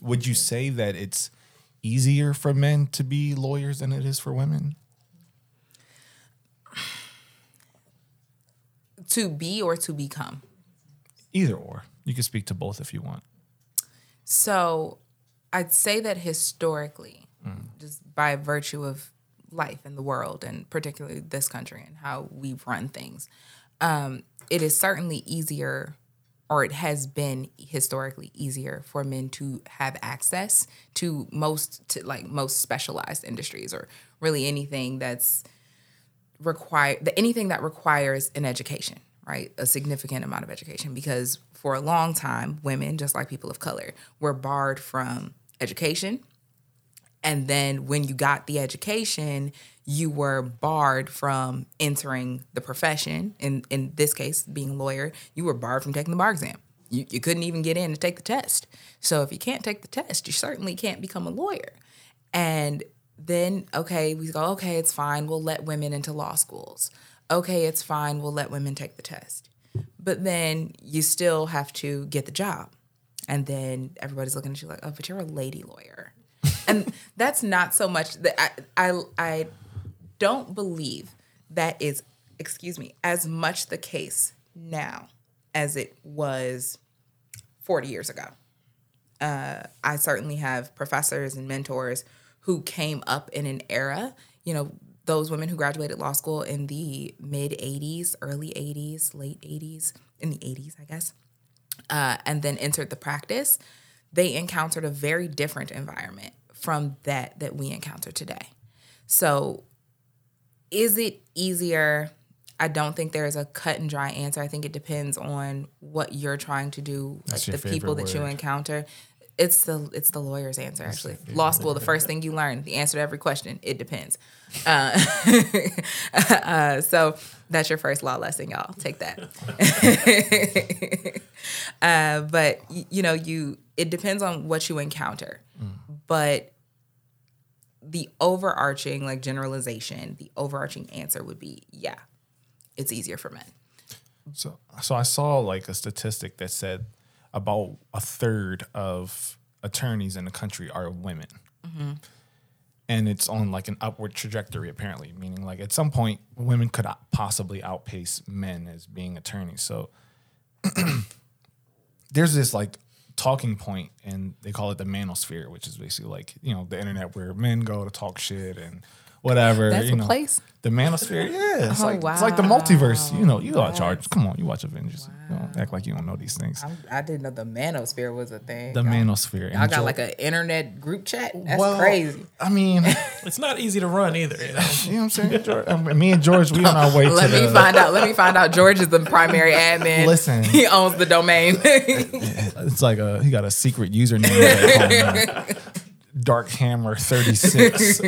would 0.00 0.26
you 0.26 0.34
say 0.34 0.68
that 0.70 0.94
it's 0.94 1.30
easier 1.82 2.32
for 2.32 2.54
men 2.54 2.86
to 2.88 3.02
be 3.02 3.34
lawyers 3.34 3.80
than 3.80 3.92
it 3.92 4.04
is 4.04 4.20
for 4.20 4.32
women? 4.32 4.76
To 9.10 9.28
be 9.28 9.60
or 9.60 9.76
to 9.76 9.92
become. 9.92 10.42
Either 11.32 11.54
or. 11.54 11.84
You 12.04 12.14
can 12.14 12.22
speak 12.22 12.46
to 12.46 12.54
both 12.54 12.80
if 12.80 12.94
you 12.94 13.02
want. 13.02 13.24
So 14.24 14.98
I'd 15.52 15.72
say 15.72 15.98
that 16.00 16.18
historically, 16.18 17.26
just 17.78 18.02
by 18.14 18.36
virtue 18.36 18.84
of 18.84 19.10
life 19.50 19.84
in 19.84 19.96
the 19.96 20.02
world 20.02 20.44
and 20.44 20.68
particularly 20.70 21.20
this 21.20 21.48
country 21.48 21.82
and 21.86 21.96
how 21.96 22.28
we 22.30 22.56
run 22.66 22.88
things, 22.88 23.28
um, 23.80 24.22
it 24.50 24.62
is 24.62 24.78
certainly 24.78 25.22
easier, 25.26 25.96
or 26.48 26.64
it 26.64 26.72
has 26.72 27.06
been 27.06 27.48
historically 27.56 28.30
easier 28.34 28.82
for 28.84 29.04
men 29.04 29.28
to 29.30 29.62
have 29.68 29.96
access 30.02 30.66
to 30.94 31.28
most, 31.30 31.88
to 31.88 32.04
like 32.06 32.26
most 32.26 32.60
specialized 32.60 33.24
industries 33.24 33.72
or 33.72 33.88
really 34.20 34.46
anything 34.46 34.98
that's 34.98 35.44
require 36.42 36.96
anything 37.16 37.48
that 37.48 37.62
requires 37.62 38.30
an 38.34 38.44
education, 38.44 38.98
right? 39.26 39.52
A 39.58 39.66
significant 39.66 40.24
amount 40.24 40.44
of 40.44 40.50
education 40.50 40.94
because 40.94 41.38
for 41.52 41.74
a 41.74 41.80
long 41.80 42.14
time, 42.14 42.58
women, 42.62 42.96
just 42.96 43.14
like 43.14 43.28
people 43.28 43.50
of 43.50 43.58
color, 43.58 43.94
were 44.18 44.32
barred 44.32 44.80
from 44.80 45.34
education. 45.60 46.20
And 47.22 47.48
then 47.48 47.86
when 47.86 48.04
you 48.04 48.14
got 48.14 48.46
the 48.46 48.58
education, 48.58 49.52
you 49.84 50.08
were 50.08 50.42
barred 50.42 51.10
from 51.10 51.66
entering 51.78 52.44
the 52.54 52.60
profession. 52.60 53.34
In 53.38 53.62
in 53.70 53.92
this 53.96 54.14
case, 54.14 54.42
being 54.42 54.70
a 54.70 54.74
lawyer, 54.74 55.12
you 55.34 55.44
were 55.44 55.54
barred 55.54 55.82
from 55.82 55.92
taking 55.92 56.12
the 56.12 56.16
bar 56.16 56.30
exam. 56.30 56.58
You, 56.88 57.06
you 57.10 57.20
couldn't 57.20 57.44
even 57.44 57.62
get 57.62 57.76
in 57.76 57.92
to 57.92 57.96
take 57.98 58.16
the 58.16 58.22
test. 58.22 58.66
So 59.00 59.22
if 59.22 59.32
you 59.32 59.38
can't 59.38 59.62
take 59.62 59.82
the 59.82 59.88
test, 59.88 60.26
you 60.26 60.32
certainly 60.32 60.74
can't 60.74 61.00
become 61.00 61.26
a 61.26 61.30
lawyer. 61.30 61.72
And 62.32 62.82
then, 63.16 63.66
okay, 63.74 64.14
we 64.14 64.32
go, 64.32 64.44
okay, 64.52 64.76
it's 64.76 64.92
fine. 64.92 65.26
We'll 65.26 65.42
let 65.42 65.64
women 65.64 65.92
into 65.92 66.12
law 66.12 66.34
schools. 66.34 66.90
Okay, 67.30 67.66
it's 67.66 67.82
fine. 67.82 68.20
We'll 68.20 68.32
let 68.32 68.50
women 68.50 68.74
take 68.74 68.96
the 68.96 69.02
test. 69.02 69.48
But 69.98 70.24
then 70.24 70.72
you 70.82 71.02
still 71.02 71.46
have 71.46 71.72
to 71.74 72.06
get 72.06 72.26
the 72.26 72.32
job. 72.32 72.72
And 73.28 73.46
then 73.46 73.90
everybody's 74.00 74.34
looking 74.34 74.52
at 74.52 74.62
you 74.62 74.68
like, 74.68 74.80
oh, 74.82 74.90
but 74.90 75.08
you're 75.08 75.18
a 75.18 75.24
lady 75.24 75.62
lawyer. 75.62 76.12
And 76.68 76.92
that's 77.16 77.42
not 77.42 77.74
so 77.74 77.88
much 77.88 78.14
that 78.16 78.40
I, 78.76 78.90
I, 78.90 79.00
I 79.18 79.46
don't 80.18 80.54
believe 80.54 81.10
that 81.50 81.80
is, 81.80 82.02
excuse 82.38 82.78
me, 82.78 82.94
as 83.02 83.26
much 83.26 83.66
the 83.66 83.78
case 83.78 84.34
now 84.54 85.08
as 85.54 85.76
it 85.76 85.96
was 86.02 86.78
40 87.62 87.88
years 87.88 88.10
ago. 88.10 88.24
Uh, 89.20 89.62
I 89.84 89.96
certainly 89.96 90.36
have 90.36 90.74
professors 90.74 91.34
and 91.34 91.46
mentors 91.46 92.04
who 92.40 92.62
came 92.62 93.02
up 93.06 93.28
in 93.30 93.44
an 93.46 93.60
era, 93.68 94.14
you 94.44 94.54
know, 94.54 94.72
those 95.04 95.30
women 95.30 95.48
who 95.48 95.56
graduated 95.56 95.98
law 95.98 96.12
school 96.12 96.42
in 96.42 96.68
the 96.68 97.14
mid 97.18 97.52
80s, 97.52 98.14
early 98.22 98.48
80s, 98.50 99.14
late 99.14 99.40
80s, 99.42 99.92
in 100.20 100.30
the 100.30 100.38
80s, 100.38 100.80
I 100.80 100.84
guess, 100.84 101.12
uh, 101.90 102.16
and 102.24 102.42
then 102.42 102.56
entered 102.58 102.90
the 102.90 102.96
practice, 102.96 103.58
they 104.12 104.34
encountered 104.34 104.84
a 104.84 104.90
very 104.90 105.28
different 105.28 105.70
environment 105.70 106.32
from 106.52 106.96
that 107.04 107.38
that 107.40 107.56
we 107.56 107.70
encounter 107.70 108.10
today. 108.10 108.50
So, 109.06 109.64
is 110.70 110.98
it 110.98 111.20
easier? 111.34 112.10
I 112.58 112.68
don't 112.68 112.94
think 112.94 113.12
there 113.12 113.24
is 113.24 113.36
a 113.36 113.46
cut 113.46 113.78
and 113.78 113.88
dry 113.88 114.10
answer. 114.10 114.42
I 114.42 114.48
think 114.48 114.64
it 114.66 114.72
depends 114.72 115.16
on 115.16 115.66
what 115.80 116.14
you're 116.14 116.36
trying 116.36 116.70
to 116.72 116.82
do, 116.82 117.22
That's 117.26 117.48
like 117.48 117.60
the 117.60 117.70
people 117.70 117.94
that 117.94 118.12
you 118.12 118.22
encounter. 118.24 118.84
It's 119.38 119.64
the 119.64 119.88
it's 119.94 120.10
the 120.10 120.18
lawyer's 120.18 120.58
answer 120.58 120.84
actually. 120.84 121.16
Law 121.32 121.50
school, 121.50 121.72
the 121.72 121.80
first 121.80 122.06
thing 122.06 122.20
you 122.20 122.32
learn, 122.32 122.62
the 122.62 122.74
answer 122.74 122.98
to 122.98 123.00
every 123.00 123.16
question, 123.16 123.58
it 123.62 123.78
depends. 123.78 124.18
Uh, 124.66 125.00
uh, 126.12 126.80
so 126.82 127.16
that's 127.48 127.70
your 127.70 127.78
first 127.78 128.02
law 128.02 128.16
lesson, 128.16 128.50
y'all. 128.50 128.74
Take 128.74 128.98
that. 128.98 129.18
uh, 131.82 132.20
but 132.30 132.60
you 132.68 133.02
know, 133.02 133.14
you 133.14 133.56
it 133.80 133.88
depends 133.88 134.22
on 134.22 134.46
what 134.46 134.68
you 134.68 134.78
encounter, 134.78 135.40
but 136.06 136.52
the 137.82 138.10
overarching 138.20 139.06
like 139.06 139.22
generalization, 139.22 140.16
the 140.18 140.30
overarching 140.36 140.90
answer 140.90 141.24
would 141.24 141.38
be 141.38 141.62
yeah, 141.70 141.94
it's 142.76 142.92
easier 142.92 143.16
for 143.16 143.30
men. 143.30 143.46
So, 144.34 144.58
so 144.82 144.94
I 144.94 145.02
saw 145.02 145.38
like 145.38 145.66
a 145.66 145.72
statistic 145.72 146.36
that 146.36 146.50
said 146.50 146.84
about 147.32 147.78
a 147.94 148.00
third 148.00 148.64
of 148.74 149.38
attorneys 149.62 150.14
in 150.14 150.26
the 150.26 150.30
country 150.30 150.68
are 150.68 150.90
women, 150.90 151.28
mm-hmm. 151.66 151.92
and 152.86 153.08
it's 153.08 153.30
on 153.30 153.50
like 153.50 153.68
an 153.68 153.78
upward 153.80 154.12
trajectory 154.12 154.68
apparently. 154.68 155.14
Meaning, 155.16 155.46
like 155.46 155.58
at 155.58 155.72
some 155.72 155.90
point, 155.90 156.20
women 156.36 156.68
could 156.68 156.84
possibly 157.12 157.62
outpace 157.62 158.22
men 158.28 158.68
as 158.68 158.86
being 158.86 159.16
attorneys. 159.16 159.62
So, 159.62 159.88
there's 162.12 162.34
this 162.34 162.52
like 162.52 162.76
talking 163.20 163.54
point, 163.54 163.90
and 164.02 164.34
they 164.40 164.50
call 164.50 164.70
it 164.70 164.78
the 164.78 164.84
manosphere, 164.84 165.48
which 165.48 165.66
is 165.66 165.76
basically 165.76 166.10
like 166.10 166.34
you 166.42 166.54
know 166.54 166.66
the 166.68 166.78
internet 166.78 167.14
where 167.14 167.34
men 167.34 167.60
go 167.60 167.84
to 167.84 167.90
talk 167.90 168.18
shit 168.18 168.56
and 168.56 168.82
whatever. 169.22 169.70
That's 169.70 169.86
you 169.88 169.94
a 169.94 169.96
know. 169.96 170.06
place? 170.06 170.40
The 170.62 170.68
manosphere, 170.68 171.24
yeah, 171.32 171.70
it's 171.70 171.80
Oh, 171.80 171.86
like 171.86 171.96
it's 172.04 172.20
like 172.20 172.36
the 172.36 172.42
multiverse. 172.42 173.18
You 173.18 173.24
know, 173.24 173.40
you 173.40 173.54
watch 173.54 173.78
Charge. 173.78 174.10
Come 174.10 174.26
on, 174.26 174.36
you 174.36 174.44
watch 174.44 174.62
Avengers. 174.62 175.08
You 175.30 175.36
don't 175.36 175.56
act 175.56 175.72
like 175.72 175.86
you 175.86 175.94
don't 175.94 176.04
know 176.04 176.16
these 176.16 176.36
things. 176.36 176.62
I 176.92 177.00
didn't 177.00 177.22
know 177.22 177.30
the 177.30 177.46
manosphere 177.46 178.14
was 178.14 178.30
a 178.30 178.40
thing. 178.40 178.74
The 178.74 178.82
manosphere. 178.82 179.54
Y'all 179.54 179.68
got 179.68 179.84
like 179.84 179.98
an 179.98 180.10
internet 180.18 180.78
group 180.78 181.06
chat. 181.06 181.32
That's 181.34 181.58
Well, 181.58 181.78
crazy. 181.78 182.26
I 182.38 182.50
mean, 182.50 182.82
It's 183.24 183.38
not 183.38 183.58
easy 183.58 183.80
to 183.80 183.86
run 183.86 184.16
either. 184.16 184.36
You 184.46 184.52
know? 184.52 184.98
what 184.98 185.02
I'm 185.04 185.08
saying? 185.10 185.42
George, 185.44 185.64
I 185.66 185.76
mean, 185.78 185.98
me 185.98 186.12
and 186.12 186.22
George, 186.22 186.52
we 186.52 186.58
on 186.62 186.76
our 186.76 186.94
way 186.94 187.08
Let 187.08 187.28
to 187.30 187.40
me 187.40 187.46
the. 187.46 187.52
find 187.52 187.76
out. 187.78 187.94
Let 187.94 188.06
me 188.06 188.12
find 188.12 188.36
out. 188.36 188.52
George 188.52 188.80
is 188.80 188.88
the 188.88 189.00
primary 189.00 189.52
admin. 189.52 190.06
Listen. 190.06 190.44
he 190.44 190.66
owns 190.66 190.96
the 190.96 191.06
domain. 191.06 191.56
It's 191.64 192.82
like 192.82 192.98
a 192.98 193.24
he 193.24 193.30
got 193.30 193.46
a 193.46 193.50
secret 193.50 193.92
username. 193.92 195.58
Dark 196.20 196.48
Hammer 196.50 196.96
thirty 196.96 197.34
six. 197.34 198.00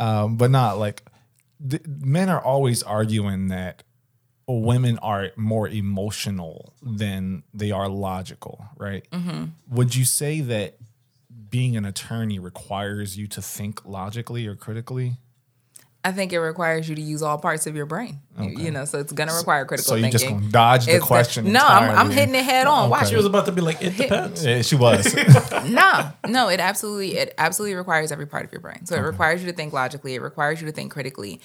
Um, 0.00 0.36
but 0.36 0.50
not 0.50 0.78
like 0.78 1.04
the, 1.60 1.80
men 1.86 2.28
are 2.28 2.40
always 2.42 2.82
arguing 2.82 3.48
that 3.48 3.84
women 4.48 4.98
are 4.98 5.28
more 5.36 5.68
emotional 5.68 6.74
than 6.82 7.44
they 7.54 7.70
are 7.70 7.88
logical, 7.88 8.64
right? 8.76 9.06
Would 9.68 9.94
you 9.94 10.04
say 10.04 10.40
that 10.40 10.76
being 11.50 11.76
an 11.76 11.84
attorney 11.84 12.38
requires 12.38 13.16
you 13.16 13.26
to 13.28 13.42
think 13.42 13.84
logically 13.84 14.46
or 14.46 14.56
critically? 14.56 15.18
I 16.02 16.12
think 16.12 16.32
it 16.32 16.40
requires 16.40 16.88
you 16.88 16.94
to 16.94 17.00
use 17.02 17.20
all 17.22 17.36
parts 17.36 17.66
of 17.66 17.76
your 17.76 17.84
brain. 17.84 18.20
You- 18.38 18.48
You, 18.58 18.70
know, 18.70 18.86
so 18.86 19.00
it's 19.00 19.12
gonna 19.12 19.34
require 19.34 19.66
critical 19.66 19.90
So 19.90 19.94
you 19.96 20.02
thinking. 20.04 20.18
just 20.18 20.30
gonna 20.30 20.48
dodge 20.50 20.86
the 20.86 20.96
It's 20.96 21.04
question? 21.04 21.52
no, 21.52 21.60
I'm, 21.60 21.90
I'm 21.98 22.10
hitting 22.10 22.34
it 22.34 22.42
head 22.44 22.66
on. 22.66 22.88
Watch 22.88 23.10
She 23.10 23.16
was 23.16 23.26
about 23.26 23.44
to 23.46 23.52
be 23.52 23.60
like, 23.60 23.82
it 23.82 23.96
depends. 23.98 24.44
Yeah, 24.44 24.62
she 24.62 24.76
was. 24.76 25.14
no, 25.68 26.10
no, 26.26 26.48
it 26.48 26.58
absolutely 26.58 27.18
it 27.18 27.34
absolutely 27.36 27.74
requires 27.74 28.10
every 28.12 28.26
part 28.26 28.46
of 28.46 28.52
your 28.52 28.62
brain. 28.62 28.86
So 28.86 28.96
it 28.96 29.00
requires 29.00 29.42
you 29.42 29.50
to 29.50 29.56
think 29.56 29.72
logically, 29.74 30.14
it 30.14 30.22
requires 30.22 30.60
you 30.60 30.66
to 30.68 30.72
think 30.72 30.90
critically, 30.90 31.40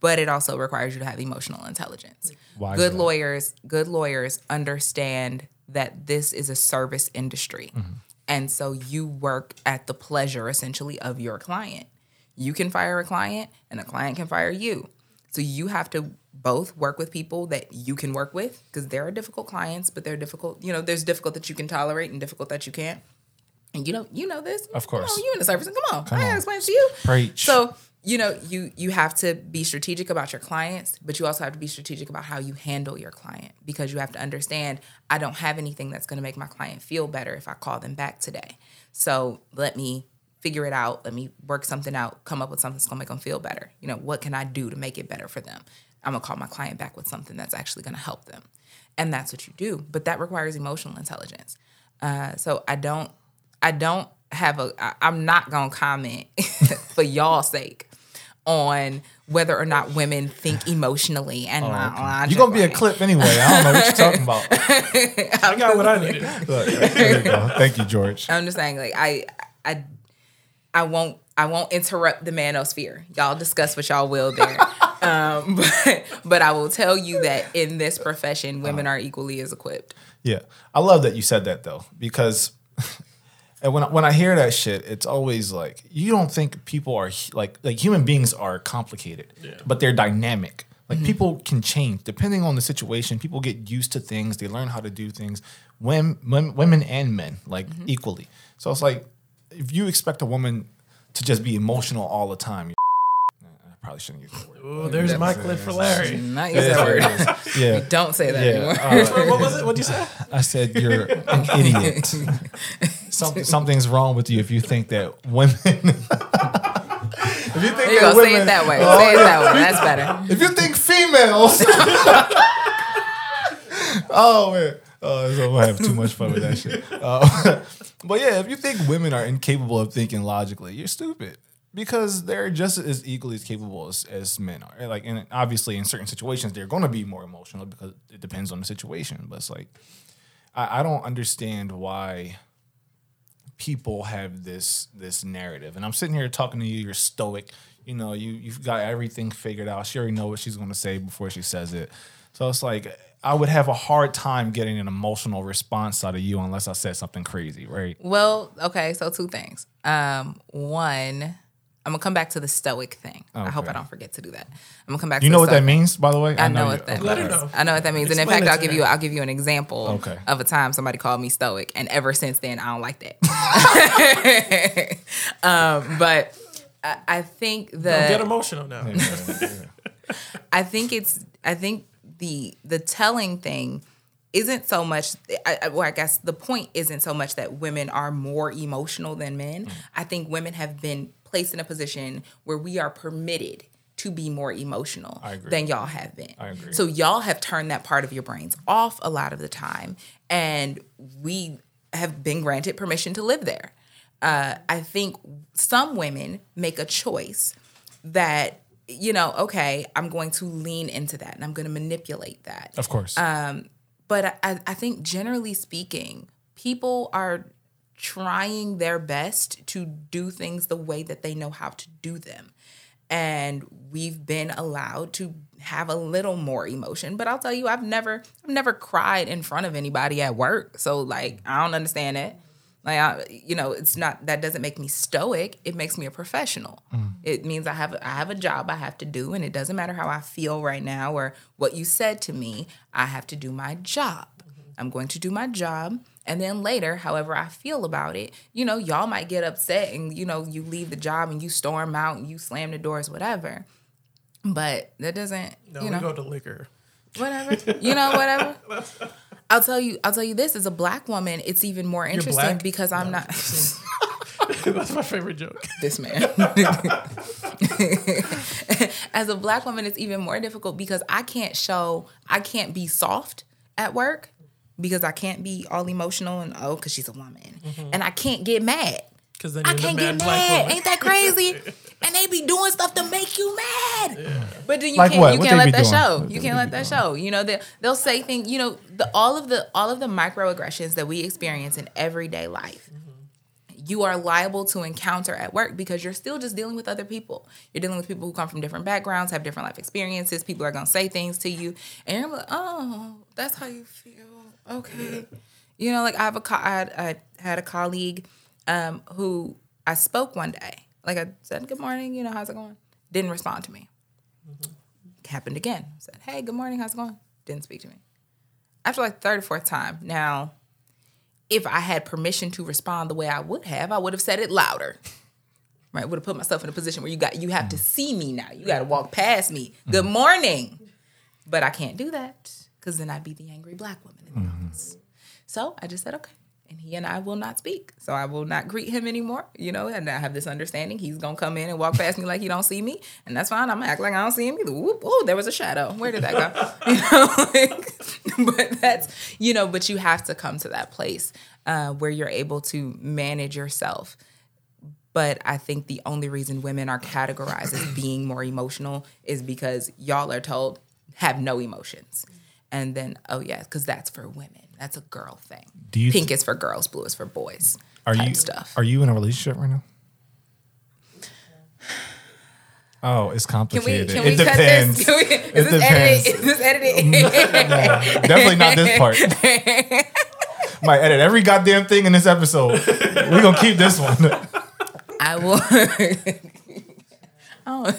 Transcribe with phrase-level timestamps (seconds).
[0.00, 2.30] but it also requires you to have emotional intelligence.
[2.58, 7.72] Why good lawyers, good lawyers understand that this is a service industry.
[7.74, 7.92] Mm-hmm.
[8.28, 11.86] And so you work at the pleasure essentially of your client.
[12.36, 14.88] You can fire a client and a client can fire you.
[15.30, 19.06] So you have to both work with people that you can work with because there
[19.06, 20.62] are difficult clients, but they're difficult.
[20.62, 23.02] You know, there's difficult that you can tolerate and difficult that you can't.
[23.74, 24.66] And you know, you know this.
[24.66, 25.10] Of course.
[25.10, 25.66] Come on, you in the service.
[25.66, 26.04] Come on.
[26.04, 26.36] Come I on.
[26.36, 26.90] explain it to you.
[27.02, 27.44] Preach.
[27.44, 31.42] So, you know, you you have to be strategic about your clients, but you also
[31.42, 34.80] have to be strategic about how you handle your client because you have to understand
[35.10, 37.94] I don't have anything that's gonna make my client feel better if I call them
[37.94, 38.58] back today.
[38.92, 40.06] So let me
[40.44, 41.06] figure it out.
[41.06, 43.72] Let me work something out, come up with something that's gonna make them feel better.
[43.80, 45.62] You know, what can I do to make it better for them?
[46.04, 48.42] I'm gonna call my client back with something that's actually gonna help them.
[48.98, 49.86] And that's what you do.
[49.90, 51.56] But that requires emotional intelligence.
[52.02, 53.10] Uh, so I don't
[53.62, 56.26] I don't have a I, I'm not gonna comment
[56.94, 57.88] for y'all's sake
[58.44, 61.64] on whether or not women think emotionally and
[62.30, 63.24] You're gonna be a clip anyway.
[63.24, 64.46] I don't know what you're talking about.
[65.42, 66.22] I got what I needed.
[66.46, 67.48] Look, there you go.
[67.56, 68.28] Thank you, George.
[68.28, 69.24] I'm just saying, like I,
[69.64, 69.84] I,
[70.74, 73.04] I won't I won't interrupt the manosphere.
[73.16, 74.60] Y'all discuss what y'all will there.
[75.02, 78.64] um, but but I will tell you that in this profession, uh-huh.
[78.64, 79.94] women are equally as equipped.
[80.22, 80.40] Yeah,
[80.74, 82.52] I love that you said that though, because
[83.62, 86.94] and when I- when I hear that shit, it's always like you don't think people
[86.96, 89.32] are like like human beings are complicated,
[89.66, 90.66] but they're dynamic.
[90.88, 91.06] Like mm-hmm.
[91.06, 93.18] people can change depending on the situation.
[93.18, 94.36] People get used to things.
[94.36, 95.40] They learn how to do things.
[95.80, 97.84] Women, women and men like mm-hmm.
[97.88, 98.28] equally.
[98.58, 99.06] So it's like
[99.56, 100.68] if you expect a woman
[101.14, 102.74] to just be emotional all the time, you
[103.44, 104.58] I probably shouldn't use that word.
[104.64, 106.16] Ooh, there's my clip for Larry.
[106.16, 107.02] Not use that word.
[107.56, 108.72] Yeah, Don't say that anymore.
[108.80, 109.64] uh, what was it?
[109.64, 110.06] What'd you say?
[110.32, 112.04] I said you're an idiot.
[113.10, 115.54] Some, something's wrong with you if you think that women.
[115.64, 118.16] if you think There you that go.
[118.16, 118.78] women, Say it that way.
[118.78, 119.60] Say it that way.
[119.60, 120.32] That's better.
[120.32, 121.62] If you think females.
[124.10, 124.74] oh man.
[125.04, 126.82] Oh, so I have too much fun with that shit.
[126.90, 127.62] Uh,
[128.04, 131.38] but yeah, if you think women are incapable of thinking logically, you're stupid
[131.74, 134.86] because they're just as equally as capable as, as men are.
[134.86, 138.52] Like, and obviously, in certain situations, they're going to be more emotional because it depends
[138.52, 139.26] on the situation.
[139.28, 139.68] But it's like,
[140.54, 142.38] I, I don't understand why
[143.56, 145.76] people have this this narrative.
[145.76, 146.84] And I'm sitting here talking to you.
[146.84, 147.50] You're stoic.
[147.84, 149.86] You know, you you've got everything figured out.
[149.86, 151.90] She already know what she's going to say before she says it.
[152.32, 156.20] So it's like I would have a hard time getting an emotional response out of
[156.20, 157.96] you unless I said something crazy, right?
[158.00, 159.66] Well, okay, so two things.
[159.82, 161.22] Um, one,
[161.86, 163.24] I'm gonna come back to the stoic thing.
[163.34, 164.46] I hope I don't forget to do that.
[164.50, 164.56] I'm
[164.88, 165.20] gonna come back.
[165.20, 165.26] To that.
[165.26, 165.64] You to know the what that stoic.
[165.66, 166.36] means, by the way?
[166.38, 167.14] I know you- what that okay.
[167.22, 167.30] Means.
[167.30, 167.50] know.
[167.54, 168.10] I know what that means.
[168.10, 168.76] and in fact, I'll give her.
[168.76, 170.18] you I'll give you an example Okay.
[170.26, 173.16] of a time somebody called me stoic, and ever since then I don't like that.
[175.42, 176.36] um, but
[176.82, 178.86] I, I think the Don't get emotional now.
[180.52, 181.86] I think it's I think
[182.24, 183.84] the the telling thing
[184.32, 185.14] isn't so much
[185.44, 189.36] I, well, I guess the point isn't so much that women are more emotional than
[189.36, 189.68] men.
[189.94, 193.64] I think women have been placed in a position where we are permitted
[193.96, 196.34] to be more emotional than y'all have been.
[196.38, 196.72] I agree.
[196.72, 199.96] So y'all have turned that part of your brains off a lot of the time
[200.30, 200.80] and
[201.20, 201.58] we
[201.92, 203.72] have been granted permission to live there.
[204.20, 205.16] Uh, I think
[205.52, 207.54] some women make a choice
[208.02, 212.44] that you know, okay, I'm going to lean into that and I'm going to manipulate
[212.44, 212.74] that.
[212.76, 213.16] Of course.
[213.18, 213.68] Um,
[214.08, 217.46] but I- I, I think generally speaking, people are
[217.96, 222.52] trying their best to do things the way that they know how to do them.
[223.10, 227.16] And we've been allowed to have a little more emotion.
[227.16, 230.78] But I'll tell you, I've never I've never cried in front of anybody at work.
[230.78, 232.34] So like I don't understand it.
[232.84, 235.58] Like I, you know, it's not that doesn't make me stoic.
[235.64, 236.82] It makes me a professional.
[236.92, 237.12] Mm.
[237.22, 239.74] It means I have I have a job I have to do, and it doesn't
[239.74, 242.66] matter how I feel right now or what you said to me.
[242.92, 244.26] I have to do my job.
[244.42, 244.60] Mm-hmm.
[244.78, 248.66] I'm going to do my job, and then later, however I feel about it, you
[248.66, 251.94] know, y'all might get upset, and you know, you leave the job and you storm
[251.94, 253.64] out and you slam the doors, whatever.
[254.44, 256.68] But that doesn't, No, you we know, go to liquor.
[257.16, 257.56] whatever.
[257.80, 258.56] You know, whatever.
[259.50, 259.98] I'll tell you.
[260.04, 263.28] I'll tell you this: as a black woman, it's even more interesting because I'm not
[264.64, 265.64] That's my favorite joke.
[265.80, 266.22] this man.
[269.14, 272.86] as a black woman, it's even more difficult because I can't show, I can't be
[272.86, 273.44] soft
[273.78, 274.30] at work
[274.80, 277.90] because I can't be all emotional and oh, because she's a woman, mm-hmm.
[277.92, 279.02] and I can't get mad.
[279.32, 280.72] Because then I can't get mad black woman.
[280.72, 281.56] Ain't that crazy?
[282.04, 284.18] and they be doing stuff to make you mad.
[284.66, 285.32] But then you Like can't what?
[285.34, 285.92] you What can't let that doing?
[285.92, 286.18] show.
[286.20, 287.14] What You can't let that show.
[287.14, 290.06] You know, they they'll say things, you know, the all of the all of the
[290.06, 292.90] microaggressions that we experience in everyday life.
[293.86, 297.46] You are liable to encounter at work because you're still just dealing with other people.
[297.74, 300.42] You're dealing with people who come from different backgrounds, have different life experiences.
[300.42, 301.74] People are gonna say things to you,
[302.06, 304.24] and you're like, "Oh, that's how you feel."
[304.70, 305.26] Okay,
[305.76, 308.24] you know, like I have a co- I had, I had a colleague
[308.66, 309.54] um, who
[309.86, 310.83] I spoke one day.
[311.06, 312.76] Like I said, "Good morning," you know, how's it going?
[313.12, 313.88] Didn't respond to me.
[314.48, 314.72] Mm-hmm.
[315.28, 315.86] Happened again.
[315.98, 317.94] Said, "Hey, good morning, how's it going?" Didn't speak to me.
[318.84, 320.52] After like third or fourth time, now,
[321.50, 324.38] if I had permission to respond the way I would have, I would have said
[324.38, 324.96] it louder.
[325.92, 328.14] Right, would have put myself in a position where you got you have to see
[328.14, 328.48] me now.
[328.52, 329.70] You got to walk past me.
[329.70, 329.90] Mm-hmm.
[329.92, 330.78] Good morning,
[331.46, 332.50] but I can't do that
[332.80, 334.66] because then I'd be the angry black woman in the mm-hmm.
[334.66, 334.96] office.
[335.46, 336.32] So I just said okay,
[336.74, 337.92] and he and I will not speak.
[337.98, 339.46] So I will not greet him anymore.
[339.56, 342.24] You know, and I have this understanding he's gonna come in and walk past me
[342.24, 343.70] like he don't see me, and that's fine.
[343.70, 344.72] I'm gonna act like I don't see him either.
[344.72, 345.92] Whoop, oh, there was a shadow.
[345.92, 346.72] Where did that go?
[346.90, 351.32] you know, like, but that's you know, but you have to come to that place
[351.66, 354.16] uh, where you're able to manage yourself.
[355.12, 359.92] But I think the only reason women are categorized as being more emotional is because
[359.96, 360.80] y'all are told
[361.14, 362.26] have no emotions.
[362.74, 364.66] And then, oh yeah, because that's for women.
[364.80, 365.64] That's a girl thing.
[365.90, 367.78] Do you Pink is for girls, blue is for boys.
[368.04, 368.72] are type you stuff.
[368.76, 369.82] are you in a relationship right now?
[373.02, 374.08] Oh, it's Can we complicated.
[374.10, 374.96] can we it cut depends.
[374.96, 375.06] this?
[375.06, 376.26] Can we, is It this depends.
[376.26, 376.40] edited?
[376.40, 377.12] Is this edited?
[378.28, 379.18] Definitely not this part.
[380.82, 382.80] Might edit every goddamn thing in this episode.
[382.86, 384.16] We're gonna keep this one.
[385.20, 385.60] I will.
[387.66, 387.92] oh,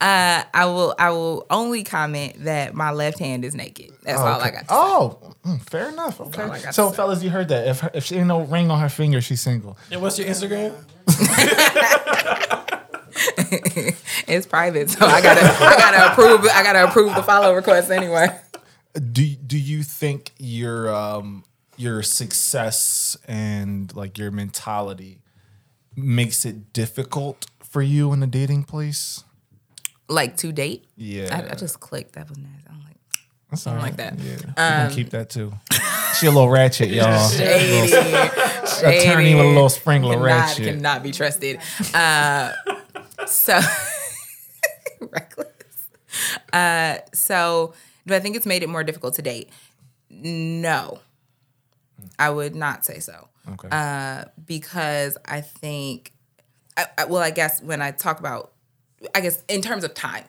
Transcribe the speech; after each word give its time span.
uh, 0.00 0.42
I 0.54 0.64
will. 0.66 0.94
I 0.98 1.10
will 1.10 1.46
only 1.50 1.82
comment 1.84 2.44
that 2.44 2.74
my 2.74 2.90
left 2.92 3.18
hand 3.18 3.44
is 3.44 3.54
naked. 3.54 3.90
That's 4.04 4.20
all 4.20 4.40
I 4.40 4.50
got. 4.50 4.60
To 4.60 4.64
say. 4.66 4.66
Oh, 4.70 5.34
mm, 5.44 5.60
fair 5.68 5.88
enough. 5.88 6.20
Okay. 6.20 6.42
all 6.42 6.52
I 6.52 6.60
got 6.60 6.74
So, 6.74 6.84
to 6.86 6.90
say. 6.90 6.96
fellas, 6.96 7.22
you 7.22 7.30
heard 7.30 7.48
that. 7.48 7.66
If 7.66 7.84
if 7.94 8.04
she 8.04 8.16
ain't 8.16 8.28
no 8.28 8.42
ring 8.42 8.70
on 8.70 8.78
her 8.80 8.88
finger, 8.88 9.20
she's 9.20 9.40
single. 9.40 9.76
And 9.90 10.00
what's 10.00 10.18
your 10.18 10.28
Instagram? 10.28 10.74
It's 14.28 14.46
private, 14.46 14.90
so 14.90 15.06
I 15.06 15.20
gotta. 15.22 15.40
I 15.42 15.76
gotta 15.76 16.12
approve. 16.12 16.44
I 16.52 16.62
gotta 16.62 16.84
approve 16.84 17.14
the 17.14 17.22
follow 17.22 17.54
request 17.54 17.90
anyway. 17.90 18.28
Do 18.94 19.26
Do 19.26 19.58
you 19.58 19.82
think 19.82 20.32
your 20.38 20.94
um 20.94 21.44
your 21.76 22.02
success 22.02 23.16
and 23.26 23.94
like 23.96 24.18
your 24.18 24.30
mentality 24.30 25.22
makes 25.96 26.44
it 26.44 26.72
difficult 26.72 27.46
for 27.62 27.80
you 27.82 28.12
in 28.12 28.20
the 28.20 28.26
dating 28.26 28.64
place? 28.64 29.24
Like 30.08 30.36
to 30.38 30.52
date. 30.52 30.86
Yeah. 30.96 31.44
I, 31.48 31.52
I 31.52 31.54
just 31.54 31.80
clicked. 31.80 32.14
That 32.14 32.28
was 32.28 32.38
nice. 32.38 32.50
I'm 32.68 32.82
like 32.84 32.96
That's 33.50 33.66
all 33.66 33.74
like 33.76 33.96
that. 33.96 34.18
Yeah, 34.18 34.36
can 34.56 34.90
keep 34.90 35.10
that 35.10 35.30
too. 35.30 35.52
She 36.18 36.26
a 36.26 36.30
little 36.30 36.48
ratchet, 36.48 36.88
y'all. 36.88 37.28
shady. 37.30 37.92
Attorney 37.92 39.34
with 39.34 39.44
a 39.44 39.48
little 39.48 39.68
shady. 39.68 39.80
sprinkle 39.80 40.10
cannot, 40.10 40.24
ratchet. 40.24 40.64
cannot 40.64 41.02
be 41.02 41.12
trusted. 41.12 41.60
Uh, 41.94 42.52
so 43.26 43.60
reckless. 45.00 45.48
Uh, 46.52 46.98
so 47.12 47.74
do 48.06 48.14
I 48.14 48.20
think 48.20 48.36
it's 48.36 48.46
made 48.46 48.62
it 48.62 48.68
more 48.68 48.82
difficult 48.82 49.14
to 49.14 49.22
date? 49.22 49.50
No, 50.10 51.00
I 52.18 52.30
would 52.30 52.54
not 52.54 52.84
say 52.84 52.98
so. 52.98 53.28
Okay. 53.52 53.68
Uh, 53.70 54.24
because 54.46 55.16
I 55.24 55.40
think, 55.42 56.12
I, 56.76 56.86
I, 56.98 57.04
well, 57.04 57.22
I 57.22 57.30
guess 57.30 57.62
when 57.62 57.80
I 57.82 57.90
talk 57.92 58.18
about, 58.18 58.52
I 59.14 59.20
guess 59.20 59.42
in 59.48 59.62
terms 59.62 59.84
of 59.84 59.94
time, 59.94 60.24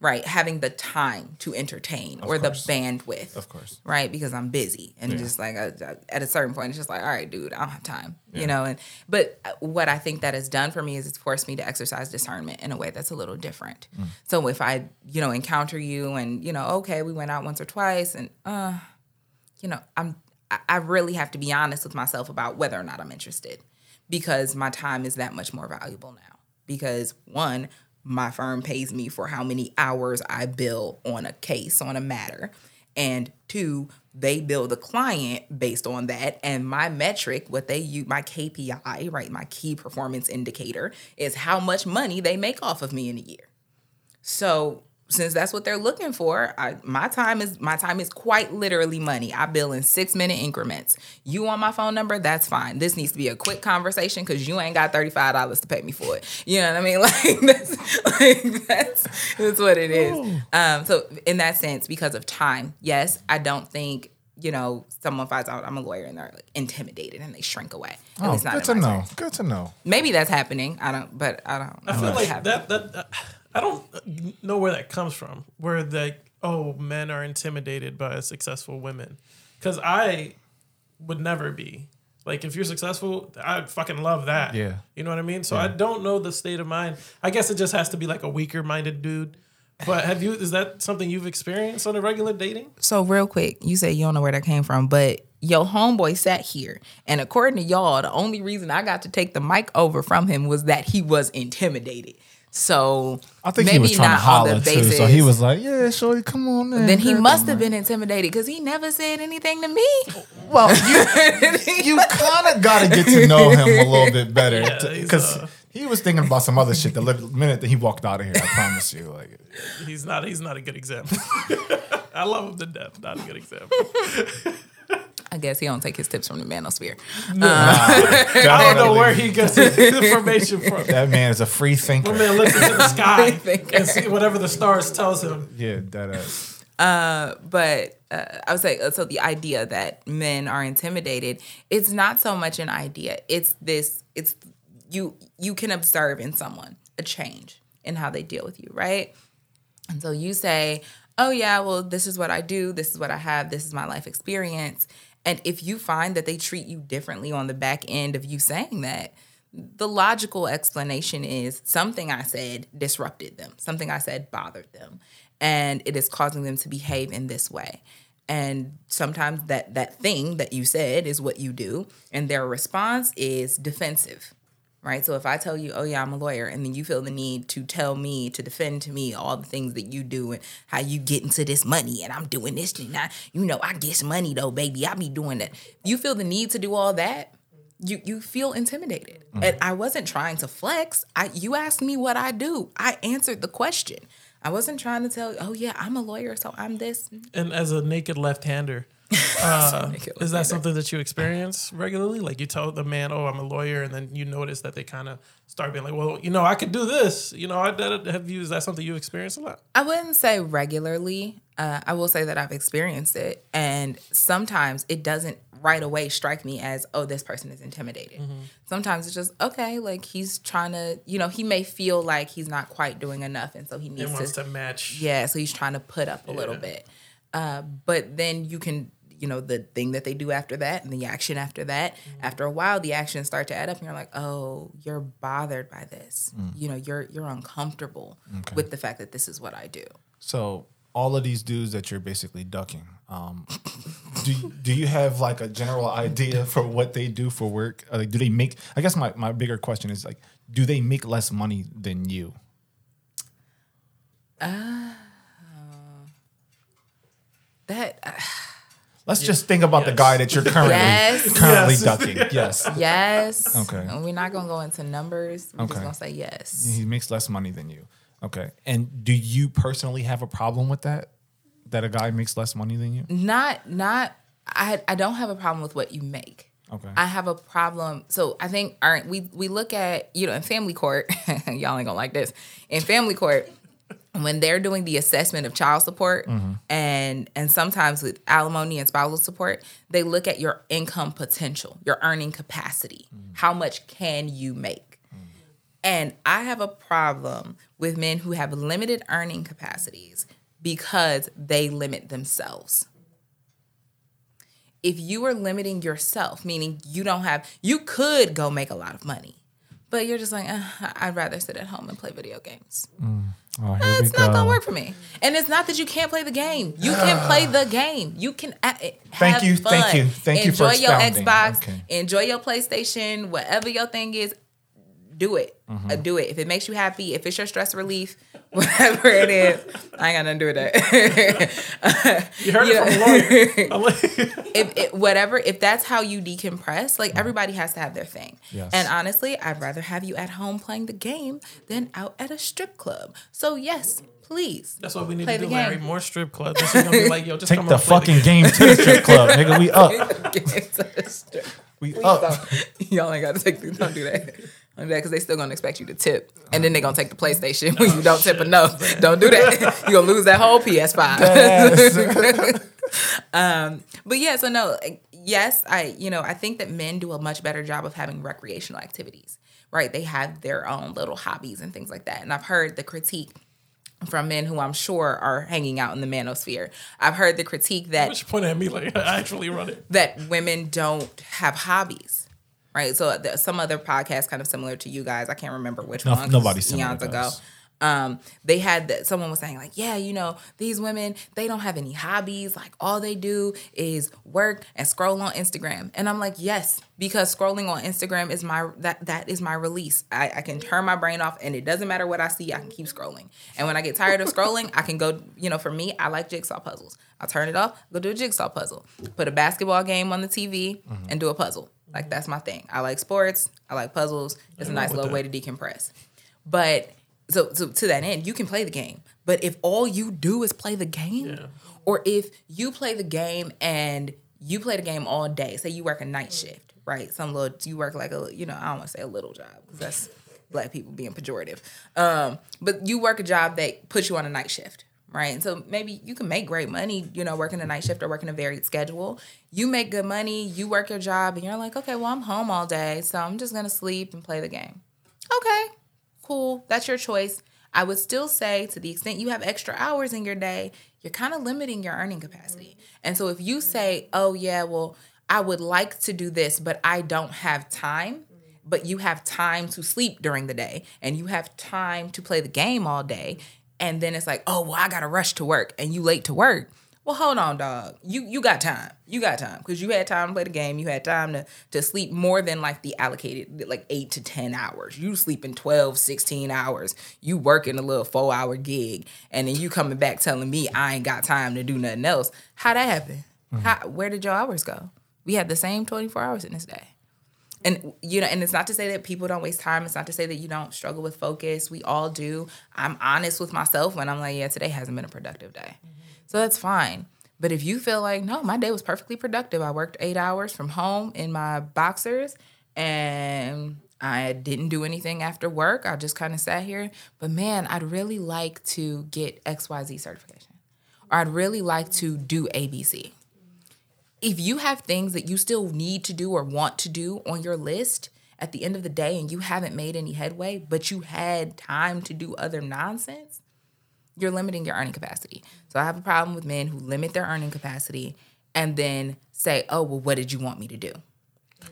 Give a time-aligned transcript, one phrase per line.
[0.00, 2.64] right, having the time to entertain or course.
[2.66, 3.80] the bandwidth, of course.
[3.84, 4.10] right?
[4.10, 7.00] Because I'm busy and just like I, I- at a certain point, it's just like,
[7.02, 8.64] all right, dude, I don't have time, you know.
[8.64, 11.56] And but uh, what I think that has done for me is it's forced me
[11.56, 13.88] to exercise discernment in a way that's a little different.
[14.24, 17.60] So if I, you know, encounter you and you know, okay, we went out once
[17.60, 18.78] or twice, and uh,
[19.60, 20.16] you know, I'm
[20.68, 23.58] I really have to be honest with myself about whether or not I'm interested
[24.08, 26.38] because my time is that much more valuable now.
[26.66, 27.68] Because one,
[28.04, 32.00] my firm pays me for how many hours I bill on a case, on a
[32.00, 32.50] matter.
[32.96, 36.38] And two, they bill the client based on that.
[36.44, 41.58] And my metric, what they use, my KPI, right, my key performance indicator, is how
[41.58, 43.48] much money they make off of me in a year.
[44.22, 48.52] So since that's what they're looking for, I, my time is my time is quite
[48.52, 49.32] literally money.
[49.32, 50.96] I bill in six minute increments.
[51.24, 52.18] You want my phone number?
[52.18, 52.78] That's fine.
[52.78, 55.66] This needs to be a quick conversation because you ain't got thirty five dollars to
[55.68, 56.24] pay me for it.
[56.46, 57.00] You know what I mean?
[57.04, 60.40] Like that's like that's that's what it is.
[60.52, 64.10] Um, so in that sense, because of time, yes, I don't think.
[64.36, 67.72] You know, someone finds out I'm a lawyer and they're like intimidated and they shrink
[67.72, 67.96] away.
[68.20, 68.80] At Oh, least not good to know.
[68.98, 69.14] experience.
[69.14, 69.72] Good to know.
[69.84, 70.76] Maybe that's happening.
[70.80, 71.78] I don't, but I don't.
[71.86, 73.06] I feel like that that
[73.54, 75.44] I don't know where that comes from.
[75.58, 79.18] Where the oh men are intimidated by successful women,
[79.58, 80.34] because I
[80.98, 81.88] would never be.
[82.26, 84.54] Like if you're successful, I fucking love that.
[84.54, 84.76] Yeah.
[84.96, 85.44] you know what I mean.
[85.44, 86.96] So I don't know the state of mind.
[87.22, 89.36] I guess it just has to be like a weaker minded dude.
[89.84, 90.32] But have you?
[90.32, 92.70] Is that something you've experienced on a regular dating?
[92.80, 96.16] So real quick, you say you don't know where that came from, but your homeboy
[96.16, 99.70] sat here, and according to y'all, the only reason I got to take the mic
[99.74, 102.14] over from him was that he was intimidated.
[102.56, 104.76] So I think maybe he was trying to not on holler the too.
[104.76, 104.96] basis.
[104.96, 107.58] So he was like, "Yeah, shorty, come on." In, Then he girl, must have on."
[107.58, 109.88] been intimidated because he never said anything to me.
[110.48, 114.62] Well, you, you kind of got to get to know him a little bit better
[115.02, 117.02] because uh, he was thinking about some other shit the
[117.32, 118.36] minute that he walked out of here.
[118.36, 119.10] I promise you.
[119.10, 119.36] Like,
[119.84, 120.24] He's not.
[120.24, 121.18] He's not a good example.
[122.14, 123.00] I love him to death.
[123.02, 123.76] Not a good example.
[125.32, 126.96] I guess he don't take his tips from the manosphere.
[127.30, 130.84] Uh, I don't know where he gets his information from.
[130.86, 132.12] That man is a free thinker.
[132.12, 133.76] My man looks into the sky thinker.
[133.76, 135.48] and see whatever the stars tells him.
[135.56, 136.64] Yeah, that ass.
[136.78, 139.04] but uh, I would say so.
[139.04, 143.18] The idea that men are intimidated, it's not so much an idea.
[143.28, 144.04] It's this.
[144.14, 144.34] It's
[144.90, 145.16] you.
[145.38, 149.14] You can observe in someone a change in how they deal with you, right?
[149.88, 150.82] And so you say,
[151.18, 152.72] "Oh yeah, well this is what I do.
[152.72, 153.50] This is what I have.
[153.50, 154.86] This is my life experience."
[155.24, 158.38] And if you find that they treat you differently on the back end of you
[158.38, 159.14] saying that,
[159.52, 165.00] the logical explanation is something I said disrupted them, something I said bothered them,
[165.40, 167.82] and it is causing them to behave in this way.
[168.28, 173.12] And sometimes that that thing that you said is what you do, and their response
[173.16, 174.34] is defensive.
[174.84, 175.04] Right.
[175.04, 177.10] So if I tell you, oh yeah, I'm a lawyer, and then you feel the
[177.10, 180.42] need to tell me to defend to me all the things that you do and
[180.66, 183.72] how you get into this money and I'm doing this and I, you know, I
[183.72, 184.86] get money though, baby.
[184.86, 185.52] I be doing that.
[185.84, 187.34] You feel the need to do all that,
[187.80, 189.24] you you feel intimidated.
[189.30, 189.44] Mm-hmm.
[189.44, 191.04] And I wasn't trying to flex.
[191.16, 192.70] I you asked me what I do.
[192.76, 193.98] I answered the question.
[194.42, 197.08] I wasn't trying to tell you, oh yeah, I'm a lawyer, so I'm this.
[197.32, 198.86] And as a naked left-hander,
[199.44, 202.20] Uh, make it look is that something that you experience regularly?
[202.20, 204.84] Like you tell the man, "Oh, I'm a lawyer," and then you notice that they
[204.84, 207.70] kind of start being like, "Well, you know, I could do this." You know, I
[207.72, 208.40] that, have you?
[208.40, 209.60] Is that something you experience a lot?
[209.74, 211.42] I wouldn't say regularly.
[211.58, 216.44] Uh, I will say that I've experienced it, and sometimes it doesn't right away strike
[216.44, 218.20] me as, oh, this person is intimidated.
[218.66, 222.48] Sometimes it's just okay, like he's trying to, you know, he may feel like he's
[222.48, 224.98] not quite doing enough, and so he needs to, to match.
[225.00, 226.86] yeah, so he's trying to put up a little bit.
[227.32, 230.92] Uh, but then you can, you know, the thing that they do after that, and
[230.92, 231.96] the action after that.
[232.22, 235.70] After a while, the actions start to add up, and you're like, oh, you're bothered
[235.70, 236.32] by this.
[236.54, 238.18] You know, you're you're uncomfortable
[238.54, 239.84] with the fact that this is what I do.
[240.18, 243.46] So all of these dudes that you're basically ducking, um,
[244.24, 247.84] do you, do you have like a general idea for what they do for work?
[247.92, 248.54] Uh, Like, do they make?
[248.76, 250.18] I guess my, my bigger question is like,
[250.50, 252.34] do they make less money than you?
[257.66, 258.12] That uh,
[259.06, 261.38] Let's just think about the guy that you're currently Yes.
[261.38, 261.82] currently Yes.
[261.84, 262.16] ducking.
[262.32, 263.54] Yes, yes.
[263.56, 263.86] Okay.
[263.88, 265.48] And we're not gonna go into numbers.
[265.54, 265.74] We're Okay.
[265.74, 266.64] just gonna say yes.
[266.76, 267.86] he makes less money than you.
[268.22, 271.10] Okay, and do you personally have a problem with that?
[271.68, 273.04] That a guy makes less money than you?
[273.10, 274.12] Not not.
[274.46, 276.50] I I don't have a problem with what you make.
[276.72, 276.88] Okay.
[276.96, 278.04] I have a problem.
[278.08, 281.10] So I think our, we we look at you know in family court.
[281.46, 282.32] y'all ain't gonna like this.
[282.70, 283.50] In family court,
[284.22, 286.52] when they're doing the assessment of child support mm-hmm.
[286.68, 291.98] and and sometimes with alimony and spousal support, they look at your income potential, your
[292.02, 293.06] earning capacity.
[293.14, 293.32] Mm-hmm.
[293.34, 295.00] How much can you make?
[295.08, 295.24] Mm-hmm.
[295.82, 300.26] And I have a problem with men who have limited earning capacities
[300.62, 302.86] because they limit themselves.
[304.82, 308.94] If you are limiting yourself, meaning you don't have, you could go make a lot
[308.94, 309.36] of money,
[309.90, 310.62] but you're just like, uh,
[310.96, 312.86] I'd rather sit at home and play video games.
[313.02, 313.28] Mm.
[313.62, 314.94] Oh, here It's not gonna work for me.
[315.22, 316.74] And it's not that you can't play the game.
[316.78, 318.14] You can play the game.
[318.16, 319.72] You can uh, uh, Thank you, fun.
[319.80, 320.92] thank you, thank you for enjoy your.
[320.92, 321.82] Xbox, Okay.
[321.88, 324.34] enjoy your PlayStation, whatever your thing is.
[325.16, 325.56] Do it.
[325.70, 325.90] Mm-hmm.
[325.90, 326.28] Uh, do it.
[326.28, 328.16] If it makes you happy, if it's your stress relief,
[328.50, 329.60] whatever it is,
[329.98, 332.30] I ain't got nothing to do with that.
[332.44, 332.84] You heard Yeah.
[332.86, 334.44] it from a lawyer.
[334.54, 338.38] If it, whatever, if that's how you decompress, like everybody has to have their thing.
[338.52, 338.70] Yes.
[338.72, 342.38] And honestly, I'd rather have you at home playing the game than out at a
[342.38, 343.14] strip club.
[343.32, 344.76] So yes, please.
[344.80, 345.76] That's what we need Play to do, Larry.
[345.76, 345.84] game.
[345.84, 346.60] More strip clubs.
[346.60, 348.64] This is gonna be like, yo, just Take come the on, play fucking game to
[348.66, 349.58] the strip club, nigga.
[349.58, 349.90] We up.
[351.80, 352.46] We up.
[352.90, 353.60] Y'all ain't got to take.
[353.76, 354.34] Don't do that.
[354.76, 356.96] Don't do that because they still gonna expect you to tip, and then they gonna
[356.96, 357.26] take the uh-huh.
[357.26, 359.00] PlayStation when you don't tip enough.
[359.00, 359.82] Don't do that.
[359.86, 361.20] You gonna lose that whole PS5.
[361.20, 362.68] Yes.
[363.32, 364.76] Um, but yeah, so no,
[365.12, 368.22] yes, I you know I think that men do a much better job of having
[368.22, 369.38] recreational activities,
[369.70, 369.92] right?
[369.92, 373.30] They have their own little hobbies and things like that, and I've heard the critique
[374.06, 376.70] from men who I'm sure are hanging out in the manosphere.
[377.00, 379.84] I've heard the critique that you pointing at me like I actually run it.
[379.90, 382.23] that women don't have hobbies,
[382.74, 382.96] right?
[382.96, 385.28] So some other podcast kind of similar to you guys.
[385.28, 386.22] I can't remember which No- one.
[386.24, 387.30] 'cause nobody's similar eons ago.
[387.80, 391.58] Um, they had that someone was saying like, yeah, you know, these women they don't
[391.60, 392.54] have any hobbies.
[392.56, 395.90] Like all they do is work and scroll on Instagram.
[395.94, 400.04] And I'm like, yes, because scrolling on Instagram is my that that is my release.
[400.12, 402.54] I, I can turn my brain off, and it doesn't matter what I see.
[402.54, 403.28] I can keep scrolling.
[403.58, 405.20] And when I get tired of scrolling, I can go.
[405.36, 406.96] You know, for me, I like jigsaw puzzles.
[407.20, 408.86] I turn it off, go do a jigsaw puzzle.
[409.16, 411.70] Put a basketball game on the TV and do a puzzle.
[411.94, 412.66] Like that's my thing.
[412.70, 413.48] I like sports.
[413.70, 414.36] I like puzzles.
[414.58, 415.12] It's a nice little that.
[415.12, 415.92] way to decompress.
[416.44, 416.90] But
[417.30, 419.02] so, so to that end, you can play the game.
[419.24, 421.46] But if all you do is play the game, Yeah.
[421.86, 425.84] or if you play the game and you play the game all day, say you
[425.84, 427.12] work a night shift, right?
[427.14, 429.32] Some little you work like a you know I don't want to say a little
[429.32, 430.08] job because that's
[430.50, 431.60] black people being pejorative.
[431.96, 434.84] Um, but you work a job that puts you on a night shift,
[435.14, 435.42] right?
[435.42, 438.28] So maybe you can make great money, you know, working a night shift or working
[438.28, 439.20] a varied schedule.
[439.52, 442.50] You make good money, you work your job, and you're like, okay, well I'm home
[442.50, 444.82] all day, so I'm just gonna sleep and play the game.
[445.38, 445.66] Okay,
[446.22, 446.64] cool.
[446.68, 447.42] That's your choice.
[447.72, 451.10] I would still say, to the extent you have extra hours in your day, you're
[451.10, 452.76] kind of limiting your earning capacity.
[453.02, 454.96] And so if you say, oh, yeah, well,
[455.28, 458.24] I would like to do this, but I don't have time,
[458.64, 462.40] but you have time to sleep during the day and you have time to play
[462.40, 463.38] the game all day,
[463.80, 466.24] and then it's like, oh, well, I got to rush to work and you late
[466.24, 466.70] to work.
[467.04, 467.96] Well, hold on, dog.
[468.02, 468.90] You you got time.
[469.06, 470.78] You got time because you had time to play the game.
[470.78, 474.54] You had time to to sleep more than like the allocated like 8 to 10
[474.54, 474.98] hours.
[474.98, 476.94] You sleeping 12, 16 hours.
[477.20, 481.04] You working a little 4-hour gig and then you coming back telling me I ain't
[481.04, 482.30] got time to do nothing else.
[482.54, 483.24] How that happen?
[483.52, 483.64] Mm-hmm.
[483.64, 484.88] How where did your hours go?
[485.26, 486.93] We had the same 24 hours in this day.
[487.64, 489.84] And you know, and it's not to say that people don't waste time.
[489.84, 491.70] It's not to say that you don't struggle with focus.
[491.70, 492.46] We all do.
[492.74, 495.78] I'm honest with myself when I'm like, yeah, today hasn't been a productive day.
[495.78, 496.00] Mm-hmm.
[496.26, 497.06] So that's fine.
[497.40, 499.60] But if you feel like, no, my day was perfectly productive.
[499.60, 502.36] I worked eight hours from home in my boxers
[502.76, 505.86] and I didn't do anything after work.
[505.86, 506.90] I just kind of sat here.
[507.18, 510.54] But man, I'd really like to get XYZ certification.
[511.10, 513.12] Or I'd really like to do ABC.
[514.24, 517.42] If you have things that you still need to do or want to do on
[517.42, 518.08] your list
[518.38, 521.58] at the end of the day and you haven't made any headway, but you had
[521.58, 523.42] time to do other nonsense,
[524.16, 525.44] you're limiting your earning capacity.
[525.68, 528.16] So I have a problem with men who limit their earning capacity
[528.54, 530.92] and then say, "Oh, well, what did you want me to do?"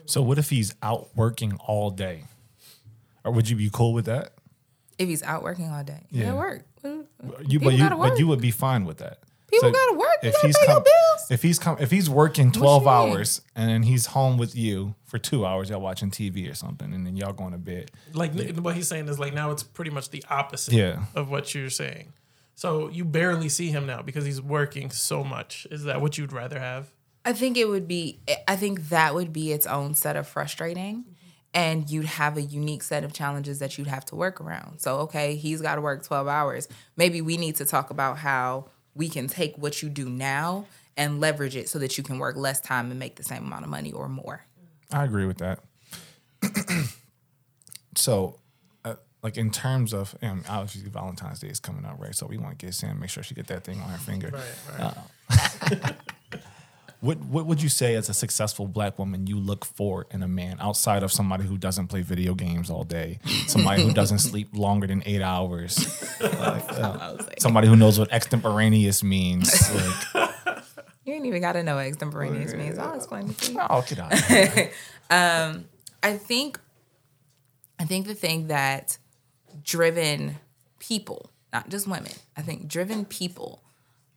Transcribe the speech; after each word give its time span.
So 0.05 0.21
what 0.21 0.37
if 0.37 0.51
he's 0.51 0.75
out 0.83 1.09
working 1.15 1.53
all 1.65 1.89
day? 1.89 2.25
Or 3.23 3.31
would 3.31 3.49
you 3.49 3.55
be 3.55 3.71
cool 3.71 3.93
with 3.93 4.05
that? 4.05 4.33
If 4.99 5.07
he's 5.07 5.23
out 5.23 5.41
working 5.41 5.71
all 5.71 5.83
day, 5.83 6.05
yeah, 6.11 6.25
Yeah. 6.25 6.33
work. 6.35 6.65
You 6.83 7.07
People 7.47 7.65
but 7.65 7.73
you 7.73 7.79
gotta 7.79 7.95
but 7.95 8.19
you 8.19 8.27
would 8.27 8.41
be 8.41 8.51
fine 8.51 8.85
with 8.85 8.97
that. 8.97 9.23
People 9.53 9.71
gotta 9.71 9.97
work. 9.97 10.07
You 10.23 10.31
gotta 10.31 10.47
pay 10.47 10.71
your 10.71 10.81
bills. 10.81 11.27
if 11.31 11.41
he's 11.41 11.59
com- 11.59 11.77
if 11.79 11.91
he's 11.91 12.09
working 12.09 12.51
twelve 12.51 12.87
hours 12.87 13.41
and 13.55 13.69
then 13.69 13.83
he's 13.83 14.07
home 14.07 14.37
with 14.37 14.55
you 14.55 14.95
for 15.05 15.17
two 15.17 15.45
hours, 15.45 15.69
y'all 15.69 15.81
watching 15.81 16.11
TV 16.11 16.49
or 16.49 16.53
something, 16.55 16.93
and 16.93 17.05
then 17.05 17.15
y'all 17.15 17.33
going 17.33 17.51
to 17.51 17.57
bed. 17.57 17.91
Like 18.13 18.33
what 18.59 18.75
he's 18.75 18.87
saying 18.87 19.07
is 19.09 19.19
like 19.19 19.33
now 19.33 19.51
it's 19.51 19.63
pretty 19.63 19.91
much 19.91 20.09
the 20.09 20.23
opposite 20.29 20.73
Yeah. 20.73 21.05
of 21.15 21.29
what 21.29 21.53
you're 21.55 21.69
saying. 21.69 22.13
So 22.55 22.89
you 22.89 23.03
barely 23.05 23.49
see 23.49 23.69
him 23.69 23.85
now 23.85 24.01
because 24.01 24.25
he's 24.25 24.41
working 24.41 24.89
so 24.91 25.23
much. 25.23 25.65
Is 25.71 25.83
that 25.85 26.01
what 26.01 26.17
you'd 26.17 26.31
rather 26.33 26.59
have? 26.59 26.91
I 27.25 27.33
think 27.33 27.57
it 27.57 27.65
would 27.65 27.87
be. 27.87 28.19
I 28.47 28.55
think 28.55 28.89
that 28.89 29.15
would 29.15 29.31
be 29.33 29.51
its 29.53 29.65
own 29.65 29.95
set 29.95 30.15
of 30.15 30.27
frustrating, 30.27 31.05
and 31.53 31.89
you'd 31.89 32.05
have 32.05 32.35
a 32.37 32.41
unique 32.41 32.83
set 32.83 33.03
of 33.03 33.13
challenges 33.13 33.59
that 33.59 33.77
you'd 33.77 33.87
have 33.87 34.05
to 34.05 34.15
work 34.15 34.41
around. 34.41 34.79
So, 34.81 34.97
okay, 34.99 35.35
he's 35.35 35.61
got 35.61 35.75
to 35.75 35.81
work 35.81 36.03
twelve 36.05 36.27
hours. 36.27 36.67
Maybe 36.97 37.21
we 37.21 37.37
need 37.37 37.55
to 37.55 37.65
talk 37.65 37.89
about 37.91 38.17
how 38.17 38.65
we 38.95 39.09
can 39.09 39.27
take 39.27 39.57
what 39.57 39.81
you 39.81 39.89
do 39.89 40.09
now 40.09 40.65
and 40.95 41.19
leverage 41.19 41.55
it 41.55 41.69
so 41.69 41.79
that 41.79 41.97
you 41.97 42.03
can 42.03 42.19
work 42.19 42.35
less 42.35 42.61
time 42.61 42.91
and 42.91 42.99
make 42.99 43.15
the 43.15 43.23
same 43.23 43.43
amount 43.45 43.63
of 43.63 43.69
money 43.69 43.91
or 43.91 44.07
more. 44.07 44.45
I 44.91 45.03
agree 45.03 45.25
with 45.25 45.39
that. 45.39 45.59
so, 47.95 48.39
uh, 48.85 48.95
like 49.23 49.37
in 49.37 49.49
terms 49.49 49.93
of, 49.93 50.15
and 50.21 50.43
obviously 50.47 50.89
Valentine's 50.89 51.39
Day 51.39 51.47
is 51.47 51.59
coming 51.59 51.85
up, 51.85 51.95
right? 51.99 52.13
So 52.13 52.27
we 52.27 52.37
want 52.37 52.59
to 52.59 52.65
get 52.65 52.75
Sam, 52.75 52.99
make 52.99 53.09
sure 53.09 53.23
she 53.23 53.33
get 53.33 53.47
that 53.47 53.63
thing 53.63 53.81
on 53.81 53.89
her 53.89 53.97
finger. 53.97 54.31
Right, 54.79 54.95
right. 55.31 55.95
What 57.03 57.17
What 57.19 57.45
would 57.47 57.61
you 57.61 57.67
say 57.67 57.95
as 57.95 58.07
a 58.07 58.13
successful 58.13 58.65
black 58.65 58.97
woman 58.97 59.27
you 59.27 59.37
look 59.37 59.65
for 59.65 60.07
in 60.09 60.23
a 60.23 60.27
man 60.27 60.55
outside 60.61 61.03
of 61.03 61.11
somebody 61.11 61.43
who 61.43 61.57
doesn't 61.57 61.87
play 61.87 62.01
video 62.01 62.33
games 62.33 62.69
all 62.69 62.85
day, 62.85 63.19
somebody 63.45 63.83
who 63.83 63.91
doesn't 63.91 64.19
sleep 64.29 64.47
longer 64.53 64.87
than 64.87 65.03
eight 65.05 65.21
hours, 65.21 65.75
like, 66.21 66.63
uh, 66.71 67.17
somebody 67.39 67.67
who 67.67 67.75
knows 67.75 67.99
what 67.99 68.09
extemporaneous 68.11 69.03
means? 69.03 69.51
Like, 70.15 70.29
You 71.03 71.15
ain't 71.15 71.25
even 71.25 71.41
got 71.41 71.51
to 71.53 71.63
know 71.63 71.75
what 71.75 71.87
extemporaneous 71.87 72.53
means. 72.53 72.79
I'll 72.79 72.95
explain 72.95 73.29
it 73.29 73.37
to 73.39 73.51
you. 73.51 73.59
oh, 73.69 73.83
get 73.85 73.99
out. 73.99 74.13
of 74.13 74.25
here. 74.25 74.71
I 76.03 76.17
think 76.17 76.57
I 77.79 77.83
think 77.83 78.07
the 78.07 78.15
thing 78.15 78.47
that 78.47 78.97
driven 79.61 80.37
people, 80.79 81.29
not 81.51 81.67
just 81.67 81.85
women, 81.85 82.13
I 82.37 82.41
think 82.43 82.69
driven 82.69 83.03
people 83.03 83.61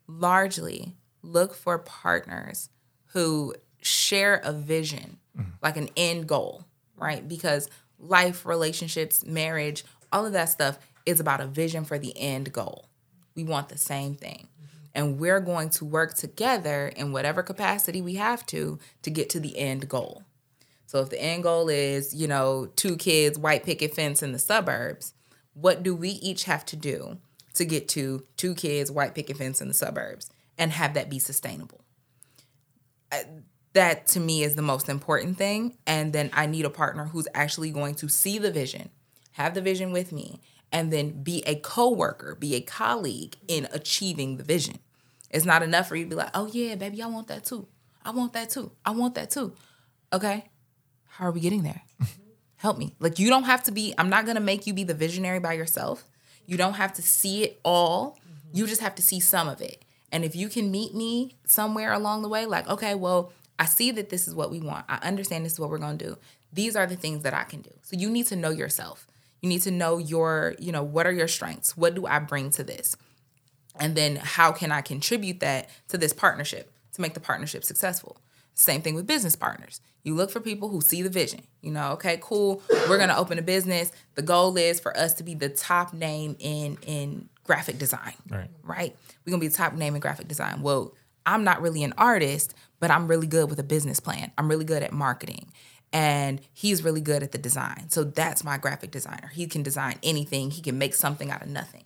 largely 0.07 0.95
look 1.22 1.53
for 1.53 1.78
partners 1.78 2.68
who 3.17 3.55
share 3.81 4.43
a 4.45 4.53
vision, 4.53 5.17
mm-hmm. 5.35 5.49
like 5.62 5.79
an 5.79 5.89
end 5.97 6.27
goal, 6.27 6.67
right? 6.99 7.27
Because 7.27 7.71
life, 7.99 8.45
relationships, 8.45 9.25
marriage, 9.25 9.87
all 10.12 10.27
of 10.27 10.35
that 10.35 10.51
stuff 10.51 10.79
is 11.07 11.19
about 11.19 11.41
a 11.41 11.47
vision 11.47 11.87
for 11.87 11.99
the 11.99 12.12
end 12.14 12.53
goal. 12.53 12.91
We 13.35 13.43
want 13.43 13.71
the 13.71 13.79
same 13.79 14.17
thing. 14.17 14.49
Mm-hmm. 14.49 14.77
And 14.95 15.19
we're 15.19 15.41
going 15.41 15.71
to 15.71 15.87
work 15.87 16.12
together 16.12 16.89
in 16.89 17.11
whatever 17.11 17.43
capacity 17.43 18.03
we 18.03 18.17
have 18.17 18.45
to 18.49 18.79
to 19.01 19.11
get 19.11 19.31
to 19.31 19.41
the 19.41 19.57
end 19.57 19.89
goal. 19.89 20.23
So 20.85 21.01
if 21.01 21.09
the 21.09 21.19
end 21.19 21.45
goal 21.45 21.71
is, 21.71 22.14
you 22.14 22.29
know, 22.29 22.69
two 22.77 22.99
kids, 22.99 23.39
white 23.39 23.64
picket 23.64 23.95
fence 23.95 24.23
in 24.23 24.33
the 24.33 24.39
suburbs, 24.39 25.14
what 25.55 25.83
do 25.83 25.97
we 25.97 26.11
each 26.11 26.45
have 26.45 26.67
to 26.67 26.77
do 26.77 27.17
to 27.55 27.64
get 27.64 27.89
to 27.89 28.27
two 28.37 28.55
kids, 28.55 28.91
white 28.91 29.14
picket 29.14 29.39
fence 29.39 29.62
in 29.62 29.69
the 29.69 29.75
suburbs 29.75 30.29
and 30.59 30.71
have 30.73 30.93
that 30.93 31.09
be 31.09 31.19
sustainable? 31.19 31.86
That 33.73 34.07
to 34.09 34.21
me 34.21 34.43
is 34.43 34.55
the 34.55 34.62
most 34.62 34.89
important 34.89 35.37
thing. 35.37 35.77
And 35.87 36.12
then 36.12 36.31
I 36.33 36.47
need 36.47 36.64
a 36.64 36.71
partner 36.71 37.07
who's 37.07 37.29
actually 37.35 37.71
going 37.71 37.95
to 37.97 38.09
see 38.09 38.39
the 38.39 38.51
vision, 38.51 38.91
have 39.33 39.55
the 39.55 39.61
vision 39.61 39.93
with 39.93 40.12
me, 40.12 40.41
and 40.73 40.93
then 40.93 41.23
be 41.23 41.43
a 41.47 41.57
co-worker, 41.57 42.35
be 42.35 42.55
a 42.55 42.61
colleague 42.61 43.37
in 43.49 43.69
achieving 43.73 44.39
the 44.39 44.45
vision. 44.45 44.79
It's 45.31 45.45
not 45.45 45.62
enough 45.62 45.89
for 45.89 45.97
you 45.97 46.05
to 46.05 46.11
be 46.11 46.17
like, 46.17 46.31
oh 46.35 46.49
yeah, 46.51 46.75
baby, 46.77 47.03
I 47.03 47.07
want 47.07 47.29
that 47.29 47.45
too. 47.45 47.69
I 48.05 48.11
want 48.11 48.33
that 48.33 48.49
too. 48.51 48.73
I 48.85 48.93
want 48.93 49.14
that 49.17 49.31
too. 49.31 49.53
Okay 50.12 50.45
how 51.17 51.27
are 51.27 51.33
we 51.33 51.41
getting 51.41 51.62
there? 51.62 51.83
Help 52.57 52.77
me. 52.79 52.95
Like 53.01 53.19
you 53.19 53.31
don't 53.31 53.45
have 53.45 53.62
to 53.64 53.73
be, 53.73 53.95
I'm 53.97 54.11
not 54.11 54.27
gonna 54.27 54.41
make 54.41 54.67
you 54.67 54.75
be 54.75 54.85
the 54.85 54.95
visionary 54.95 55.41
by 55.41 55.55
yourself. 55.55 56.05
You 56.45 56.57
don't 56.57 56.75
have 56.75 56.93
to 56.95 57.03
see 57.03 57.43
it 57.43 57.59
all. 57.64 58.19
Mm-hmm. 58.21 58.57
You 58.57 58.67
just 58.67 58.83
have 58.83 58.95
to 58.97 59.03
see 59.03 59.19
some 59.19 59.49
of 59.49 59.61
it. 59.62 59.83
And 60.17 60.25
if 60.25 60.35
you 60.35 60.49
can 60.49 60.71
meet 60.71 60.95
me 60.95 61.37
somewhere 61.45 61.93
along 61.93 62.23
the 62.23 62.29
way, 62.31 62.47
like, 62.47 62.67
okay, 62.71 62.95
well, 62.95 63.35
I 63.59 63.67
see 63.67 63.91
that 63.91 64.09
this 64.09 64.27
is 64.27 64.35
what 64.35 64.51
we 64.51 64.61
want. 64.61 64.87
I 64.89 64.97
understand 65.07 65.45
this 65.45 65.53
is 65.53 65.61
what 65.61 65.69
we're 65.69 65.77
gonna 65.77 65.99
do. 65.99 66.17
These 66.51 66.75
are 66.75 66.87
the 66.87 66.97
things 66.97 67.23
that 67.25 67.35
I 67.35 67.45
can 67.45 67.61
do. 67.61 67.69
So 67.83 67.99
you 67.99 68.09
need 68.09 68.27
to 68.29 68.37
know 68.37 68.49
yourself. 68.49 69.07
You 69.43 69.51
need 69.51 69.61
to 69.64 69.71
know 69.71 69.99
your, 69.99 70.55
you 70.59 70.73
know, 70.73 70.83
what 70.83 71.07
are 71.07 71.12
your 71.12 71.29
strengths? 71.29 71.77
What 71.77 71.95
do 71.95 72.07
I 72.07 72.19
bring 72.19 72.49
to 72.53 72.64
this? 72.64 72.97
And 73.79 73.95
then 73.95 74.17
how 74.17 74.53
can 74.53 74.73
I 74.73 74.81
contribute 74.81 75.41
that 75.41 75.69
to 75.89 75.99
this 75.99 76.14
partnership 76.14 76.73
to 76.95 77.03
make 77.03 77.12
the 77.12 77.21
partnership 77.21 77.62
successful? 77.62 78.17
Same 78.55 78.81
thing 78.81 78.95
with 78.95 79.07
business 79.07 79.37
partners. 79.37 79.83
You 80.03 80.14
look 80.14 80.31
for 80.31 80.41
people 80.41 80.71
who 80.71 80.81
see 80.81 81.03
the 81.03 81.11
vision. 81.11 81.43
You 81.61 81.73
know, 81.73 81.91
okay, 81.93 82.19
cool. 82.23 82.62
We're 82.89 82.97
gonna 82.97 83.19
open 83.19 83.39
a 83.39 83.43
business. 83.43 83.93
The 84.14 84.23
goal 84.23 84.57
is 84.57 84.81
for 84.81 84.97
us 84.97 85.12
to 85.14 85.23
be 85.23 85.35
the 85.35 85.51
top 85.51 85.93
name 85.93 86.37
in 86.39 86.79
in 86.87 87.29
graphic 87.47 87.78
design. 87.78 88.14
Right. 88.28 88.49
Right. 88.62 88.97
We're 89.24 89.30
gonna 89.30 89.40
be 89.40 89.49
the 89.49 89.57
top 89.57 89.74
name 89.74 89.94
in 89.94 90.01
graphic 90.01 90.28
design. 90.28 90.62
Well, 90.62 90.94
I'm 91.24 91.44
not 91.44 91.61
really 91.61 91.82
an 91.82 91.94
artist, 91.99 92.55
but 92.78 92.90
I'm 92.90 93.09
really 93.09 93.26
good 93.26 93.51
with 93.51 93.59
a 93.59 93.64
business 93.64 94.01
plan. 94.01 94.30
I'm 94.38 94.49
really 94.49 94.64
good 94.64 94.82
at 94.82 94.92
marketing. 94.92 95.53
And 95.92 96.40
he's 96.53 96.82
really 96.82 97.01
good 97.01 97.22
at 97.22 97.32
the 97.32 97.38
design. 97.38 97.88
So 97.88 98.05
that's 98.05 98.44
my 98.44 98.59
graphic 98.59 98.90
designer. 98.90 99.28
He 99.32 99.47
can 99.47 99.62
design 99.62 99.99
anything. 100.03 100.51
He 100.51 100.61
can 100.61 100.78
make 100.78 100.94
something 100.94 101.30
out 101.30 101.42
of 101.42 101.49
nothing 101.49 101.84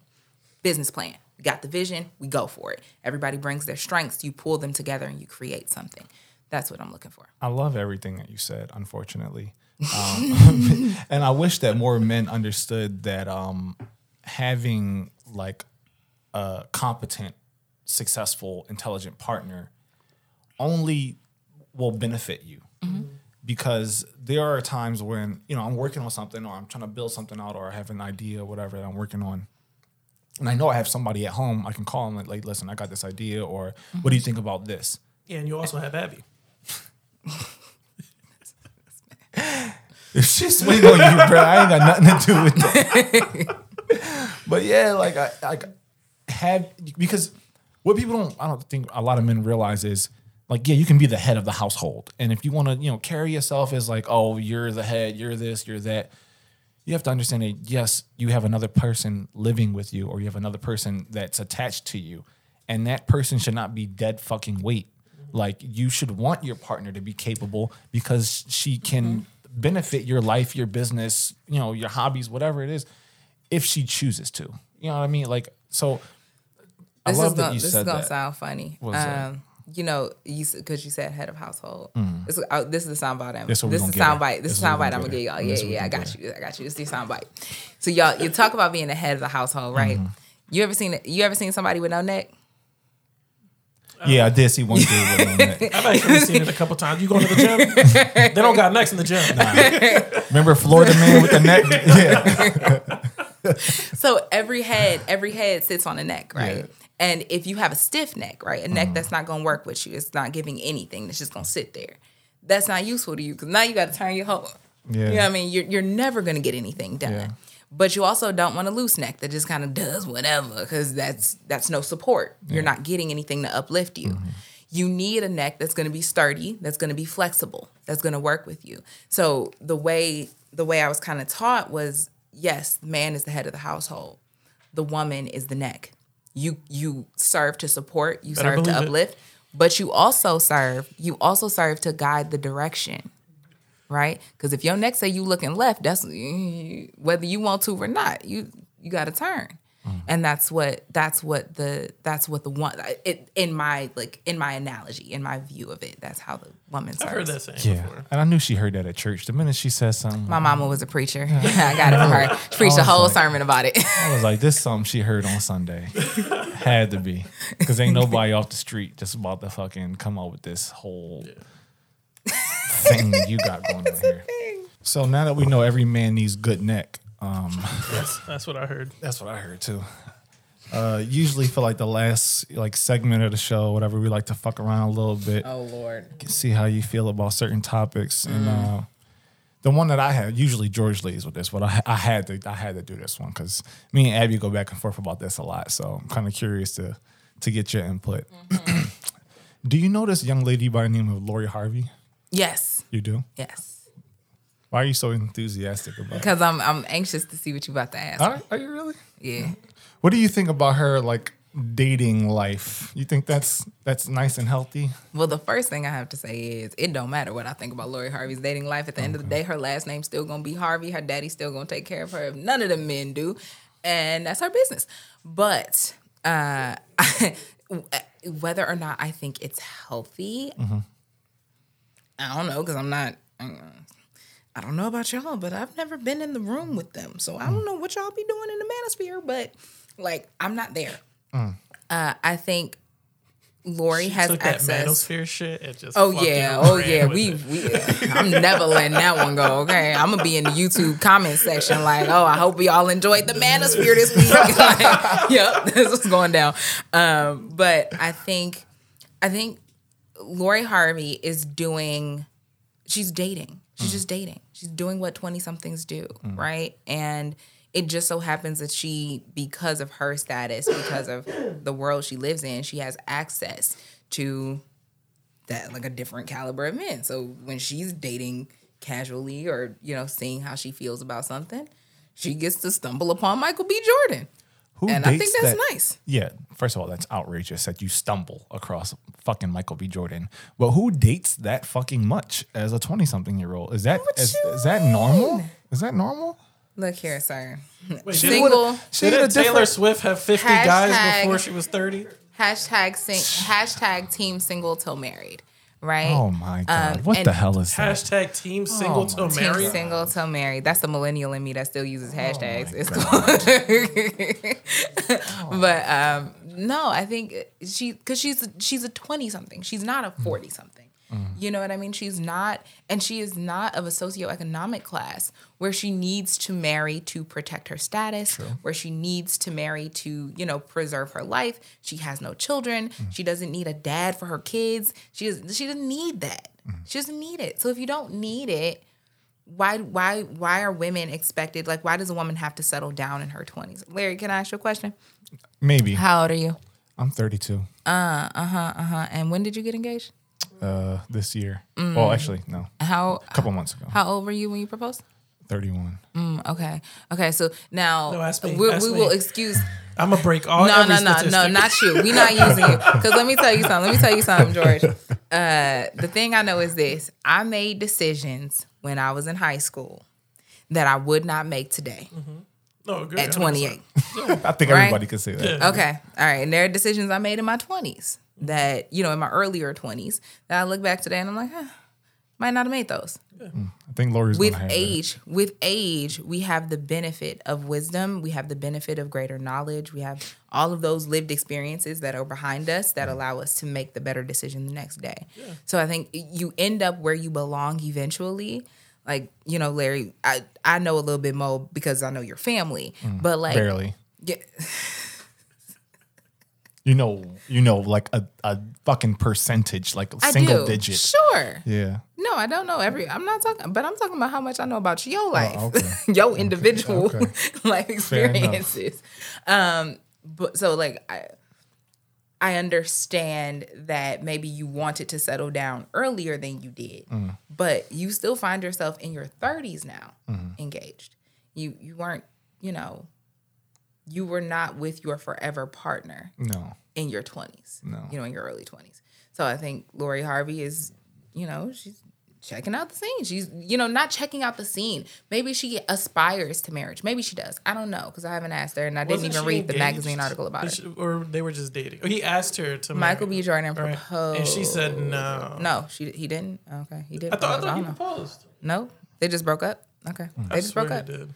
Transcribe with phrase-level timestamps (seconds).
[0.63, 1.15] business plan.
[1.39, 2.83] We got the vision, we go for it.
[3.03, 6.07] Everybody brings their strengths, you pull them together and you create something.
[6.51, 7.27] That's what I'm looking for.
[7.41, 9.55] I love everything that you said, unfortunately.
[9.97, 13.77] Um, and I wish that more men understood that um,
[14.23, 15.65] having like
[16.35, 17.35] a competent,
[17.85, 19.71] successful, intelligent partner
[20.59, 21.19] only
[21.75, 22.61] will benefit you.
[22.83, 23.03] Mm-hmm.
[23.45, 26.89] Because there are times when, you know, I'm working on something or I'm trying to
[26.89, 29.47] build something out or I have an idea or whatever that I'm working on.
[30.39, 32.69] And I know I have somebody at home I can call and like, like listen,
[32.69, 34.27] I got this idea or what do you mm-hmm.
[34.27, 35.01] think about this?
[35.27, 36.25] Yeah, and you also have Abby.
[40.13, 43.65] If she's swing on you, bro, I ain't got nothing to do with that.
[44.47, 45.65] but yeah, like I like
[46.29, 47.31] have because
[47.83, 50.09] what people don't I don't think a lot of men realize is
[50.49, 52.75] like yeah, you can be the head of the household, and if you want to
[52.75, 56.11] you know carry yourself as like oh you're the head, you're this, you're that.
[56.87, 60.27] You have to understand that yes, you have another person living with you, or you
[60.27, 62.25] have another person that's attached to you,
[62.69, 64.89] and that person should not be dead fucking weight.
[65.33, 69.61] Like you should want your partner to be capable because she can mm-hmm.
[69.61, 72.87] benefit your life, your business, you know, your hobbies, whatever it is,
[73.51, 74.45] if she chooses to.
[74.81, 75.27] You know what I mean?
[75.27, 76.01] Like so.
[77.07, 78.09] I love is that gonna, you this said is gonna that.
[78.09, 78.77] sound funny.
[78.81, 79.27] What was that?
[79.31, 79.43] Um,
[79.73, 81.91] you know, you because you said head of household.
[82.27, 83.37] This, is- uh, this is the soundbite.
[83.37, 83.49] I'm- Mm.
[83.49, 84.11] This This is get her.
[84.15, 84.43] soundbite.
[84.43, 84.85] This This is what soundbite.
[84.95, 85.41] I'm gonna get get y'all.
[85.41, 85.85] Yeah, This yeah.
[85.85, 86.33] I got you.
[86.37, 86.65] I got you.
[86.65, 87.25] This is the soundbite.
[87.79, 89.97] So y'all, you talk about being the head of the household, right?
[89.99, 90.07] Mm-hmm.
[90.51, 92.31] You ever seen you ever seen somebody with no neck?
[94.07, 95.63] Yeah, I did see one dude with on that.
[95.75, 97.03] I've actually seen it a couple times.
[97.03, 98.15] You going to the gym?
[98.35, 99.23] they don't got necks in the gym.
[100.31, 101.65] Remember Florida man with the neck?
[101.87, 103.00] Yeah.
[103.59, 106.59] So every head, every head sits on a neck, right?
[106.59, 106.67] Yeah.
[106.99, 108.95] And if you have a stiff neck, right, a neck Mm.
[108.95, 111.09] that's not going to work with you, it's not giving anything.
[111.09, 111.97] It's just going to sit there.
[112.43, 114.49] That's not useful to you because now you got to turn your whole.
[114.91, 114.99] Yeah.
[115.05, 115.51] You know what I mean?
[115.51, 117.13] You're you're never going to get anything done.
[117.13, 117.29] Yeah.
[117.73, 120.95] But you also don't want a loose neck that just kind of does whatever because
[120.95, 122.37] that's that's no support.
[122.49, 124.11] You're not getting anything to uplift you.
[124.11, 124.29] Mm-hmm.
[124.71, 128.03] You need a neck that's going to be sturdy, that's going to be flexible, that's
[128.03, 128.83] going to work with you.
[129.09, 133.31] So the way the way I was kind of taught was yes, man is the
[133.31, 134.19] head of the household.
[134.73, 135.93] The woman is the neck.
[136.35, 138.85] You you serve to support, you Better serve to believe it.
[138.87, 139.19] uplift,
[139.53, 143.11] but you also serve, you also serve to guide the direction
[143.89, 144.21] right?
[144.37, 148.25] Because if your neck say you looking left, that's whether you want to or not.
[148.25, 148.49] You
[148.81, 150.03] you got to turn, Mm.
[150.09, 152.75] and that's what that's what the that's what the one
[153.07, 155.97] it, in my like in my analogy in my view of it.
[156.03, 157.83] That's how the woman I've heard that saying Yeah.
[157.83, 158.05] before.
[158.11, 159.25] And I knew she heard that at church.
[159.25, 161.27] The minute she said something, My mama was a preacher.
[161.31, 162.39] I got it from her.
[162.51, 163.79] She preached a whole like- sermon about it.
[163.79, 165.89] I was like, this is something she heard on Sunday.
[166.57, 167.25] Had to be.
[167.59, 171.25] Because ain't nobody off the street just about to fucking come up with this whole
[172.27, 174.25] thing you got going on here.
[174.83, 177.51] So now that we know every man needs good neck, um,
[177.93, 178.91] That's, that's what I heard.
[179.01, 179.83] that's what I heard too.
[180.73, 184.35] Uh, usually for like the last like segment of the show, whatever, we like to
[184.35, 186.07] fuck around a little bit, oh Lord.
[186.31, 188.25] see how you feel about certain topics.
[188.25, 188.83] And uh,
[189.63, 192.39] the one that I had, usually George leads with this, but I, I had to
[192.47, 193.63] I had to do this one because
[193.93, 195.73] me and Abby go back and forth about this a lot.
[195.73, 196.97] So I'm kind of curious to
[197.41, 198.25] to get your input.
[199.67, 201.91] do you know this young lady by the name of Lori Harvey?
[202.31, 202.85] Yes.
[202.91, 203.25] You do.
[203.37, 203.80] Yes.
[204.71, 206.19] Why are you so enthusiastic about it?
[206.23, 208.21] Because I'm I'm anxious to see what you about to ask.
[208.21, 208.95] Are, are you really?
[209.21, 209.51] Yeah.
[210.01, 211.33] What do you think about her like
[211.75, 212.93] dating life?
[212.95, 214.91] You think that's that's nice and healthy?
[215.13, 217.73] Well, the first thing I have to say is it don't matter what I think
[217.73, 218.87] about Lori Harvey's dating life.
[218.87, 220.93] At the end of the day, her last name's still gonna be Harvey.
[220.93, 223.37] Her daddy's still gonna take care of her if none of the men do,
[223.83, 224.87] and that's her business.
[225.25, 225.95] But
[226.25, 226.77] uh,
[228.41, 230.53] whether or not I think it's healthy,
[232.21, 233.17] I don't know because I'm not.
[234.61, 237.39] I don't know about y'all, but I've never been in the room with them, so
[237.39, 239.27] I don't know what y'all be doing in the manosphere.
[239.27, 239.55] But
[239.97, 240.99] like, I'm not there.
[241.33, 241.49] Uh,
[242.23, 242.77] I think
[243.65, 244.87] Lori She has took that access.
[244.87, 247.07] manosphere shit and just Oh yeah, oh yeah.
[247.07, 247.47] We it.
[247.47, 248.11] we.
[248.11, 249.61] I'm never letting that one go.
[249.61, 252.91] Okay, I'm gonna be in the YouTube comment section like, oh, I hope we all
[252.91, 254.29] enjoyed the manosphere this week.
[254.59, 256.55] like, yep, this is going down.
[256.93, 258.67] Um, but I think,
[259.23, 259.59] I think
[260.21, 262.27] Lori Harvey is doing.
[262.87, 263.61] She's dating.
[263.77, 264.41] She's just dating.
[264.61, 266.37] She's doing what twenty somethings do, mm.
[266.37, 266.77] right?
[266.87, 267.35] And
[267.73, 271.25] it just so happens that she, because of her status, because of
[271.65, 273.75] the world she lives in, she has access
[274.11, 274.61] to
[275.47, 277.05] that like a different caliber of men.
[277.05, 278.49] So when she's dating
[278.81, 281.69] casually or you know seeing how she feels about something,
[282.15, 283.81] she gets to stumble upon Michael B.
[283.83, 284.29] Jordan,
[284.81, 285.99] Who and I think that's that- nice.
[286.07, 289.89] Yeah, first of all, that's outrageous that you stumble across fucking Michael B.
[289.89, 290.29] Jordan.
[290.59, 293.75] But who dates that fucking much as a twenty something year old?
[293.75, 295.43] Is that What is, you is that normal?
[295.71, 296.39] Is that normal?
[296.77, 297.59] Look here, sir.
[298.05, 302.07] Wait, Single She had a Didn't Taylor Swift have 50 guys before she was 30?
[302.39, 305.43] hashtag sing, hashtag team single till married,
[305.81, 306.11] right?
[306.11, 306.99] Oh my god!
[306.99, 307.97] Um, what the hell is that?
[307.97, 310.65] Hashtag team single till Team single till married.
[310.65, 312.73] That's the millennial in me that still uses hashtags.
[312.75, 313.21] it's cool.
[315.61, 319.63] but um, no, I think she because she's she's a twenty something.
[319.63, 320.80] She's not a forty something.
[321.39, 321.93] You know what I mean?
[321.93, 327.01] She's not, and she is not of a socioeconomic class where she needs to marry
[327.01, 331.59] to protect her status, where she needs to marry to, you know, preserve her life.
[331.81, 332.91] She has no children.
[333.11, 334.93] She doesn't need a dad for her kids.
[335.13, 336.49] She does, she doesn't need that.
[336.85, 337.61] She doesn't need it.
[337.61, 338.83] So if you don't need it,
[339.57, 343.21] why why why are women expected like why does a woman have to settle down
[343.21, 344.93] in her 20s larry can i ask you a question
[345.61, 346.57] Maybe how old are you
[346.97, 347.55] I'm 32
[347.87, 350.13] uh, uh-huh uh-huh and when did you get engaged
[350.63, 351.63] uh, this year.
[351.77, 351.95] Mm.
[351.95, 353.87] Well, actually, no, how a couple months ago.
[353.91, 355.03] how old were you when you proposed
[355.49, 355.99] 31.
[356.15, 356.81] Mm, okay
[357.13, 358.99] okay so now No, ask me, we, ask we me.
[358.99, 359.59] will excuse
[359.97, 361.53] I'm gonna break all no every no no no statistic.
[361.53, 364.15] not you We're not using you because let me tell you something let me tell
[364.17, 369.11] you something george uh, the thing i know is this i made decisions when i
[369.11, 370.05] was in high school
[370.71, 372.09] that i would not make today
[372.87, 373.33] No, at good.
[373.33, 373.81] 28
[374.45, 374.79] I think Right?
[374.87, 375.63] everybody could say that.
[375.71, 375.99] Okay.
[376.19, 376.43] All right.
[376.43, 379.73] And there are decisions I made in my 20s that you know in my earlier
[379.75, 381.69] twenties that I look back today and I'm like, huh,
[382.39, 383.19] might not have made those.
[383.39, 383.67] Hmm.
[383.89, 384.75] I think Lori's with gonna that.
[384.75, 388.21] age with age we have the benefit of wisdom.
[388.21, 389.93] We have the benefit of greater knowledge.
[389.93, 393.67] We have all of those lived experiences that are behind us that allow us to
[393.67, 395.27] make the better decision the next day.
[395.37, 395.45] Yeah.
[395.65, 398.63] so i think you end up where you belong eventually.
[399.07, 402.37] Like you know larry i, I know a little bit more because i know your
[402.37, 403.19] family hmm.
[403.19, 403.95] but like Barely.
[404.23, 404.37] yeah,
[406.85, 410.67] You know, you know, like a, a fucking percentage, like a I single do.
[410.67, 410.97] digit.
[410.97, 411.99] sure Yeah.
[412.17, 414.65] no i don't know every i'm not talking but i'm talking about how much i
[414.65, 415.91] know about your life Oh, okay.
[416.19, 417.21] your individual Okay.
[417.65, 419.03] life experiences
[419.47, 421.27] um but so like i
[422.41, 427.37] i understand that maybe you wanted to settle down earlier than you did Mm.
[427.55, 430.53] but you still find yourself in your 30s now Mm-hmm.
[430.59, 431.17] engaged
[431.55, 432.25] you you weren't
[432.61, 433.07] you know
[434.11, 436.75] you were not with your forever partner No.
[436.95, 437.83] in your 20s.
[437.85, 438.03] No.
[438.11, 439.01] You know, in your early 20s.
[439.33, 440.93] So I think Lori Harvey is,
[441.33, 442.03] you know, she's
[442.43, 443.25] checking out the scene.
[443.25, 445.05] She's, you know, not checking out the scene.
[445.31, 447.05] Maybe she aspires to marriage.
[447.05, 447.61] Maybe she does.
[447.67, 449.69] I don't know because I haven't asked her and I didn't Wasn't even she read
[449.69, 450.85] the magazine article about it.
[450.97, 452.01] or they were just dating.
[452.07, 453.43] He asked her to Michael marry B.
[453.43, 453.95] Jordan right?
[453.97, 454.39] proposed.
[454.41, 455.59] and she said no.
[455.61, 456.61] No, she he didn't.
[456.73, 457.33] Okay, he did.
[457.33, 457.65] I thought, I propose.
[457.65, 457.95] thought he don't know.
[458.07, 458.47] proposed.
[458.63, 458.89] No,
[459.21, 459.87] they just broke up.
[460.09, 461.07] Okay, they I just broke up.
[461.07, 461.33] did.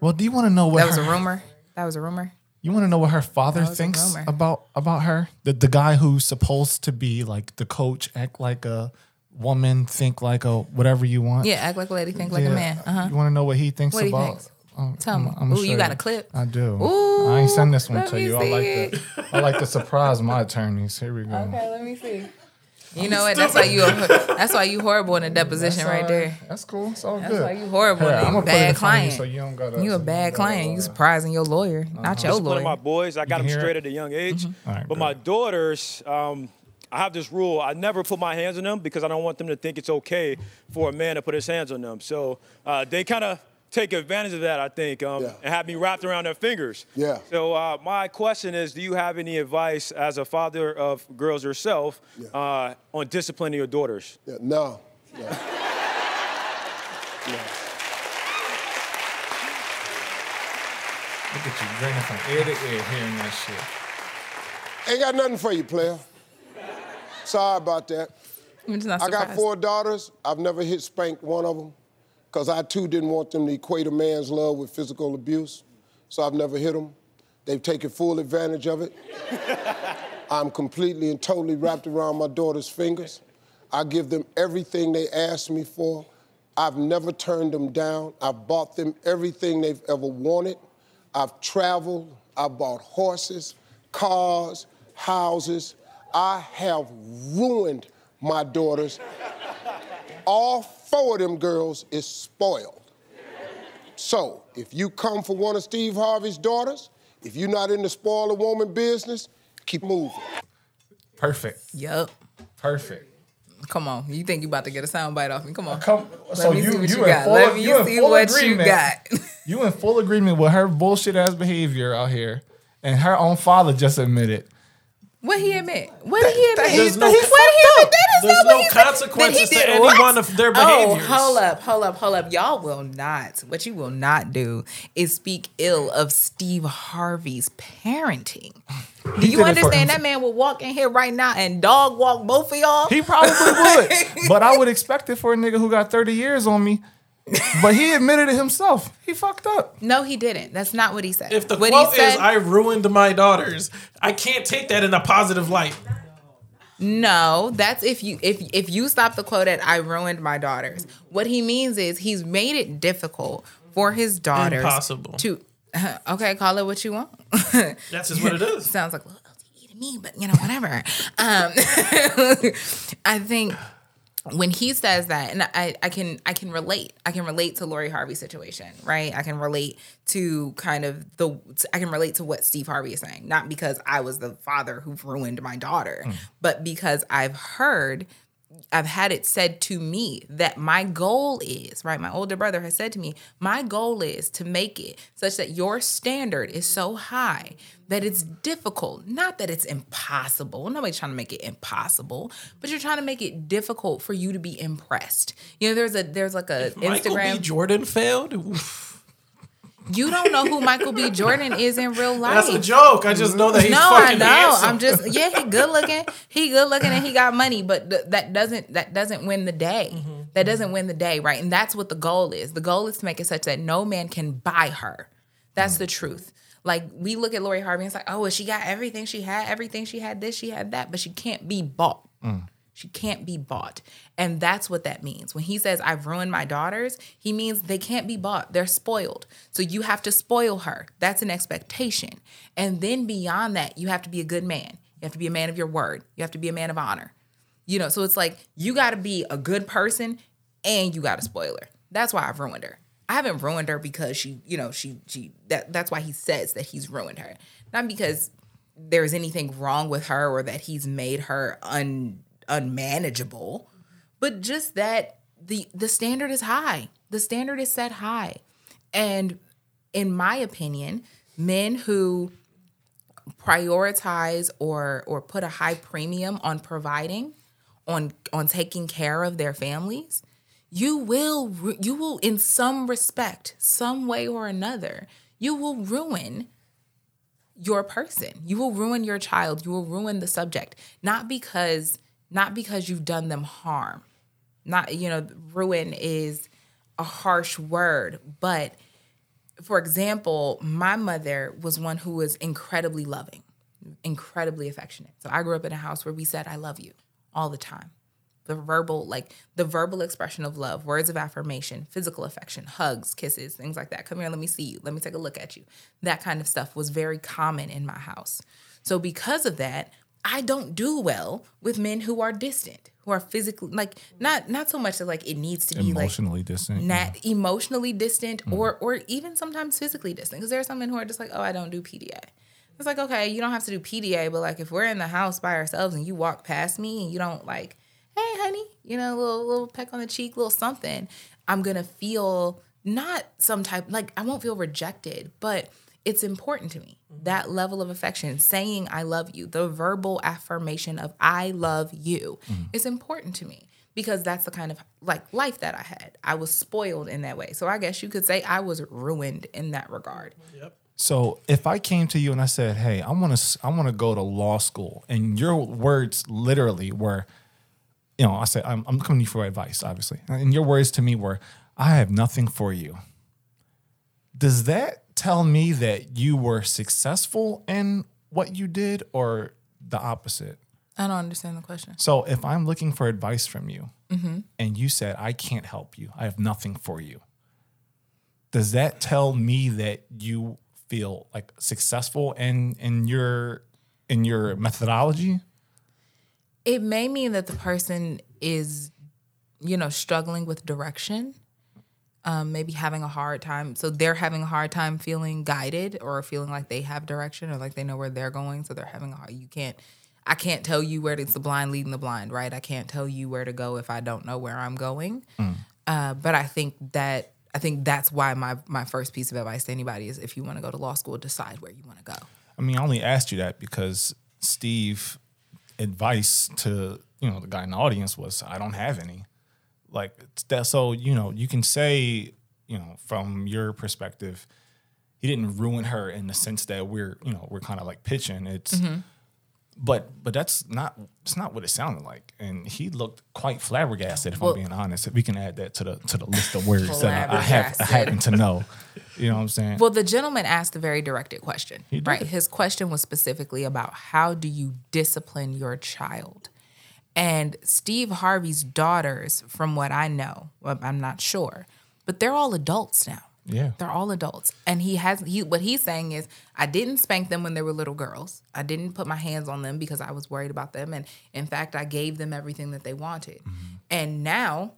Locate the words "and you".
250.62-251.00, 335.94-336.14, 337.04-337.18, 384.58-384.88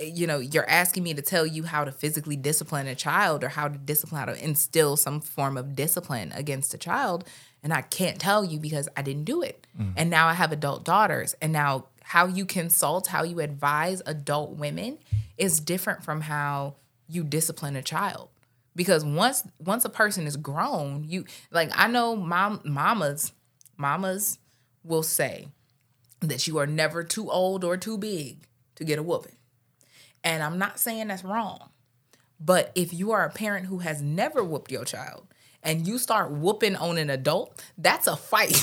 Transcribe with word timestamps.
you 0.00 0.26
know, 0.26 0.38
you're 0.38 0.68
asking 0.68 1.04
me 1.04 1.14
to 1.14 1.22
tell 1.22 1.46
you 1.46 1.64
how 1.64 1.84
to 1.84 1.92
physically 1.92 2.34
discipline 2.34 2.86
a 2.86 2.94
child 2.94 3.44
or 3.44 3.50
how 3.50 3.68
to 3.68 3.78
discipline, 3.78 4.18
how 4.18 4.24
to 4.32 4.44
instill 4.44 4.96
some 4.96 5.20
form 5.20 5.56
of 5.56 5.76
discipline 5.76 6.32
against 6.34 6.74
a 6.74 6.78
child. 6.78 7.24
And 7.62 7.72
I 7.72 7.82
can't 7.82 8.18
tell 8.20 8.44
you 8.44 8.58
because 8.58 8.88
I 8.96 9.02
didn't 9.02 9.24
do 9.24 9.42
it. 9.42 9.66
And 9.96 10.10
now 10.10 10.26
I 10.28 10.34
have 10.34 10.52
adult 10.52 10.84
daughters. 10.84 11.34
And 11.40 11.52
now 11.52 11.86
how 12.02 12.26
you 12.26 12.44
consult, 12.44 13.06
how 13.08 13.22
you 13.22 13.40
advise 13.40 14.02
adult 14.04 14.56
women 14.56 14.98
is 15.38 15.60
different 15.60 16.02
from 16.04 16.22
how 16.22 16.74
you 17.08 17.22
discipline 17.24 17.76
a 17.76 17.82
child. 17.82 18.28
Because 18.74 19.04
once 19.04 19.44
once 19.58 19.84
a 19.84 19.88
person 19.90 20.26
is 20.26 20.36
grown, 20.36 21.04
you 21.04 21.24
like 21.50 21.70
I 21.74 21.88
know 21.88 22.16
mom 22.16 22.60
mamas, 22.64 23.32
mamas 23.76 24.38
will 24.82 25.02
say 25.02 25.48
that 26.20 26.46
you 26.46 26.58
are 26.58 26.66
never 26.66 27.04
too 27.04 27.30
old 27.30 27.64
or 27.64 27.76
too 27.76 27.98
big 27.98 28.46
to 28.76 28.84
get 28.84 28.98
a 28.98 29.02
whooping. 29.02 29.36
And 30.24 30.42
I'm 30.42 30.58
not 30.58 30.78
saying 30.78 31.08
that's 31.08 31.24
wrong, 31.24 31.70
But 32.40 32.72
if 32.74 32.92
you 32.92 33.10
are 33.12 33.24
a 33.24 33.30
parent 33.30 33.66
who 33.66 33.78
has 33.78 34.00
never 34.02 34.42
whooped 34.42 34.70
your 34.70 34.84
child 34.84 35.26
and 35.62 35.86
you 35.86 35.98
start 35.98 36.30
whooping 36.32 36.76
on 36.76 36.98
an 36.98 37.10
adult, 37.10 37.62
that's 37.78 38.06
a 38.06 38.16
fight. 38.16 38.50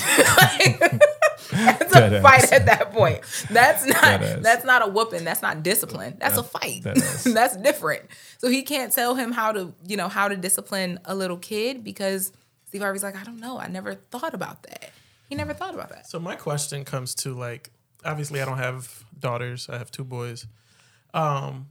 that's 1.50 1.92
Dead 1.92 2.12
a 2.12 2.16
ass. 2.16 2.22
fight 2.22 2.52
at 2.52 2.66
that 2.66 2.92
point. 2.92 3.20
That's 3.50 3.84
not 3.86 4.00
Dead 4.02 4.22
ass. 4.22 4.42
that's 4.42 4.64
not 4.64 4.82
a 4.82 4.86
whooping. 4.90 5.24
That's 5.24 5.42
not 5.42 5.62
discipline. 5.62 6.16
That's 6.20 6.36
a 6.36 6.42
fight. 6.42 6.82
dead 6.82 6.96
that's 7.24 7.56
different. 7.56 8.02
So 8.38 8.48
he 8.48 8.62
can't 8.62 8.92
tell 8.92 9.14
him 9.14 9.32
how 9.32 9.52
to, 9.52 9.72
you 9.86 9.96
know, 9.96 10.08
how 10.08 10.28
to 10.28 10.36
discipline 10.36 11.00
a 11.04 11.14
little 11.14 11.36
kid 11.38 11.82
because 11.84 12.32
Steve 12.66 12.82
Harvey's 12.82 13.02
like, 13.02 13.16
I 13.16 13.24
don't 13.24 13.40
know. 13.40 13.58
I 13.58 13.68
never 13.68 13.94
thought 13.94 14.34
about 14.34 14.62
that. 14.64 14.90
He 15.28 15.34
never 15.34 15.54
thought 15.54 15.74
about 15.74 15.88
that. 15.90 16.08
So 16.08 16.18
my 16.18 16.36
question 16.36 16.84
comes 16.84 17.14
to 17.16 17.34
like, 17.34 17.70
obviously 18.04 18.40
I 18.40 18.44
don't 18.44 18.58
have 18.58 19.04
daughters. 19.18 19.68
I 19.68 19.78
have 19.78 19.90
two 19.90 20.04
boys. 20.04 20.46
Um, 21.14 21.68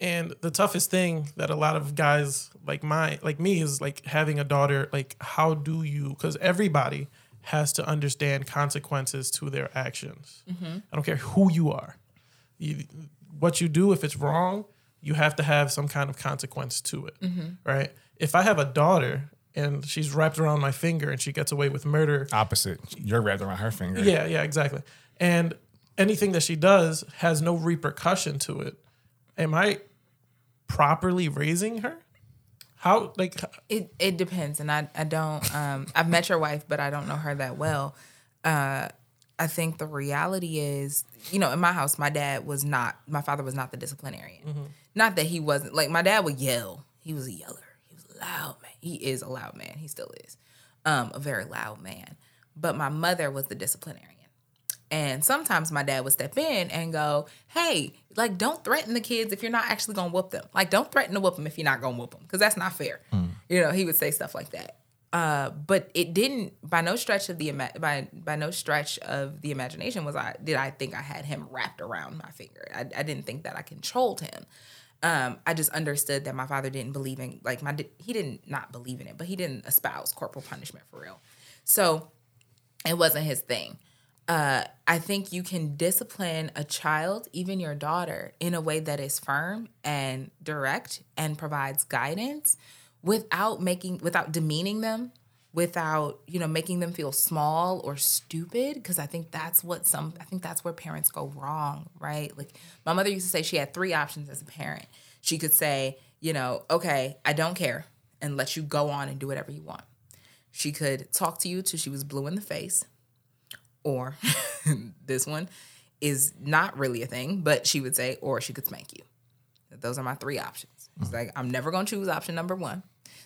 and 0.00 0.34
the 0.40 0.50
toughest 0.50 0.90
thing 0.90 1.30
that 1.36 1.50
a 1.50 1.56
lot 1.56 1.76
of 1.76 1.94
guys 1.94 2.50
like 2.66 2.82
my 2.82 3.18
like 3.22 3.40
me 3.40 3.60
is 3.60 3.80
like 3.80 4.04
having 4.04 4.38
a 4.38 4.44
daughter. 4.44 4.88
Like, 4.92 5.16
how 5.20 5.54
do 5.54 5.82
you? 5.82 6.10
Because 6.10 6.36
everybody 6.36 7.08
has 7.42 7.72
to 7.72 7.86
understand 7.86 8.46
consequences 8.46 9.30
to 9.30 9.50
their 9.50 9.70
actions. 9.76 10.42
Mm-hmm. 10.48 10.78
I 10.92 10.96
don't 10.96 11.04
care 11.04 11.16
who 11.16 11.50
you 11.50 11.72
are. 11.72 11.96
You, 12.58 12.84
what 13.38 13.60
you 13.60 13.68
do, 13.68 13.92
if 13.92 14.04
it's 14.04 14.16
wrong, 14.16 14.66
you 15.00 15.14
have 15.14 15.34
to 15.36 15.42
have 15.42 15.72
some 15.72 15.88
kind 15.88 16.10
of 16.10 16.18
consequence 16.18 16.80
to 16.82 17.06
it, 17.06 17.20
mm-hmm. 17.20 17.48
right? 17.64 17.90
If 18.16 18.34
I 18.34 18.42
have 18.42 18.58
a 18.58 18.64
daughter 18.66 19.30
and 19.54 19.86
she's 19.86 20.14
wrapped 20.14 20.38
around 20.38 20.60
my 20.60 20.72
finger 20.72 21.10
and 21.10 21.20
she 21.20 21.32
gets 21.32 21.50
away 21.50 21.68
with 21.68 21.86
murder, 21.86 22.28
Opposite. 22.32 22.80
You're 22.98 23.22
wrapped 23.22 23.40
around 23.40 23.58
her 23.58 23.70
finger. 23.70 24.02
yeah, 24.02 24.26
yeah, 24.26 24.42
exactly. 24.42 24.82
And 25.18 25.54
anything 25.96 26.32
that 26.32 26.42
she 26.42 26.54
does 26.54 27.04
has 27.16 27.40
no 27.40 27.54
repercussion 27.54 28.38
to 28.40 28.60
it. 28.60 28.76
Am 29.38 29.54
I 29.54 29.80
properly 30.68 31.28
raising 31.28 31.78
her? 31.78 31.98
How 32.76 33.12
like 33.16 33.34
It 33.68 33.92
it 33.98 34.16
depends, 34.16 34.60
and 34.60 34.70
I 34.70 34.88
I 34.94 35.02
don't. 35.04 35.54
Um, 35.54 35.86
I've 35.96 36.08
met 36.08 36.28
your 36.28 36.38
wife, 36.38 36.64
but 36.68 36.78
I 36.78 36.90
don't 36.90 37.08
know 37.08 37.16
her 37.16 37.34
that 37.34 37.58
well. 37.58 37.96
Uh, 38.44 38.88
I 39.40 39.46
think 39.48 39.78
the 39.78 39.86
reality 39.86 40.58
is, 40.60 41.04
you 41.30 41.38
know, 41.40 41.50
in 41.52 41.58
my 41.58 41.72
house, 41.72 41.98
my 41.98 42.10
dad 42.10 42.46
was 42.46 42.64
not. 42.64 42.96
My 43.08 43.20
father 43.20 43.42
was 43.42 43.54
not 43.54 43.72
the 43.72 43.76
disciplinarian. 43.76 44.70
Not 44.94 45.16
that 45.16 45.26
he 45.26 45.40
wasn't. 45.40 45.74
Like 45.74 45.90
my 45.90 46.02
dad 46.02 46.24
would 46.24 46.38
yell. 46.38 46.84
He 47.00 47.14
was 47.14 47.26
a 47.26 47.32
yeller. 47.32 47.66
He 47.88 47.94
was 47.96 48.04
a 48.14 48.20
loud 48.20 48.56
man. 48.62 48.70
He 48.80 48.94
is 48.94 49.22
a 49.22 49.28
loud 49.28 49.56
man. 49.56 49.74
He 49.78 49.88
still 49.88 50.12
is, 50.24 50.36
um, 50.84 51.10
a 51.14 51.18
very 51.18 51.44
loud 51.44 51.80
man. 51.80 52.16
But 52.56 52.76
my 52.76 52.88
mother 52.88 53.30
was 53.30 53.46
the 53.46 53.54
disciplinarian. 53.54 54.14
And 54.90 55.24
sometimes 55.24 55.70
my 55.70 55.82
dad 55.82 56.04
would 56.04 56.12
step 56.14 56.38
in 56.38 56.70
and 56.70 56.92
go, 56.92 57.26
"Hey, 57.48 57.92
like, 58.16 58.38
don't 58.38 58.64
threaten 58.64 58.94
the 58.94 59.00
kids 59.00 59.32
if 59.32 59.42
you're 59.42 59.52
not 59.52 59.66
actually 59.66 59.94
gonna 59.94 60.12
whoop 60.12 60.30
them. 60.30 60.44
Like, 60.54 60.70
don't 60.70 60.90
threaten 60.90 61.14
to 61.14 61.20
whoop 61.20 61.36
them 61.36 61.46
if 61.46 61.58
you're 61.58 61.64
not 61.64 61.80
gonna 61.80 61.98
whoop 61.98 62.12
them, 62.12 62.22
because 62.22 62.40
that's 62.40 62.56
not 62.56 62.72
fair." 62.72 63.00
You 63.48 63.60
know, 63.62 63.70
he 63.70 63.84
would 63.84 63.96
say 63.96 64.10
stuff 64.10 64.34
like 64.34 64.50
that. 64.50 64.76
Uh, 65.12 65.48
but 65.50 65.90
it 65.94 66.12
didn't, 66.12 66.52
by 66.68 66.82
no 66.82 66.94
stretch 66.94 67.28
of 67.30 67.38
the 67.38 67.48
ima- 67.48 67.72
by 67.78 68.08
by 68.12 68.36
no 68.36 68.50
stretch 68.50 68.98
of 68.98 69.40
the 69.40 69.50
imagination 69.50 70.04
was 70.04 70.14
I 70.16 70.36
did 70.42 70.56
I 70.56 70.70
think 70.70 70.94
I 70.94 71.00
had 71.00 71.24
him 71.24 71.48
wrapped 71.50 71.80
around 71.80 72.18
my 72.18 72.30
finger. 72.30 72.66
I, 72.74 72.80
I 72.80 73.02
didn't 73.02 73.24
think 73.24 73.44
that 73.44 73.56
I 73.56 73.62
controlled 73.62 74.20
him. 74.20 74.44
Um, 75.02 75.38
I 75.46 75.54
just 75.54 75.70
understood 75.70 76.24
that 76.24 76.34
my 76.34 76.46
father 76.46 76.70
didn't 76.70 76.92
believe 76.92 77.20
in 77.20 77.40
like 77.42 77.62
my 77.62 77.74
he 77.98 78.12
didn't 78.12 78.50
not 78.50 78.70
believe 78.70 79.00
in 79.00 79.06
it, 79.06 79.16
but 79.16 79.26
he 79.26 79.36
didn't 79.36 79.64
espouse 79.64 80.12
corporal 80.12 80.44
punishment 80.46 80.84
for 80.90 81.00
real. 81.00 81.20
So 81.64 82.10
it 82.86 82.98
wasn't 82.98 83.24
his 83.24 83.40
thing. 83.40 83.78
Uh, 84.28 84.62
I 84.86 84.98
think 84.98 85.32
you 85.32 85.42
can 85.42 85.76
discipline 85.76 86.50
a 86.54 86.62
child, 86.62 87.28
even 87.32 87.60
your 87.60 87.74
daughter, 87.74 88.34
in 88.40 88.52
a 88.52 88.60
way 88.60 88.78
that 88.80 89.00
is 89.00 89.18
firm 89.18 89.70
and 89.82 90.30
direct 90.42 91.02
and 91.16 91.38
provides 91.38 91.84
guidance 91.84 92.58
without 93.02 93.62
making 93.62 93.98
without 93.98 94.30
demeaning 94.30 94.82
them, 94.82 95.12
without, 95.54 96.20
you 96.26 96.38
know, 96.38 96.46
making 96.46 96.80
them 96.80 96.92
feel 96.92 97.10
small 97.10 97.80
or 97.84 97.96
stupid. 97.96 98.84
Cause 98.84 98.98
I 98.98 99.06
think 99.06 99.30
that's 99.30 99.64
what 99.64 99.86
some 99.86 100.12
I 100.20 100.24
think 100.24 100.42
that's 100.42 100.62
where 100.62 100.74
parents 100.74 101.10
go 101.10 101.32
wrong, 101.34 101.88
right? 101.98 102.36
Like 102.36 102.50
my 102.84 102.92
mother 102.92 103.08
used 103.08 103.24
to 103.24 103.30
say 103.30 103.40
she 103.42 103.56
had 103.56 103.72
three 103.72 103.94
options 103.94 104.28
as 104.28 104.42
a 104.42 104.44
parent. 104.44 104.84
She 105.22 105.38
could 105.38 105.54
say, 105.54 105.96
you 106.20 106.34
know, 106.34 106.64
okay, 106.70 107.16
I 107.24 107.32
don't 107.32 107.54
care, 107.54 107.86
and 108.20 108.36
let 108.36 108.56
you 108.56 108.62
go 108.62 108.90
on 108.90 109.08
and 109.08 109.18
do 109.18 109.26
whatever 109.26 109.50
you 109.52 109.62
want. 109.62 109.84
She 110.50 110.70
could 110.70 111.12
talk 111.14 111.38
to 111.40 111.48
you 111.48 111.62
till 111.62 111.78
she 111.78 111.88
was 111.88 112.04
blue 112.04 112.26
in 112.26 112.34
the 112.34 112.42
face 112.42 112.84
or 113.84 114.16
this 115.06 115.26
one 115.26 115.48
is 116.00 116.32
not 116.40 116.78
really 116.78 117.02
a 117.02 117.06
thing, 117.06 117.40
but 117.40 117.66
she 117.66 117.80
would 117.80 117.96
say, 117.96 118.18
or 118.20 118.40
she 118.40 118.52
could 118.52 118.66
spank 118.66 118.88
you. 118.96 119.02
Those 119.70 119.98
are 119.98 120.04
my 120.04 120.14
three 120.14 120.38
options. 120.38 120.90
It's 121.00 121.12
like, 121.12 121.30
I'm 121.36 121.50
never 121.50 121.70
going 121.70 121.86
to 121.86 121.96
choose 121.96 122.08
option 122.08 122.34
number 122.34 122.54
one. 122.54 122.82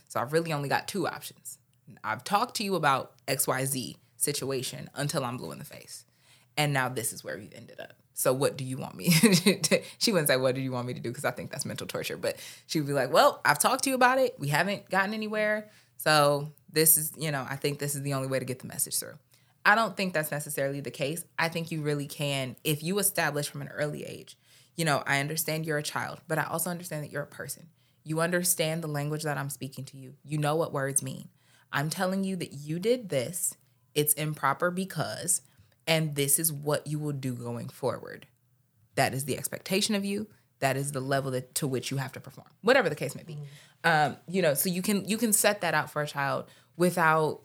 So 0.08 0.20
I've 0.20 0.32
really 0.32 0.52
only 0.52 0.68
got 0.68 0.88
two 0.88 1.06
options. 1.06 1.58
I've 2.04 2.24
talked 2.24 2.56
to 2.56 2.64
you 2.64 2.74
about 2.74 3.12
XYZ 3.26 3.96
situation 4.16 4.90
until 4.94 5.24
I'm 5.24 5.36
blue 5.36 5.52
in 5.52 5.58
the 5.58 5.64
face. 5.64 6.04
And 6.56 6.72
now 6.72 6.88
this 6.88 7.12
is 7.12 7.24
where 7.24 7.38
we've 7.38 7.52
ended 7.54 7.80
up. 7.80 7.94
So 8.14 8.32
what 8.32 8.56
do 8.56 8.64
you 8.64 8.76
want 8.76 8.94
me 8.94 9.10
to 9.10 9.82
She 9.98 10.12
wouldn't 10.12 10.28
say, 10.28 10.36
What 10.36 10.54
do 10.54 10.60
you 10.60 10.70
want 10.70 10.86
me 10.86 10.94
to 10.94 11.00
do? 11.00 11.08
Because 11.10 11.24
I 11.24 11.30
think 11.30 11.50
that's 11.50 11.64
mental 11.64 11.86
torture. 11.86 12.16
But 12.16 12.36
she 12.66 12.78
would 12.78 12.86
be 12.86 12.92
like, 12.92 13.12
Well, 13.12 13.40
I've 13.44 13.58
talked 13.58 13.84
to 13.84 13.90
you 13.90 13.96
about 13.96 14.18
it. 14.18 14.36
We 14.38 14.48
haven't 14.48 14.88
gotten 14.90 15.14
anywhere. 15.14 15.70
So 15.96 16.52
this 16.70 16.98
is, 16.98 17.12
you 17.16 17.30
know, 17.30 17.46
I 17.48 17.56
think 17.56 17.78
this 17.78 17.94
is 17.94 18.02
the 18.02 18.14
only 18.14 18.28
way 18.28 18.38
to 18.38 18.44
get 18.44 18.58
the 18.58 18.66
message 18.66 18.98
through. 18.98 19.14
I 19.64 19.74
don't 19.74 19.96
think 19.96 20.12
that's 20.12 20.30
necessarily 20.30 20.80
the 20.80 20.90
case. 20.90 21.24
I 21.38 21.48
think 21.48 21.70
you 21.70 21.82
really 21.82 22.06
can, 22.06 22.56
if 22.64 22.82
you 22.82 22.98
establish 22.98 23.48
from 23.48 23.62
an 23.62 23.68
early 23.68 24.04
age, 24.04 24.36
you 24.76 24.84
know, 24.84 25.02
I 25.06 25.20
understand 25.20 25.66
you're 25.66 25.78
a 25.78 25.82
child, 25.82 26.20
but 26.26 26.38
I 26.38 26.44
also 26.44 26.70
understand 26.70 27.04
that 27.04 27.12
you're 27.12 27.22
a 27.22 27.26
person. 27.26 27.68
You 28.04 28.20
understand 28.20 28.82
the 28.82 28.88
language 28.88 29.22
that 29.22 29.38
I'm 29.38 29.50
speaking 29.50 29.84
to 29.86 29.96
you. 29.96 30.14
You 30.24 30.38
know 30.38 30.56
what 30.56 30.72
words 30.72 31.02
mean. 31.02 31.28
I'm 31.72 31.90
telling 31.90 32.24
you 32.24 32.36
that 32.36 32.52
you 32.52 32.78
did 32.78 33.08
this, 33.08 33.54
it's 33.94 34.14
improper 34.14 34.70
because, 34.70 35.42
and 35.86 36.14
this 36.14 36.38
is 36.38 36.52
what 36.52 36.86
you 36.86 36.98
will 36.98 37.12
do 37.12 37.34
going 37.34 37.68
forward. 37.68 38.26
That 38.94 39.14
is 39.14 39.24
the 39.24 39.38
expectation 39.38 39.94
of 39.94 40.04
you. 40.04 40.26
That 40.58 40.76
is 40.76 40.92
the 40.92 41.00
level 41.00 41.30
that, 41.32 41.54
to 41.56 41.66
which 41.66 41.90
you 41.90 41.96
have 41.96 42.12
to 42.12 42.20
perform, 42.20 42.46
whatever 42.62 42.88
the 42.88 42.94
case 42.94 43.14
may 43.14 43.24
be. 43.24 43.38
Um, 43.84 44.16
you 44.28 44.42
know, 44.42 44.54
so 44.54 44.68
you 44.68 44.80
can 44.80 45.08
you 45.08 45.18
can 45.18 45.32
set 45.32 45.60
that 45.62 45.74
out 45.74 45.90
for 45.90 46.02
a 46.02 46.06
child 46.06 46.44
without 46.76 47.40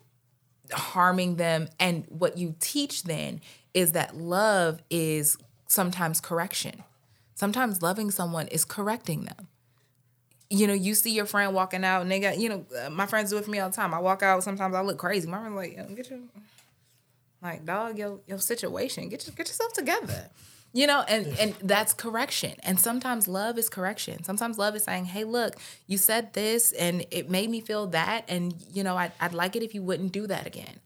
harming 0.72 1.36
them. 1.36 1.68
And 1.78 2.04
what 2.08 2.38
you 2.38 2.54
teach 2.60 3.04
then 3.04 3.40
is 3.74 3.92
that 3.92 4.16
love 4.16 4.82
is 4.90 5.36
sometimes 5.68 6.20
correction. 6.20 6.82
Sometimes 7.34 7.82
loving 7.82 8.10
someone 8.10 8.48
is 8.48 8.64
correcting 8.64 9.24
them. 9.24 9.48
You 10.50 10.66
know, 10.66 10.72
you 10.72 10.94
see 10.94 11.10
your 11.12 11.26
friend 11.26 11.54
walking 11.54 11.84
out 11.84 12.02
and 12.02 12.10
they 12.10 12.20
got, 12.20 12.38
you 12.38 12.48
know, 12.48 12.64
uh, 12.84 12.90
my 12.90 13.06
friends 13.06 13.30
do 13.30 13.36
it 13.36 13.44
for 13.44 13.50
me 13.50 13.58
all 13.58 13.68
the 13.68 13.76
time. 13.76 13.92
I 13.92 13.98
walk 13.98 14.22
out, 14.22 14.42
sometimes 14.42 14.74
I 14.74 14.80
look 14.80 14.98
crazy. 14.98 15.28
My 15.28 15.38
friend's 15.38 15.54
like, 15.54 15.76
"Yo, 15.76 15.84
get 15.94 16.08
your, 16.10 16.20
like, 17.42 17.64
dog, 17.64 17.98
your, 17.98 18.20
your 18.26 18.38
situation, 18.38 19.08
get, 19.08 19.26
your, 19.26 19.34
get 19.36 19.46
yourself 19.46 19.72
together. 19.74 20.30
You 20.72 20.86
know, 20.86 21.02
and 21.08 21.26
and 21.38 21.54
that's 21.62 21.94
correction. 21.94 22.54
And 22.62 22.78
sometimes 22.78 23.26
love 23.26 23.58
is 23.58 23.68
correction. 23.68 24.22
Sometimes 24.22 24.58
love 24.58 24.76
is 24.76 24.84
saying, 24.84 25.06
"Hey, 25.06 25.24
look, 25.24 25.54
you 25.86 25.96
said 25.96 26.34
this, 26.34 26.72
and 26.72 27.06
it 27.10 27.30
made 27.30 27.48
me 27.48 27.60
feel 27.60 27.86
that, 27.88 28.24
and 28.28 28.54
you 28.70 28.84
know, 28.84 28.96
I'd, 28.96 29.12
I'd 29.20 29.32
like 29.32 29.56
it 29.56 29.62
if 29.62 29.74
you 29.74 29.82
wouldn't 29.82 30.12
do 30.12 30.26
that 30.26 30.46
again." 30.46 30.80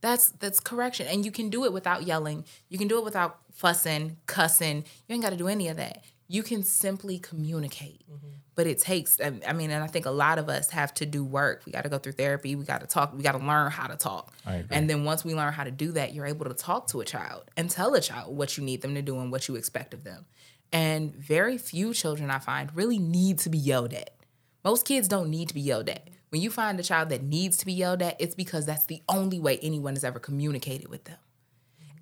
That's 0.00 0.30
that's 0.30 0.58
correction, 0.58 1.06
and 1.06 1.24
you 1.24 1.30
can 1.30 1.50
do 1.50 1.64
it 1.64 1.72
without 1.72 2.02
yelling. 2.02 2.44
You 2.68 2.78
can 2.78 2.88
do 2.88 2.98
it 2.98 3.04
without 3.04 3.38
fussing, 3.52 4.16
cussing. 4.26 4.84
You 5.06 5.14
ain't 5.14 5.22
got 5.22 5.30
to 5.30 5.36
do 5.36 5.46
any 5.46 5.68
of 5.68 5.76
that. 5.76 6.02
You 6.26 6.42
can 6.42 6.64
simply 6.64 7.18
communicate. 7.20 8.02
Mm-hmm. 8.10 8.41
But 8.54 8.66
it 8.66 8.80
takes. 8.80 9.18
I 9.20 9.52
mean, 9.54 9.70
and 9.70 9.82
I 9.82 9.86
think 9.86 10.04
a 10.04 10.10
lot 10.10 10.38
of 10.38 10.48
us 10.50 10.70
have 10.70 10.92
to 10.94 11.06
do 11.06 11.24
work. 11.24 11.62
We 11.64 11.72
got 11.72 11.84
to 11.84 11.88
go 11.88 11.98
through 11.98 12.12
therapy. 12.12 12.54
We 12.54 12.64
got 12.64 12.82
to 12.82 12.86
talk. 12.86 13.14
We 13.16 13.22
got 13.22 13.32
to 13.32 13.38
learn 13.38 13.70
how 13.70 13.86
to 13.86 13.96
talk. 13.96 14.34
And 14.70 14.90
then 14.90 15.04
once 15.04 15.24
we 15.24 15.34
learn 15.34 15.52
how 15.54 15.64
to 15.64 15.70
do 15.70 15.92
that, 15.92 16.12
you're 16.12 16.26
able 16.26 16.44
to 16.44 16.54
talk 16.54 16.88
to 16.88 17.00
a 17.00 17.04
child 17.04 17.44
and 17.56 17.70
tell 17.70 17.94
a 17.94 18.00
child 18.00 18.36
what 18.36 18.58
you 18.58 18.64
need 18.64 18.82
them 18.82 18.94
to 18.94 19.02
do 19.02 19.18
and 19.20 19.32
what 19.32 19.48
you 19.48 19.56
expect 19.56 19.94
of 19.94 20.04
them. 20.04 20.26
And 20.70 21.14
very 21.14 21.56
few 21.56 21.94
children 21.94 22.30
I 22.30 22.38
find 22.38 22.74
really 22.76 22.98
need 22.98 23.38
to 23.40 23.48
be 23.48 23.58
yelled 23.58 23.94
at. 23.94 24.10
Most 24.64 24.86
kids 24.86 25.08
don't 25.08 25.30
need 25.30 25.48
to 25.48 25.54
be 25.54 25.60
yelled 25.60 25.88
at. 25.88 26.08
When 26.28 26.40
you 26.40 26.50
find 26.50 26.78
a 26.78 26.82
child 26.82 27.08
that 27.08 27.22
needs 27.22 27.56
to 27.58 27.66
be 27.66 27.72
yelled 27.72 28.00
at, 28.00 28.16
it's 28.18 28.34
because 28.34 28.64
that's 28.64 28.86
the 28.86 29.02
only 29.08 29.38
way 29.38 29.58
anyone 29.62 29.94
has 29.94 30.04
ever 30.04 30.18
communicated 30.18 30.88
with 30.88 31.04
them. 31.04 31.18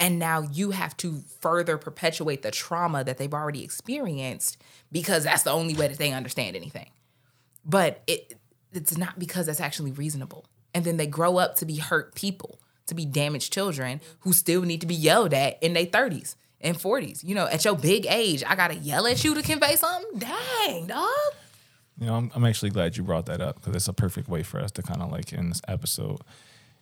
And 0.01 0.19
now 0.19 0.41
you 0.41 0.71
have 0.71 0.97
to 0.99 1.23
further 1.41 1.77
perpetuate 1.77 2.41
the 2.41 2.51
trauma 2.51 3.05
that 3.05 3.19
they've 3.19 3.33
already 3.33 3.63
experienced 3.63 4.57
because 4.91 5.25
that's 5.25 5.43
the 5.43 5.51
only 5.51 5.75
way 5.75 5.89
that 5.89 5.99
they 5.99 6.13
understand 6.13 6.57
anything. 6.57 6.89
But 7.65 8.03
it 8.07 8.39
it's 8.73 8.97
not 8.97 9.19
because 9.19 9.47
that's 9.47 9.61
actually 9.61 9.93
reasonable. 9.93 10.47
And 10.75 10.85
then 10.85 10.97
they 10.97 11.07
grow 11.07 11.37
up 11.37 11.57
to 11.57 11.67
be 11.67 11.77
hurt 11.77 12.15
people, 12.15 12.61
to 12.87 12.95
be 12.95 13.05
damaged 13.05 13.53
children 13.53 14.01
who 14.21 14.33
still 14.33 14.63
need 14.63 14.81
to 14.81 14.87
be 14.87 14.95
yelled 14.95 15.35
at 15.35 15.63
in 15.63 15.75
their 15.75 15.87
30s 15.87 16.37
and 16.61 16.79
40s. 16.79 17.23
You 17.23 17.35
know, 17.35 17.47
at 17.47 17.65
your 17.65 17.77
big 17.77 18.07
age, 18.07 18.43
I 18.47 18.57
gotta 18.57 18.77
yell 18.77 19.07
at 19.07 19.23
you 19.23 19.35
to 19.35 19.43
convey 19.43 19.77
something? 19.77 20.19
Dang, 20.19 20.87
dog. 20.87 21.09
You 21.99 22.07
know, 22.07 22.15
I'm, 22.15 22.31
I'm 22.35 22.45
actually 22.47 22.71
glad 22.71 22.97
you 22.97 23.03
brought 23.03 23.27
that 23.27 23.43
up 23.43 23.57
because 23.57 23.75
it's 23.75 23.89
a 23.89 23.93
perfect 23.93 24.29
way 24.29 24.43
for 24.43 24.61
us 24.61 24.71
to 24.73 24.83
kind 24.83 25.03
of 25.03 25.11
like 25.11 25.35
in 25.35 25.51
this 25.51 25.61
episode. 25.69 26.21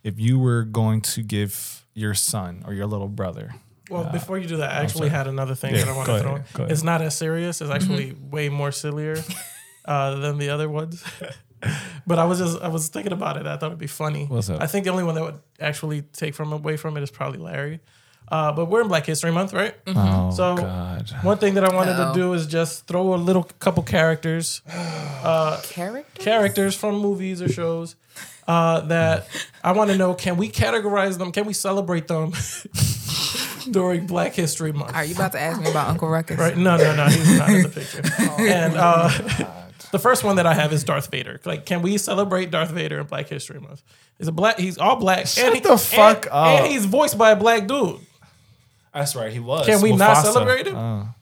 If 0.05 0.20
you 0.20 0.39
were 0.39 0.62
going 0.62 1.01
to 1.01 1.24
give 1.24 1.85
your 1.99 2.15
son 2.15 2.62
or 2.66 2.73
your 2.75 2.87
little 2.87 3.09
brother, 3.09 3.55
Well, 3.91 4.05
before 4.12 4.39
you 4.39 4.47
do 4.49 4.59
that, 4.59 4.70
I 4.70 4.83
actually 4.85 5.09
had 5.11 5.27
another 5.27 5.55
thing 5.55 5.75
Yeah, 5.75 5.85
that 5.85 5.89
I 5.93 5.97
want 5.97 6.07
go 6.07 6.19
to 6.23 6.29
ahead, 6.29 6.47
throw. 6.49 6.65
in. 6.66 6.70
It's 6.70 6.83
not 6.83 7.01
as 7.03 7.16
serious. 7.16 7.61
It's 7.61 7.70
actually 7.70 8.15
way 8.31 8.49
more 8.49 8.73
sillier. 8.73 9.16
uh, 9.85 10.15
than 10.16 10.39
the 10.39 10.51
other 10.51 10.69
ones. 10.69 11.03
but 12.07 12.19
I 12.19 12.25
was 12.25 12.39
just 12.39 12.61
I 12.62 12.69
was 12.69 12.89
thinking 12.89 13.12
about 13.12 13.37
it. 13.37 13.47
I 13.47 13.57
thought 13.57 13.66
it'd 13.73 13.79
be 13.79 13.87
funny. 14.05 14.27
What's 14.27 14.51
up? 14.51 14.61
I 14.62 14.66
think 14.66 14.85
the 14.85 14.91
only 14.91 15.05
one 15.05 15.15
that 15.16 15.25
would 15.25 15.41
actually 15.61 16.03
take 16.03 16.35
from 16.35 16.53
away 16.53 16.77
from 16.77 16.97
it 16.97 17.03
is 17.03 17.11
probably 17.11 17.39
Larry. 17.41 17.81
Uh, 18.31 18.53
but 18.53 18.66
we're 18.66 18.83
in 18.83 18.89
Black 18.89 19.07
History 19.07 19.33
Month, 19.33 19.55
right? 19.55 19.75
Oh 19.87 20.31
So 20.31 20.55
God. 20.57 21.11
one 21.23 21.39
thing 21.39 21.55
that 21.55 21.65
I 21.65 21.75
wanted 21.75 21.97
Uh-oh. 21.99 22.12
to 22.12 22.20
do 22.20 22.35
is 22.35 22.47
just 22.47 22.87
throw 22.87 23.15
a 23.15 23.16
little 23.29 23.45
couple 23.59 23.83
characters, 23.83 24.61
Character? 25.65 26.23
characters 26.23 26.75
from 26.77 26.99
movies 26.99 27.41
or 27.43 27.49
shows 27.49 27.97
uh, 28.49 28.81
that 28.81 29.29
I 29.62 29.73
want 29.73 29.91
to 29.91 29.97
know. 29.97 30.15
Can 30.15 30.39
we 30.39 30.49
categorize 30.49 31.19
them? 31.19 31.31
Can 31.31 31.45
we 31.45 31.53
celebrate 31.53 32.09
them 32.09 32.33
during 33.70 34.07
Black 34.07 34.35
History 34.35 34.73
Month? 34.73 34.95
Are 34.95 35.05
you 35.05 35.15
about 35.15 35.33
to 35.33 35.41
ask 35.41 35.61
me 35.61 35.70
about 35.70 35.89
Uncle 35.89 36.09
Ruckus? 36.09 36.39
Right? 36.39 36.57
No, 36.57 36.79
no, 36.79 36.97
no. 36.97 37.07
He's 37.07 37.39
not 37.39 37.51
in 37.51 37.62
the 37.62 37.69
picture. 37.69 38.03
and 38.41 38.75
uh, 38.75 39.11
the 39.93 39.99
first 39.99 40.25
one 40.25 40.37
that 40.37 40.47
I 40.47 40.55
have 40.55 40.73
is 40.73 40.83
Darth 40.83 41.11
Vader. 41.11 41.39
Like, 41.45 41.66
can 41.66 41.83
we 41.83 41.99
celebrate 41.99 42.51
Darth 42.51 42.70
Vader 42.70 43.01
in 43.01 43.07
Black 43.07 43.29
History 43.29 43.61
Month? 43.61 43.83
He's 44.16 44.29
a 44.29 44.33
black. 44.33 44.59
He's 44.59 44.79
all 44.79 44.97
black. 44.97 45.27
and 45.39 45.55
he, 45.55 45.61
the 45.61 45.77
fuck 45.77 46.25
and, 46.25 46.33
up. 46.33 46.47
And 46.47 46.73
he's 46.73 46.87
voiced 46.87 47.19
by 47.19 47.33
a 47.33 47.37
black 47.37 47.66
dude. 47.69 48.01
That's 48.95 49.15
right. 49.15 49.31
He 49.31 49.41
was. 49.41 49.66
Can 49.66 49.83
we 49.83 49.95
not 49.95 50.15
celebrate 50.25 50.66
him? 50.66 50.77
Oh. 50.77 51.15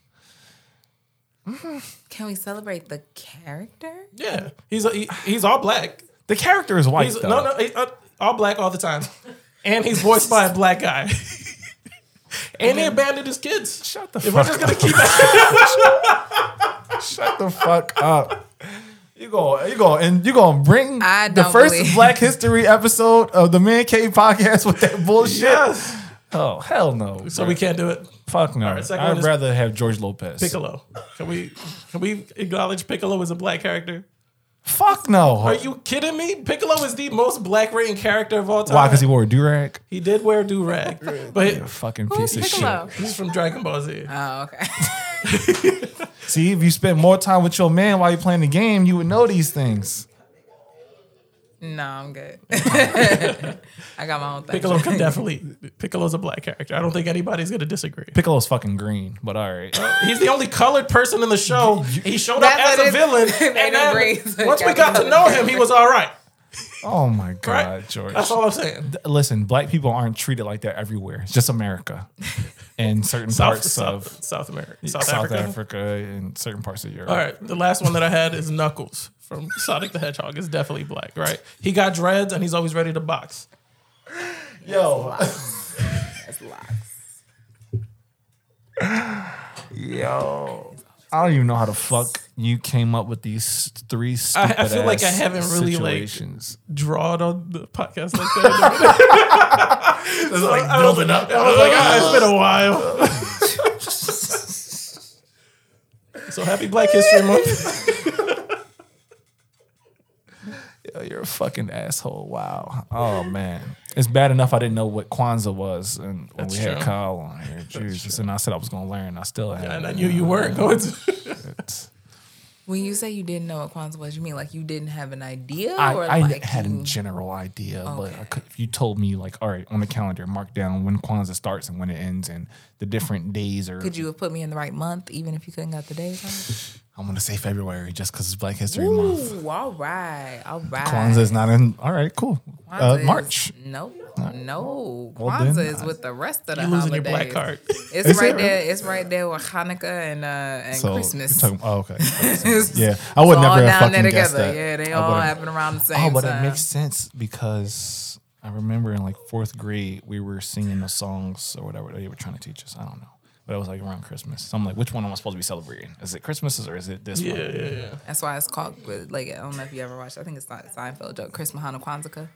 Can 2.08 2.26
we 2.26 2.34
celebrate 2.34 2.88
the 2.88 3.02
character? 3.14 4.06
Yeah, 4.14 4.50
he's 4.68 4.84
a, 4.84 4.90
he, 4.90 5.08
he's 5.24 5.44
all 5.44 5.58
black. 5.58 6.02
The 6.26 6.36
character 6.36 6.78
is 6.78 6.86
white 6.88 7.06
He's 7.06 7.20
though. 7.20 7.28
no, 7.28 7.44
no, 7.44 7.56
he's, 7.56 7.74
uh, 7.74 7.86
all 8.20 8.34
black 8.34 8.58
all 8.58 8.70
the 8.70 8.78
time, 8.78 9.02
and 9.64 9.84
he's 9.84 10.00
voiced 10.02 10.28
by 10.30 10.46
a 10.46 10.52
black 10.54 10.80
guy. 10.80 11.10
and 12.60 12.78
he 12.78 12.84
abandoned 12.84 13.26
his 13.26 13.38
kids. 13.38 13.86
Shut 13.86 14.12
the 14.12 14.18
If 14.18 14.32
we're 14.32 14.44
fuck 14.44 14.58
just 14.58 14.60
gonna 14.60 14.72
up. 14.72 14.78
keep 14.80 14.94
Shut 17.02 17.38
the 17.38 17.50
fuck 17.50 17.92
up. 18.02 18.46
You 19.14 19.28
go, 19.30 19.64
you 19.64 19.76
go, 19.76 19.96
and 19.96 20.24
you 20.26 20.32
gonna 20.34 20.62
bring 20.62 20.98
the 20.98 21.48
first 21.50 21.74
believe- 21.74 21.94
Black 21.94 22.18
History 22.18 22.66
episode 22.66 23.30
of 23.30 23.50
the 23.52 23.60
Man 23.60 23.84
Cave 23.84 24.10
podcast 24.12 24.66
with 24.66 24.80
that 24.80 25.04
bullshit? 25.06 25.42
yes, 25.42 25.96
Oh 26.32 26.60
hell 26.60 26.92
no! 26.94 27.28
so 27.28 27.44
we 27.46 27.54
can't 27.54 27.76
do 27.78 27.88
it. 27.90 28.06
fuck 28.26 28.56
no. 28.56 28.74
right, 28.74 28.90
I'd 28.90 29.22
rather 29.24 29.54
have 29.54 29.72
George 29.74 30.00
Lopez. 30.00 30.40
Piccolo. 30.40 30.82
Can 31.16 31.28
we 31.28 31.50
can 31.90 32.00
we 32.00 32.26
acknowledge 32.36 32.86
Piccolo 32.86 33.22
as 33.22 33.30
a 33.30 33.34
black 33.34 33.60
character? 33.60 34.04
Fuck 34.66 35.08
no. 35.08 35.38
Are 35.38 35.54
you 35.54 35.80
kidding 35.84 36.16
me? 36.16 36.34
Piccolo 36.34 36.74
is 36.84 36.96
the 36.96 37.08
most 37.10 37.42
black 37.42 37.72
rating 37.72 37.96
character 37.96 38.38
of 38.38 38.50
all 38.50 38.64
time. 38.64 38.74
Why? 38.74 38.88
Because 38.88 39.00
he 39.00 39.06
wore 39.06 39.22
a 39.22 39.26
do 39.26 39.42
rag. 39.42 39.78
he 39.88 40.00
did 40.00 40.22
wear 40.24 40.42
do 40.44 40.64
rag, 40.64 40.98
but 41.32 41.46
A 41.56 41.66
fucking 41.66 42.08
Who's 42.08 42.34
piece 42.34 42.52
of 42.54 42.60
Piccolo? 42.60 42.88
shit. 42.88 43.00
he's 43.00 43.16
from 43.16 43.30
Dragon 43.30 43.62
Ball 43.62 43.80
Z. 43.80 44.04
Oh, 44.08 44.42
okay. 44.42 44.66
See, 46.26 46.50
if 46.52 46.62
you 46.62 46.70
spent 46.72 46.98
more 46.98 47.16
time 47.16 47.42
with 47.44 47.56
your 47.58 47.70
man 47.70 48.00
while 48.00 48.10
you're 48.10 48.20
playing 48.20 48.40
the 48.40 48.48
game, 48.48 48.84
you 48.84 48.96
would 48.96 49.06
know 49.06 49.26
these 49.26 49.52
things. 49.52 50.08
No, 51.74 51.82
I'm 51.84 52.12
good. 52.12 52.38
I 52.50 54.06
got 54.06 54.20
my 54.20 54.36
own 54.36 54.42
thing. 54.44 54.52
Piccolo 54.52 54.78
can 54.78 54.98
definitely. 54.98 55.42
Piccolo's 55.78 56.14
a 56.14 56.18
black 56.18 56.42
character. 56.42 56.74
I 56.74 56.80
don't 56.80 56.92
think 56.92 57.06
anybody's 57.06 57.50
gonna 57.50 57.66
disagree. 57.66 58.04
Piccolo's 58.14 58.46
fucking 58.46 58.76
green, 58.76 59.18
but 59.22 59.36
all 59.36 59.52
right. 59.52 59.76
He's 60.04 60.20
the 60.20 60.28
only 60.28 60.46
colored 60.46 60.88
person 60.88 61.22
in 61.22 61.28
the 61.28 61.36
show. 61.36 61.80
He 61.82 62.18
showed 62.18 62.36
up 62.36 62.42
That's 62.42 62.80
as 62.80 62.88
a 62.88 62.92
villain, 62.92 63.28
and 63.56 63.74
then 63.74 64.46
once 64.46 64.60
we 64.64 64.74
gotta 64.74 64.74
got 64.74 64.96
to 65.02 65.08
know 65.08 65.28
him, 65.28 65.48
he 65.48 65.56
was 65.56 65.70
all 65.70 65.88
right. 65.88 66.10
Oh 66.84 67.08
my 67.08 67.34
god, 67.34 67.66
Right? 67.66 67.88
George. 67.88 68.14
That's 68.14 68.30
all 68.30 68.44
I'm 68.44 68.50
saying. 68.50 68.94
Listen, 69.04 69.44
black 69.44 69.68
people 69.68 69.90
aren't 69.90 70.16
treated 70.16 70.44
like 70.44 70.62
that 70.62 70.76
everywhere. 70.76 71.20
It's 71.22 71.32
just 71.32 71.48
America, 71.48 72.08
and 72.78 73.04
certain 73.04 73.30
South, 73.30 73.54
parts 73.54 73.72
South, 73.72 74.06
of 74.18 74.24
South 74.24 74.48
America, 74.48 74.76
South, 74.88 75.04
South, 75.04 75.24
Africa. 75.32 75.38
Africa. 75.42 75.78
and 75.78 76.38
certain 76.38 76.62
parts 76.62 76.84
of 76.84 76.92
Europe. 76.92 77.10
All 77.10 77.16
right, 77.16 77.38
the 77.46 77.56
last 77.56 77.82
one 77.82 77.92
that 77.94 78.02
I 78.02 78.08
had 78.08 78.34
is 78.34 78.50
Knuckles 78.50 79.10
from 79.26 79.48
Sonic 79.56 79.92
the 79.92 79.98
Hedgehog. 79.98 80.38
Is 80.38 80.48
definitely 80.48 80.84
black, 80.84 81.12
right? 81.16 81.40
He 81.60 81.72
got 81.72 81.94
dreads 81.94 82.32
and 82.32 82.42
he's 82.42 82.54
always 82.54 82.74
ready 82.74 82.92
to 82.92 83.00
box. 83.00 83.48
Yo, 84.66 85.14
That's 85.18 86.40
lots. 86.42 87.22
yo, 89.74 90.74
I 91.12 91.24
don't 91.24 91.34
even 91.34 91.46
know 91.46 91.54
how 91.54 91.64
the 91.66 91.74
fuck 91.74 92.20
you 92.36 92.58
came 92.58 92.94
up 92.94 93.06
with 93.06 93.22
these 93.22 93.72
three. 93.88 94.16
I- 94.34 94.54
I 94.58 94.68
feel 94.68 94.84
like 94.84 95.02
I 95.02 95.10
stupid-ass 95.10 95.18
haven't 95.18 95.50
really, 95.52 95.76
like, 95.76 96.08
situations. 96.08 96.58
Drawed 96.72 97.22
on 97.22 97.46
the 97.50 97.66
podcast 97.66 98.16
like 98.16 98.28
that. 98.42 99.92
It's 100.08 100.30
like 100.42 100.78
building 100.78 101.10
up. 101.10 101.28
I 101.30 101.42
was 101.48 101.58
like, 101.58 101.72
ah, 101.74 101.96
it's 101.96 102.12
been 102.20 102.30
a 102.30 102.36
while. 102.36 102.80
so 106.30 106.44
happy 106.44 106.68
Black 106.68 106.90
History 106.90 107.22
Month. 107.22 108.45
Yo, 111.06 111.12
you're 111.12 111.20
a 111.22 111.26
fucking 111.26 111.70
asshole. 111.70 112.26
Wow. 112.28 112.86
Oh 112.90 113.22
man, 113.24 113.62
it's 113.96 114.08
bad 114.08 114.30
enough 114.30 114.52
I 114.52 114.58
didn't 114.58 114.74
know 114.74 114.86
what 114.86 115.08
Kwanzaa 115.08 115.54
was, 115.54 115.98
and 115.98 116.28
when 116.32 116.48
That's 116.48 116.54
we 116.54 116.60
had 116.60 116.76
true. 116.76 116.84
Kyle 116.84 117.18
on 117.18 117.40
here, 117.40 117.64
Jesus, 117.68 118.18
and 118.18 118.30
I 118.30 118.36
said 118.36 118.52
I 118.52 118.56
was 118.56 118.68
gonna 118.68 118.88
learn. 118.88 119.18
I 119.18 119.22
still 119.22 119.52
haven't. 119.52 119.70
And 119.70 119.86
I 119.86 119.92
knew 119.92 120.08
you 120.08 120.24
weren't 120.24 120.56
going 120.56 120.78
to. 120.78 121.88
When 122.66 122.84
you 122.84 122.94
say 122.94 123.10
you 123.10 123.22
didn't 123.22 123.46
know 123.46 123.58
what 123.58 123.72
Kwanzaa 123.72 123.96
was, 123.98 124.16
you 124.16 124.22
mean 124.22 124.34
like 124.34 124.52
you 124.52 124.64
didn't 124.64 124.88
have 124.88 125.12
an 125.12 125.22
idea, 125.22 125.76
I, 125.76 125.94
or 125.94 126.02
I 126.02 126.18
like 126.18 126.42
had 126.42 126.66
you, 126.66 126.80
a 126.80 126.82
general 126.82 127.30
idea, 127.30 127.84
but 127.96 128.12
I 128.18 128.24
could, 128.24 128.42
if 128.50 128.58
you 128.58 128.66
told 128.66 128.98
me 128.98 129.14
like, 129.14 129.36
all 129.40 129.48
right, 129.48 129.64
on 129.70 129.78
the 129.78 129.86
calendar, 129.86 130.26
mark 130.26 130.52
down 130.52 130.84
when 130.84 130.98
Kwanzaa 130.98 131.36
starts 131.36 131.68
and 131.68 131.78
when 131.78 131.90
it 131.90 131.94
ends, 131.94 132.28
and 132.28 132.48
the 132.80 132.86
different 132.86 133.32
days 133.32 133.70
are. 133.70 133.80
could 133.80 133.96
you 133.96 134.06
have 134.06 134.16
put 134.16 134.32
me 134.32 134.42
in 134.42 134.50
the 134.50 134.56
right 134.56 134.74
month, 134.74 135.12
even 135.12 135.32
if 135.34 135.46
you 135.46 135.52
couldn't 135.52 135.70
got 135.70 135.86
the 135.86 135.94
days? 135.94 136.80
On 136.96 137.02
I'm 137.02 137.06
gonna 137.06 137.20
say 137.20 137.36
February 137.36 137.92
just 137.92 138.12
because 138.12 138.26
it's 138.26 138.36
Black 138.36 138.56
History 138.56 138.86
it? 138.86 138.90
Month. 138.90 139.44
Ooh, 139.44 139.48
all 139.48 139.72
right, 139.72 140.42
all 140.46 140.60
right. 140.60 140.86
Kwanzaa 140.86 141.18
is 141.18 141.30
not 141.32 141.48
in. 141.50 141.74
All 141.78 141.92
right, 141.92 142.14
cool. 142.16 142.42
Uh, 142.70 142.78
Kwanzaa 142.96 142.98
is- 143.00 143.06
March. 143.06 143.52
No, 143.64 143.92
no. 144.34 145.12
Well, 145.18 145.30
Kwanzaa 145.40 145.54
then, 145.56 145.66
is 145.74 145.82
with 145.84 146.00
the 146.02 146.12
rest 146.12 146.48
of 146.48 146.56
the 146.56 146.62
You 146.62 146.68
losing 146.68 146.94
your 146.94 147.02
holidays. 147.04 147.32
black 147.32 147.44
card. 147.44 147.60
It's 147.68 148.08
Is 148.08 148.16
right 148.18 148.30
it? 148.30 148.38
there. 148.38 148.70
It's 148.70 148.82
right 148.82 149.08
there 149.08 149.28
with 149.28 149.42
Hanukkah 149.42 149.84
and 150.12 150.24
uh, 150.24 150.28
and 150.28 150.76
So 150.76 150.94
Christmas. 150.94 151.42
you're 151.42 151.50
talking- 151.50 151.66
oh, 151.66 151.78
okay. 151.80 151.94
It's- 151.96 152.76
yeah, 152.78 152.96
I 153.16 153.24
would 153.24 153.32
it's 153.34 153.40
never 153.42 153.46
all 153.46 153.54
have 153.56 153.66
down 153.66 153.80
fucking 153.90 154.02
there 154.02 154.10
guessed 154.12 154.32
together. 154.32 154.52
that. 154.52 154.56
Yeah, 154.58 154.76
they 154.84 154.92
I 154.92 154.96
all 155.00 155.10
would've- 155.10 155.22
happen 155.24 155.48
around 155.48 155.74
the 155.74 155.80
same 155.80 155.96
time. 155.98 156.06
Oh, 156.06 156.10
but 156.14 156.20
time. 156.22 156.44
it 156.44 156.48
makes 156.48 156.60
sense 156.60 157.08
because 157.16 158.18
I 158.42 158.48
remember 158.50 158.92
in 158.94 159.02
like 159.02 159.16
fourth 159.28 159.56
grade 159.58 160.02
we 160.06 160.18
were 160.20 160.40
singing 160.40 160.80
the 160.80 160.88
songs 160.88 161.56
or 161.58 161.64
whatever 161.66 161.92
they 161.92 162.08
were 162.08 162.14
trying 162.16 162.34
to 162.34 162.40
teach 162.40 162.64
us. 162.64 162.74
I 162.78 162.84
don't 162.84 163.00
know, 163.02 163.08
but 163.46 163.54
it 163.54 163.58
was 163.58 163.68
like 163.68 163.80
around 163.82 164.02
Christmas. 164.02 164.42
So 164.42 164.56
I'm 164.56 164.64
like, 164.64 164.76
which 164.76 164.92
one 164.92 165.04
am 165.04 165.12
I 165.12 165.14
supposed 165.14 165.34
to 165.34 165.38
be 165.38 165.42
celebrating? 165.42 165.90
Is 166.02 166.14
it 166.14 166.22
Christmas 166.22 166.66
or 166.68 166.76
is 166.76 166.88
it 166.88 167.04
this 167.04 167.20
Yeah, 167.20 167.32
one? 167.32 167.40
yeah, 167.40 167.68
yeah. 167.70 167.94
That's 168.06 168.20
why 168.22 168.36
it's 168.36 168.48
called 168.48 168.74
like 169.10 169.28
I 169.30 169.36
don't 169.36 169.56
know 169.56 169.62
if 169.62 169.72
you 169.72 169.82
ever 169.82 169.96
watched. 169.96 170.18
I 170.18 170.24
think 170.24 170.36
it's 170.36 170.48
not 170.50 170.66
Seinfeld 170.74 171.16
joke. 171.16 171.32
Christmas 171.32 171.62
Hana 171.62 171.78
Kwanzaa. 171.78 172.28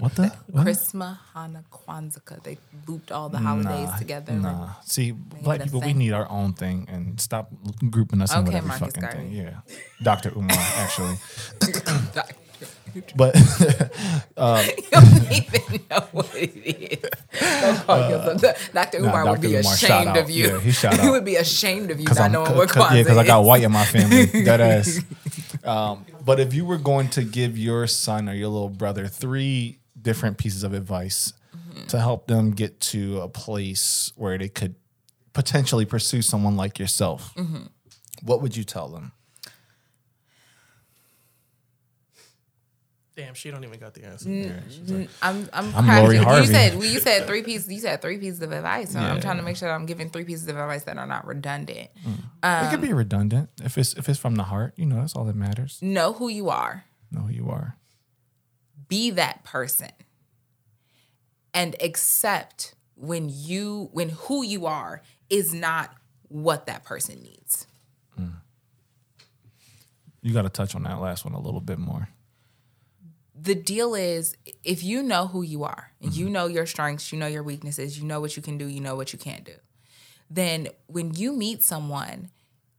What 0.00 0.16
the? 0.16 0.28
What? 0.50 0.64
Christmas 0.64 1.16
Hana 1.32 1.62
Kwanzaa. 1.70 2.42
They 2.42 2.58
looped 2.88 3.12
all 3.12 3.28
the 3.28 3.38
holidays 3.38 3.88
Nah, 3.88 3.96
together. 3.98 4.32
Nah. 4.32 4.70
See, 4.84 5.12
black 5.12 5.60
it 5.60 5.62
a 5.62 5.64
people, 5.66 5.80
we 5.82 5.92
need 5.94 6.12
our 6.12 6.28
own 6.28 6.54
thing 6.54 6.86
and 6.90 7.20
stop 7.20 7.52
grouping 7.88 8.20
us 8.20 8.32
in 8.32 8.38
Okay, 8.40 8.46
with 8.46 8.54
every 8.56 8.68
Marcus 8.68 8.86
fucking 8.88 9.00
Garvey. 9.02 9.18
thing. 9.18 9.32
Yeah. 9.32 9.60
Dr. 10.02 10.30
Umar, 10.36 10.56
actually. 10.58 11.16
Doc- 12.14 12.32
But 13.16 13.34
you 13.36 14.82
don't 14.90 15.32
even 15.32 15.80
know 15.90 16.00
what 16.12 16.34
it 16.34 16.56
is. 16.56 17.10
Don't 17.40 17.76
call 17.86 18.10
yourself- 18.10 18.72
Dr. 18.72 19.00
nah, 19.00 19.08
Umar 19.08 19.24
would 19.24 19.40
Dr. 19.42 19.48
be 19.48 19.56
Umar, 19.56 19.74
ashamed 19.74 20.16
of 20.16 20.30
you. 20.30 20.60
Yeah, 20.64 20.96
he 21.02 21.08
would 21.10 21.24
be 21.24 21.36
ashamed 21.36 21.90
of 21.90 21.98
you 22.00 22.04
not 22.06 22.18
I'm, 22.18 22.32
knowing 22.32 22.54
what 22.56 22.68
Kwanzaa 22.68 22.96
yeah, 22.96 23.02
because 23.02 23.18
I 23.18 23.24
got 23.26 23.44
white 23.44 23.62
in 23.62 23.72
my 23.72 23.84
family. 23.84 24.26
that 24.44 24.60
ass. 24.60 25.00
Um, 25.64 26.04
but 26.24 26.38
if 26.40 26.54
you 26.54 26.64
were 26.64 26.78
going 26.78 27.08
to 27.10 27.22
give 27.24 27.58
your 27.58 27.86
son 27.86 28.28
or 28.28 28.34
your 28.34 28.48
little 28.48 28.68
brother 28.70 29.06
three 29.08 29.78
different 30.00 30.38
pieces 30.38 30.62
of 30.64 30.72
advice 30.72 31.32
Mm-hmm. 31.54 31.86
to 31.88 31.98
help 32.00 32.26
them 32.26 32.50
get 32.52 32.80
to 32.80 33.20
a 33.20 33.28
place 33.28 34.12
where 34.16 34.38
they 34.38 34.48
could 34.48 34.76
potentially 35.32 35.84
pursue 35.84 36.22
someone 36.22 36.56
like 36.56 36.78
yourself, 36.78 37.34
Mm-hmm. 37.34 37.64
what 38.22 38.40
would 38.42 38.56
you 38.56 38.64
tell 38.64 38.88
them? 38.88 39.12
Damn, 43.16 43.32
she 43.32 43.50
don't 43.50 43.64
even 43.64 43.80
got 43.80 43.94
the 43.94 44.04
answer. 44.04 44.28
Mm. 44.28 44.62
Mm. 44.84 45.08
I'm 45.22 45.48
I'm, 45.54 45.74
I'm 45.74 46.02
Lori 46.02 46.16
you. 46.16 46.22
Harvey. 46.22 46.42
You 46.42 46.52
said 46.52 46.74
well, 46.74 46.84
you 46.84 47.00
said 47.00 47.26
three 47.26 47.42
pieces. 47.42 47.72
You 47.72 47.80
said 47.80 48.02
three 48.02 48.18
pieces 48.18 48.42
of 48.42 48.52
advice. 48.52 48.90
So 48.92 48.98
I'm 48.98 49.16
Yeah. 49.16 49.22
trying 49.22 49.38
to 49.38 49.42
make 49.42 49.56
sure 49.56 49.68
that 49.70 49.74
I'm 49.74 49.86
giving 49.86 50.10
three 50.10 50.24
pieces 50.24 50.46
of 50.48 50.56
advice 50.58 50.84
that 50.84 50.98
are 50.98 51.06
not 51.06 51.26
redundant. 51.26 51.88
Mm. 52.04 52.06
Um, 52.08 52.18
it 52.42 52.46
Um, 52.66 52.70
could 52.70 52.82
be 52.82 52.92
redundant 52.92 53.48
if 53.62 53.78
it's 53.78 53.94
if 53.94 54.10
it's 54.10 54.18
from 54.18 54.34
the 54.34 54.42
heart. 54.44 54.74
You 54.76 54.84
know, 54.84 54.96
that's 54.96 55.16
all 55.16 55.24
that 55.24 55.34
matters. 55.36 55.78
Know 55.80 56.12
who 56.12 56.28
you 56.28 56.50
are. 56.50 56.84
Know 57.10 57.22
who 57.22 57.32
you 57.32 57.48
are. 57.48 57.76
Be 58.88 59.10
that 59.12 59.44
person, 59.44 59.90
and 61.54 61.74
accept 61.80 62.74
when 62.96 63.30
you 63.30 63.88
when 63.92 64.10
who 64.10 64.44
you 64.44 64.66
are 64.66 65.00
is 65.30 65.54
not 65.54 65.94
what 66.28 66.66
that 66.66 66.84
person 66.84 67.22
needs. 67.22 67.66
You 70.22 70.32
got 70.32 70.42
to 70.42 70.48
touch 70.48 70.74
on 70.74 70.82
that 70.82 71.00
last 71.00 71.24
one 71.24 71.34
a 71.34 71.40
little 71.40 71.60
bit 71.60 71.78
more. 71.78 72.08
The 73.40 73.54
deal 73.54 73.94
is 73.94 74.36
if 74.64 74.82
you 74.82 75.02
know 75.02 75.26
who 75.26 75.42
you 75.42 75.64
are 75.64 75.92
and 76.00 76.14
you 76.14 76.26
mm-hmm. 76.26 76.34
know 76.34 76.46
your 76.46 76.66
strengths, 76.66 77.12
you 77.12 77.18
know 77.18 77.26
your 77.26 77.42
weaknesses, 77.42 77.98
you 77.98 78.04
know 78.04 78.20
what 78.20 78.36
you 78.36 78.42
can 78.42 78.58
do, 78.58 78.66
you 78.66 78.80
know 78.80 78.96
what 78.96 79.12
you 79.12 79.18
can't 79.18 79.44
do, 79.44 79.54
then 80.30 80.68
when 80.86 81.14
you 81.14 81.32
meet 81.32 81.62
someone 81.62 82.30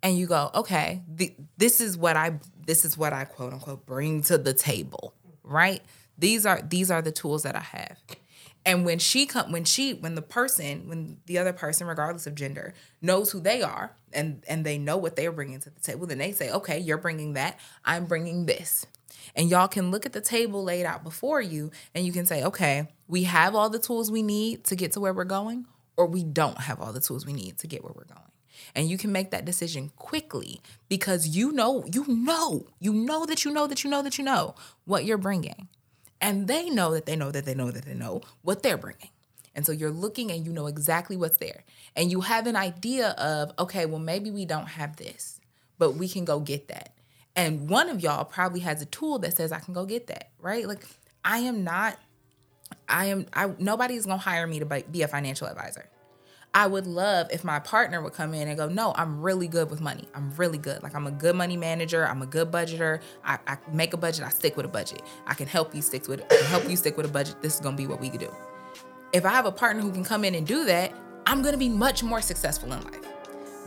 and 0.02 0.18
you 0.18 0.28
go, 0.28 0.52
okay, 0.56 1.04
th- 1.18 1.36
this 1.58 1.82
is 1.82 1.98
what 1.98 2.18
I 2.18 2.40
this 2.66 2.86
is 2.86 2.98
what 2.98 3.14
I 3.14 3.26
quote 3.26 3.54
unquote 3.54 3.86
bring 3.86 4.22
to 4.24 4.38
the 4.38 4.54
table, 4.54 5.14
right? 5.44 5.82
These 6.18 6.46
are 6.46 6.62
these 6.62 6.90
are 6.90 7.02
the 7.02 7.12
tools 7.12 7.44
that 7.44 7.56
I 7.56 7.62
have. 7.62 7.98
And 8.66 8.84
when 8.84 9.00
she 9.00 9.26
come 9.26 9.52
when 9.52 9.64
she 9.64 9.94
when 9.94 10.16
the 10.16 10.22
person 10.22 10.90
when 10.90 11.18
the 11.26 11.38
other 11.38 11.54
person 11.54 11.88
regardless 11.88 12.28
of 12.28 12.36
gender 12.36 12.74
knows 13.02 13.32
who 13.32 13.40
they 13.40 13.62
are 13.62 13.96
and 14.12 14.44
and 14.48 14.66
they 14.66 14.78
know 14.78 14.98
what 14.98 15.16
they're 15.16 15.32
bringing 15.32 15.60
to 15.62 15.70
the 15.70 15.80
table 15.80 16.06
then 16.06 16.18
they 16.18 16.34
say 16.34 16.52
okay 16.52 16.78
you're 16.78 16.98
bringing 16.98 17.34
that 17.34 17.58
I'm 17.86 18.06
bringing 18.06 18.46
this 18.46 18.86
and 19.36 19.50
y'all 19.50 19.68
can 19.68 19.92
look 19.92 20.06
at 20.06 20.14
the 20.14 20.22
table 20.22 20.64
laid 20.64 20.86
out 20.86 21.04
before 21.04 21.42
you 21.42 21.72
and 21.94 22.06
you 22.06 22.12
can 22.12 22.26
say 22.26 22.44
okay 22.44 22.88
we 23.08 23.24
have 23.24 23.56
all 23.56 23.70
the 23.70 23.80
tools 23.80 24.12
we 24.12 24.22
need 24.22 24.64
to 24.64 24.76
get 24.76 24.92
to 24.92 25.00
where 25.00 25.14
we're 25.14 25.24
going 25.24 25.66
or 25.96 26.06
we 26.06 26.24
don't 26.24 26.62
have 26.62 26.80
all 26.82 26.94
the 26.94 27.02
tools 27.02 27.26
we 27.26 27.34
need 27.34 27.58
to 27.58 27.68
get 27.68 27.84
where 27.84 27.94
we're 27.96 28.06
going 28.06 28.22
and 28.76 28.90
you 28.90 28.98
can 28.98 29.12
make 29.12 29.32
that 29.32 29.46
decision 29.46 29.92
quickly 29.96 30.62
because 30.90 31.28
you 31.28 31.52
know 31.52 31.84
you 31.92 32.06
know 32.08 32.66
you 32.80 32.94
know 32.94 33.26
that 33.26 33.46
you 33.46 33.52
know 33.52 33.68
that 33.68 33.84
you 33.84 33.90
know 33.90 34.02
that 34.02 34.18
you 34.18 34.24
know 34.24 34.56
what 34.86 35.06
you're 35.06 35.18
bringing 35.18 35.68
and 36.22 36.48
they 36.48 36.70
know 36.70 36.94
that 36.94 37.06
they 37.06 37.16
know 37.16 37.32
that 37.32 37.46
they 37.46 37.54
know 37.54 37.72
that 37.72 37.86
they 37.86 37.94
know 37.94 38.22
what 38.42 38.64
they're 38.64 38.78
bringing. 38.78 39.10
And 39.56 39.66
so 39.66 39.72
you're 39.72 39.92
looking 39.92 40.32
and 40.32 40.46
you 40.46 40.54
know 40.54 40.68
exactly 40.68 41.18
what's 41.18 41.38
there. 41.38 41.64
And 41.96 42.12
you 42.12 42.22
have 42.22 42.46
an 42.48 42.56
idea 42.56 43.10
of, 43.12 43.52
okay, 43.58 43.86
well, 43.86 44.00
maybe 44.00 44.30
we 44.30 44.46
don't 44.46 44.68
have 44.68 44.98
this, 44.98 45.40
but 45.80 45.94
we 45.94 46.08
can 46.08 46.26
go 46.26 46.40
get 46.40 46.68
that. 46.68 46.92
And 47.38 47.70
one 47.70 47.88
of 47.88 48.02
y'all 48.02 48.26
probably 48.26 48.62
has 48.62 48.82
a 48.82 48.86
tool 48.86 49.20
that 49.20 49.38
says, 49.38 49.52
I 49.52 49.60
can 49.60 49.74
go 49.74 49.86
get 49.86 50.08
that, 50.08 50.32
right? 50.40 50.68
Like, 50.68 50.84
I 51.24 51.38
am 51.40 51.64
not, 51.64 51.98
I 52.90 53.06
am, 53.06 53.28
I, 53.32 53.52
nobody's 53.60 54.08
gonna 54.08 54.18
hire 54.18 54.48
me 54.48 54.60
to 54.60 54.66
be 54.66 55.04
a 55.04 55.08
financial 55.08 55.48
advisor. 55.48 55.88
I 56.56 56.66
would 56.66 56.88
love 56.88 57.28
if 57.32 57.44
my 57.44 57.60
partner 57.60 58.02
would 58.02 58.14
come 58.14 58.34
in 58.34 58.48
and 58.48 58.58
go, 58.58 58.68
No, 58.68 58.92
I'm 58.96 59.22
really 59.22 59.48
good 59.48 59.70
with 59.70 59.80
money. 59.80 60.08
I'm 60.16 60.32
really 60.32 60.58
good. 60.58 60.82
Like, 60.82 60.96
I'm 60.96 61.06
a 61.06 61.12
good 61.12 61.36
money 61.36 61.56
manager. 61.56 62.08
I'm 62.08 62.24
a 62.24 62.26
good 62.26 62.50
budgeter. 62.50 63.02
I, 63.24 63.38
I 63.46 63.58
make 63.72 63.94
a 63.94 63.98
budget. 63.98 64.26
I 64.26 64.30
stick 64.30 64.58
with 64.58 64.66
a 64.66 64.70
budget. 64.70 65.04
I 65.28 65.36
can 65.36 65.46
help 65.46 65.76
you 65.76 65.84
stick 65.84 66.08
with. 66.08 66.22
I 66.24 66.36
can 66.38 66.46
help 66.46 66.68
you 66.68 66.76
stick 66.76 66.98
with 66.98 67.06
a 67.06 67.10
budget. 67.10 67.40
This 67.44 67.54
is 67.54 67.60
going 67.60 67.76
to 67.76 67.82
be 67.82 67.86
what 67.86 68.02
we 68.02 68.10
can 68.10 68.20
do. 68.20 68.34
If 69.14 69.26
I 69.26 69.30
have 69.30 69.46
a 69.46 69.52
partner 69.52 69.84
who 69.84 69.92
can 69.92 70.04
come 70.04 70.24
in 70.24 70.34
and 70.34 70.48
do 70.48 70.66
that, 70.66 70.94
I'm 71.28 71.44
going 71.44 71.54
to 71.54 71.60
be 71.60 71.70
much 71.70 72.02
more 72.02 72.22
successful 72.22 72.74
in 72.74 72.84
life. 72.86 73.17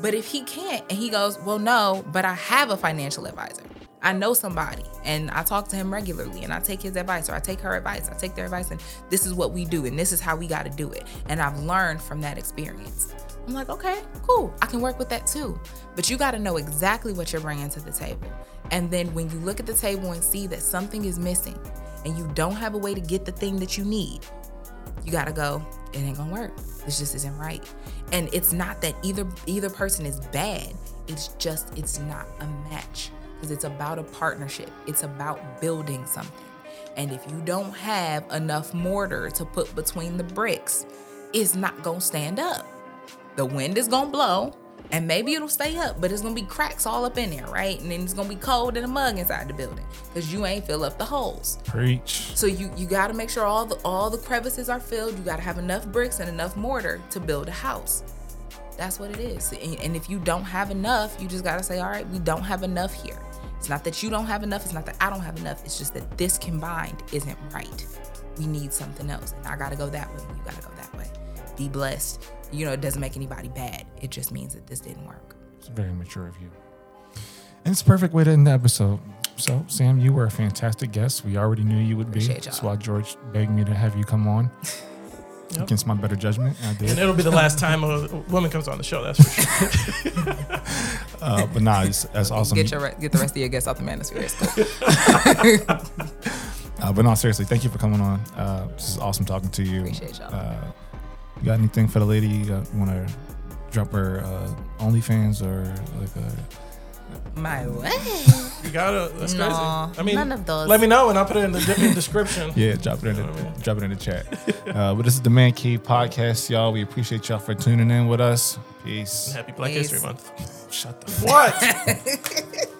But 0.00 0.14
if 0.14 0.26
he 0.26 0.42
can't 0.42 0.84
and 0.90 0.98
he 0.98 1.10
goes, 1.10 1.38
Well, 1.40 1.58
no, 1.58 2.04
but 2.12 2.24
I 2.24 2.34
have 2.34 2.70
a 2.70 2.76
financial 2.76 3.26
advisor. 3.26 3.62
I 4.02 4.14
know 4.14 4.32
somebody 4.32 4.82
and 5.04 5.30
I 5.30 5.42
talk 5.42 5.68
to 5.68 5.76
him 5.76 5.92
regularly 5.92 6.42
and 6.42 6.52
I 6.52 6.60
take 6.60 6.80
his 6.80 6.96
advice 6.96 7.28
or 7.28 7.34
I 7.34 7.40
take 7.40 7.60
her 7.60 7.76
advice. 7.76 8.08
I 8.08 8.14
take 8.14 8.34
their 8.34 8.46
advice 8.46 8.70
and 8.70 8.82
this 9.10 9.26
is 9.26 9.34
what 9.34 9.52
we 9.52 9.66
do 9.66 9.84
and 9.84 9.98
this 9.98 10.10
is 10.10 10.20
how 10.20 10.36
we 10.36 10.46
got 10.46 10.64
to 10.64 10.70
do 10.70 10.90
it. 10.90 11.06
And 11.28 11.40
I've 11.40 11.58
learned 11.58 12.00
from 12.00 12.20
that 12.22 12.38
experience. 12.38 13.14
I'm 13.46 13.52
like, 13.52 13.68
okay, 13.68 14.00
cool. 14.22 14.54
I 14.62 14.66
can 14.66 14.80
work 14.80 14.98
with 14.98 15.10
that 15.10 15.26
too. 15.26 15.60
But 15.96 16.08
you 16.08 16.16
got 16.16 16.30
to 16.30 16.38
know 16.38 16.56
exactly 16.56 17.12
what 17.12 17.32
you're 17.32 17.42
bringing 17.42 17.68
to 17.70 17.80
the 17.80 17.92
table. 17.92 18.32
And 18.70 18.90
then 18.90 19.12
when 19.12 19.28
you 19.30 19.38
look 19.40 19.60
at 19.60 19.66
the 19.66 19.74
table 19.74 20.12
and 20.12 20.22
see 20.22 20.46
that 20.46 20.62
something 20.62 21.04
is 21.04 21.18
missing 21.18 21.58
and 22.06 22.16
you 22.16 22.30
don't 22.34 22.56
have 22.56 22.74
a 22.74 22.78
way 22.78 22.94
to 22.94 23.00
get 23.00 23.26
the 23.26 23.32
thing 23.32 23.56
that 23.56 23.76
you 23.76 23.84
need, 23.84 24.20
you 25.04 25.12
got 25.12 25.26
to 25.26 25.32
go, 25.32 25.64
it 25.92 25.98
ain't 25.98 26.16
going 26.16 26.28
to 26.28 26.34
work. 26.34 26.56
This 26.84 26.98
just 26.98 27.14
isn't 27.14 27.36
right. 27.36 27.62
And 28.12 28.28
it's 28.32 28.52
not 28.52 28.80
that 28.82 28.94
either 29.02 29.26
either 29.46 29.70
person 29.70 30.06
is 30.06 30.20
bad. 30.32 30.74
It's 31.08 31.28
just 31.38 31.76
it's 31.78 31.98
not 32.00 32.26
a 32.40 32.46
match 32.70 33.10
because 33.34 33.50
it's 33.50 33.64
about 33.64 33.98
a 33.98 34.02
partnership, 34.02 34.70
it's 34.86 35.02
about 35.02 35.60
building 35.60 36.04
something. 36.06 36.44
And 36.96 37.12
if 37.12 37.24
you 37.30 37.40
don't 37.44 37.72
have 37.76 38.30
enough 38.32 38.74
mortar 38.74 39.30
to 39.30 39.44
put 39.44 39.74
between 39.74 40.16
the 40.16 40.24
bricks, 40.24 40.86
it's 41.32 41.54
not 41.54 41.82
gonna 41.82 42.00
stand 42.00 42.38
up. 42.38 42.66
The 43.36 43.46
wind 43.46 43.78
is 43.78 43.88
gonna 43.88 44.10
blow, 44.10 44.52
and 44.92 45.06
maybe 45.06 45.34
it'll 45.34 45.48
stay 45.48 45.76
up, 45.76 46.00
but 46.00 46.10
it's 46.12 46.22
gonna 46.22 46.34
be 46.34 46.42
cracks 46.42 46.86
all 46.86 47.04
up 47.04 47.16
in 47.16 47.30
there, 47.30 47.46
right? 47.46 47.80
And 47.80 47.90
then 47.90 48.02
it's 48.02 48.14
gonna 48.14 48.28
be 48.28 48.36
cold 48.36 48.76
and 48.76 48.84
a 48.84 48.88
mug 48.88 49.18
inside 49.18 49.48
the 49.48 49.54
building 49.54 49.84
because 50.12 50.32
you 50.32 50.46
ain't 50.46 50.66
fill 50.66 50.84
up 50.84 50.98
the 50.98 51.04
holes. 51.04 51.58
Preach. 51.64 52.32
So 52.34 52.46
you 52.46 52.70
you 52.76 52.86
gotta 52.86 53.14
make 53.14 53.30
sure 53.30 53.44
all 53.44 53.66
the 53.66 53.76
all 53.84 54.10
the 54.10 54.18
crevices 54.18 54.68
are 54.68 54.80
filled. 54.80 55.16
You 55.16 55.24
gotta 55.24 55.42
have 55.42 55.58
enough 55.58 55.86
bricks 55.86 56.20
and 56.20 56.28
enough 56.28 56.56
mortar 56.56 57.00
to 57.10 57.20
build 57.20 57.48
a 57.48 57.52
house. 57.52 58.02
That's 58.76 58.98
what 58.98 59.10
it 59.10 59.20
is. 59.20 59.52
And 59.52 59.94
if 59.94 60.08
you 60.08 60.18
don't 60.18 60.44
have 60.44 60.70
enough, 60.70 61.20
you 61.20 61.28
just 61.28 61.44
gotta 61.44 61.62
say, 61.62 61.80
all 61.80 61.90
right, 61.90 62.08
we 62.08 62.18
don't 62.18 62.42
have 62.42 62.62
enough 62.62 62.92
here. 62.92 63.20
It's 63.58 63.68
not 63.68 63.84
that 63.84 64.02
you 64.02 64.08
don't 64.08 64.24
have 64.24 64.42
enough, 64.42 64.64
it's 64.64 64.72
not 64.72 64.86
that 64.86 64.96
I 65.00 65.10
don't 65.10 65.20
have 65.20 65.36
enough. 65.38 65.62
It's 65.66 65.76
just 65.76 65.92
that 65.94 66.16
this 66.16 66.38
combined 66.38 67.02
isn't 67.12 67.36
right. 67.52 67.86
We 68.38 68.46
need 68.46 68.72
something 68.72 69.10
else. 69.10 69.34
And 69.36 69.46
I 69.46 69.56
gotta 69.56 69.76
go 69.76 69.90
that 69.90 70.08
way, 70.14 70.22
you 70.22 70.42
gotta 70.44 70.62
go 70.62 70.70
that 70.76 70.96
way. 70.96 71.06
Be 71.58 71.68
blessed. 71.68 72.24
You 72.52 72.66
know, 72.66 72.72
it 72.72 72.80
doesn't 72.80 73.00
make 73.00 73.16
anybody 73.16 73.48
bad. 73.48 73.86
It 74.00 74.10
just 74.10 74.32
means 74.32 74.54
that 74.54 74.66
this 74.66 74.80
didn't 74.80 75.06
work. 75.06 75.36
It's 75.58 75.68
very 75.68 75.92
mature 75.92 76.26
of 76.26 76.40
you. 76.40 76.50
And 77.64 77.72
it's 77.72 77.82
a 77.82 77.84
perfect 77.84 78.14
way 78.14 78.24
to 78.24 78.30
end 78.30 78.46
the 78.46 78.50
episode. 78.52 79.00
So, 79.36 79.64
Sam, 79.68 79.98
you 79.98 80.12
were 80.12 80.24
a 80.24 80.30
fantastic 80.30 80.92
guest. 80.92 81.24
We 81.24 81.36
already 81.36 81.62
knew 81.64 81.78
you 81.78 81.96
would 81.96 82.10
be. 82.10 82.18
Appreciate 82.20 82.44
That's 82.44 82.58
y'all. 82.62 82.70
why 82.70 82.76
George 82.76 83.16
begged 83.32 83.50
me 83.50 83.64
to 83.64 83.74
have 83.74 83.96
you 83.96 84.04
come 84.04 84.26
on. 84.28 84.50
Yep. 85.52 85.62
Against 85.64 85.84
my 85.84 85.94
better 85.94 86.14
judgment, 86.14 86.56
I 86.64 86.74
did. 86.74 86.90
And 86.90 86.98
it'll 87.00 87.12
be 87.12 87.24
the 87.24 87.30
last 87.32 87.58
time 87.58 87.82
a 87.82 88.06
woman 88.28 88.52
comes 88.52 88.68
on 88.68 88.78
the 88.78 88.84
show. 88.84 89.02
That's 89.02 89.18
for 89.18 90.08
sure. 90.08 90.36
Uh, 91.20 91.44
but 91.52 91.60
nah, 91.60 91.82
it's, 91.82 92.04
that's 92.04 92.30
awesome. 92.30 92.54
Get 92.54 92.70
your 92.70 92.88
get 92.92 93.12
the 93.12 93.18
rest 93.18 93.32
of 93.34 93.38
your 93.38 93.48
guests 93.48 93.68
out 93.68 93.76
the 93.76 93.82
manosphere. 93.82 94.22
It's 94.22 95.66
cool. 95.66 95.76
Uh, 96.82 96.90
but 96.90 97.04
no, 97.04 97.14
seriously, 97.14 97.44
thank 97.44 97.62
you 97.62 97.68
for 97.68 97.76
coming 97.76 98.00
on. 98.00 98.20
Uh, 98.36 98.66
this 98.74 98.88
is 98.88 98.98
awesome 98.98 99.26
talking 99.26 99.50
to 99.50 99.62
you. 99.62 99.80
Appreciate 99.80 100.18
y'all. 100.18 100.32
Uh, 100.34 100.56
you 101.40 101.46
got 101.46 101.58
anything 101.58 101.88
for 101.88 101.98
the 101.98 102.04
lady? 102.04 102.28
You 102.28 102.52
want 102.74 102.90
to 102.90 103.06
drop 103.70 103.92
her 103.92 104.20
uh, 104.20 104.54
OnlyFans 104.84 105.42
or 105.44 105.64
like 106.00 106.14
a 106.16 107.40
My 107.40 107.66
way. 107.68 107.90
You 108.62 108.70
gotta. 108.70 109.10
That's 109.14 109.32
No, 109.34 109.46
crazy. 109.46 110.00
I 110.00 110.02
mean, 110.02 110.14
none 110.16 110.32
of 110.32 110.44
those. 110.44 110.68
Let 110.68 110.80
me 110.80 110.86
know 110.86 111.08
and 111.08 111.18
I'll 111.18 111.24
put 111.24 111.36
it 111.38 111.44
in 111.44 111.52
the, 111.52 111.58
in 111.58 111.88
the 111.88 111.94
description. 111.94 112.52
Yeah, 112.54 112.74
drop 112.74 112.98
it 113.04 113.08
in 113.08 113.16
You 113.16 113.22
know 113.22 113.28
what 113.32 113.40
I 113.40 113.50
the 113.52 113.62
drop 113.62 113.76
it 113.78 113.82
in 113.84 113.90
the 113.90 113.96
chat. 113.96 114.26
Uh, 114.68 114.94
but 114.94 115.04
this 115.04 115.14
is 115.14 115.22
the 115.22 115.30
Man 115.30 115.52
Cave 115.52 115.82
podcast, 115.82 116.50
y'all. 116.50 116.72
We 116.72 116.82
appreciate 116.82 117.28
y'all 117.28 117.38
for 117.38 117.54
tuning 117.54 117.90
in 117.90 118.06
with 118.08 118.20
us. 118.20 118.58
Peace. 118.84 119.32
Happy 119.32 119.52
Black 119.52 119.70
Peace. 119.72 119.90
History 119.90 120.06
Month. 120.06 120.72
Shut 120.72 121.00
the 121.00 121.12
What? 121.26 121.54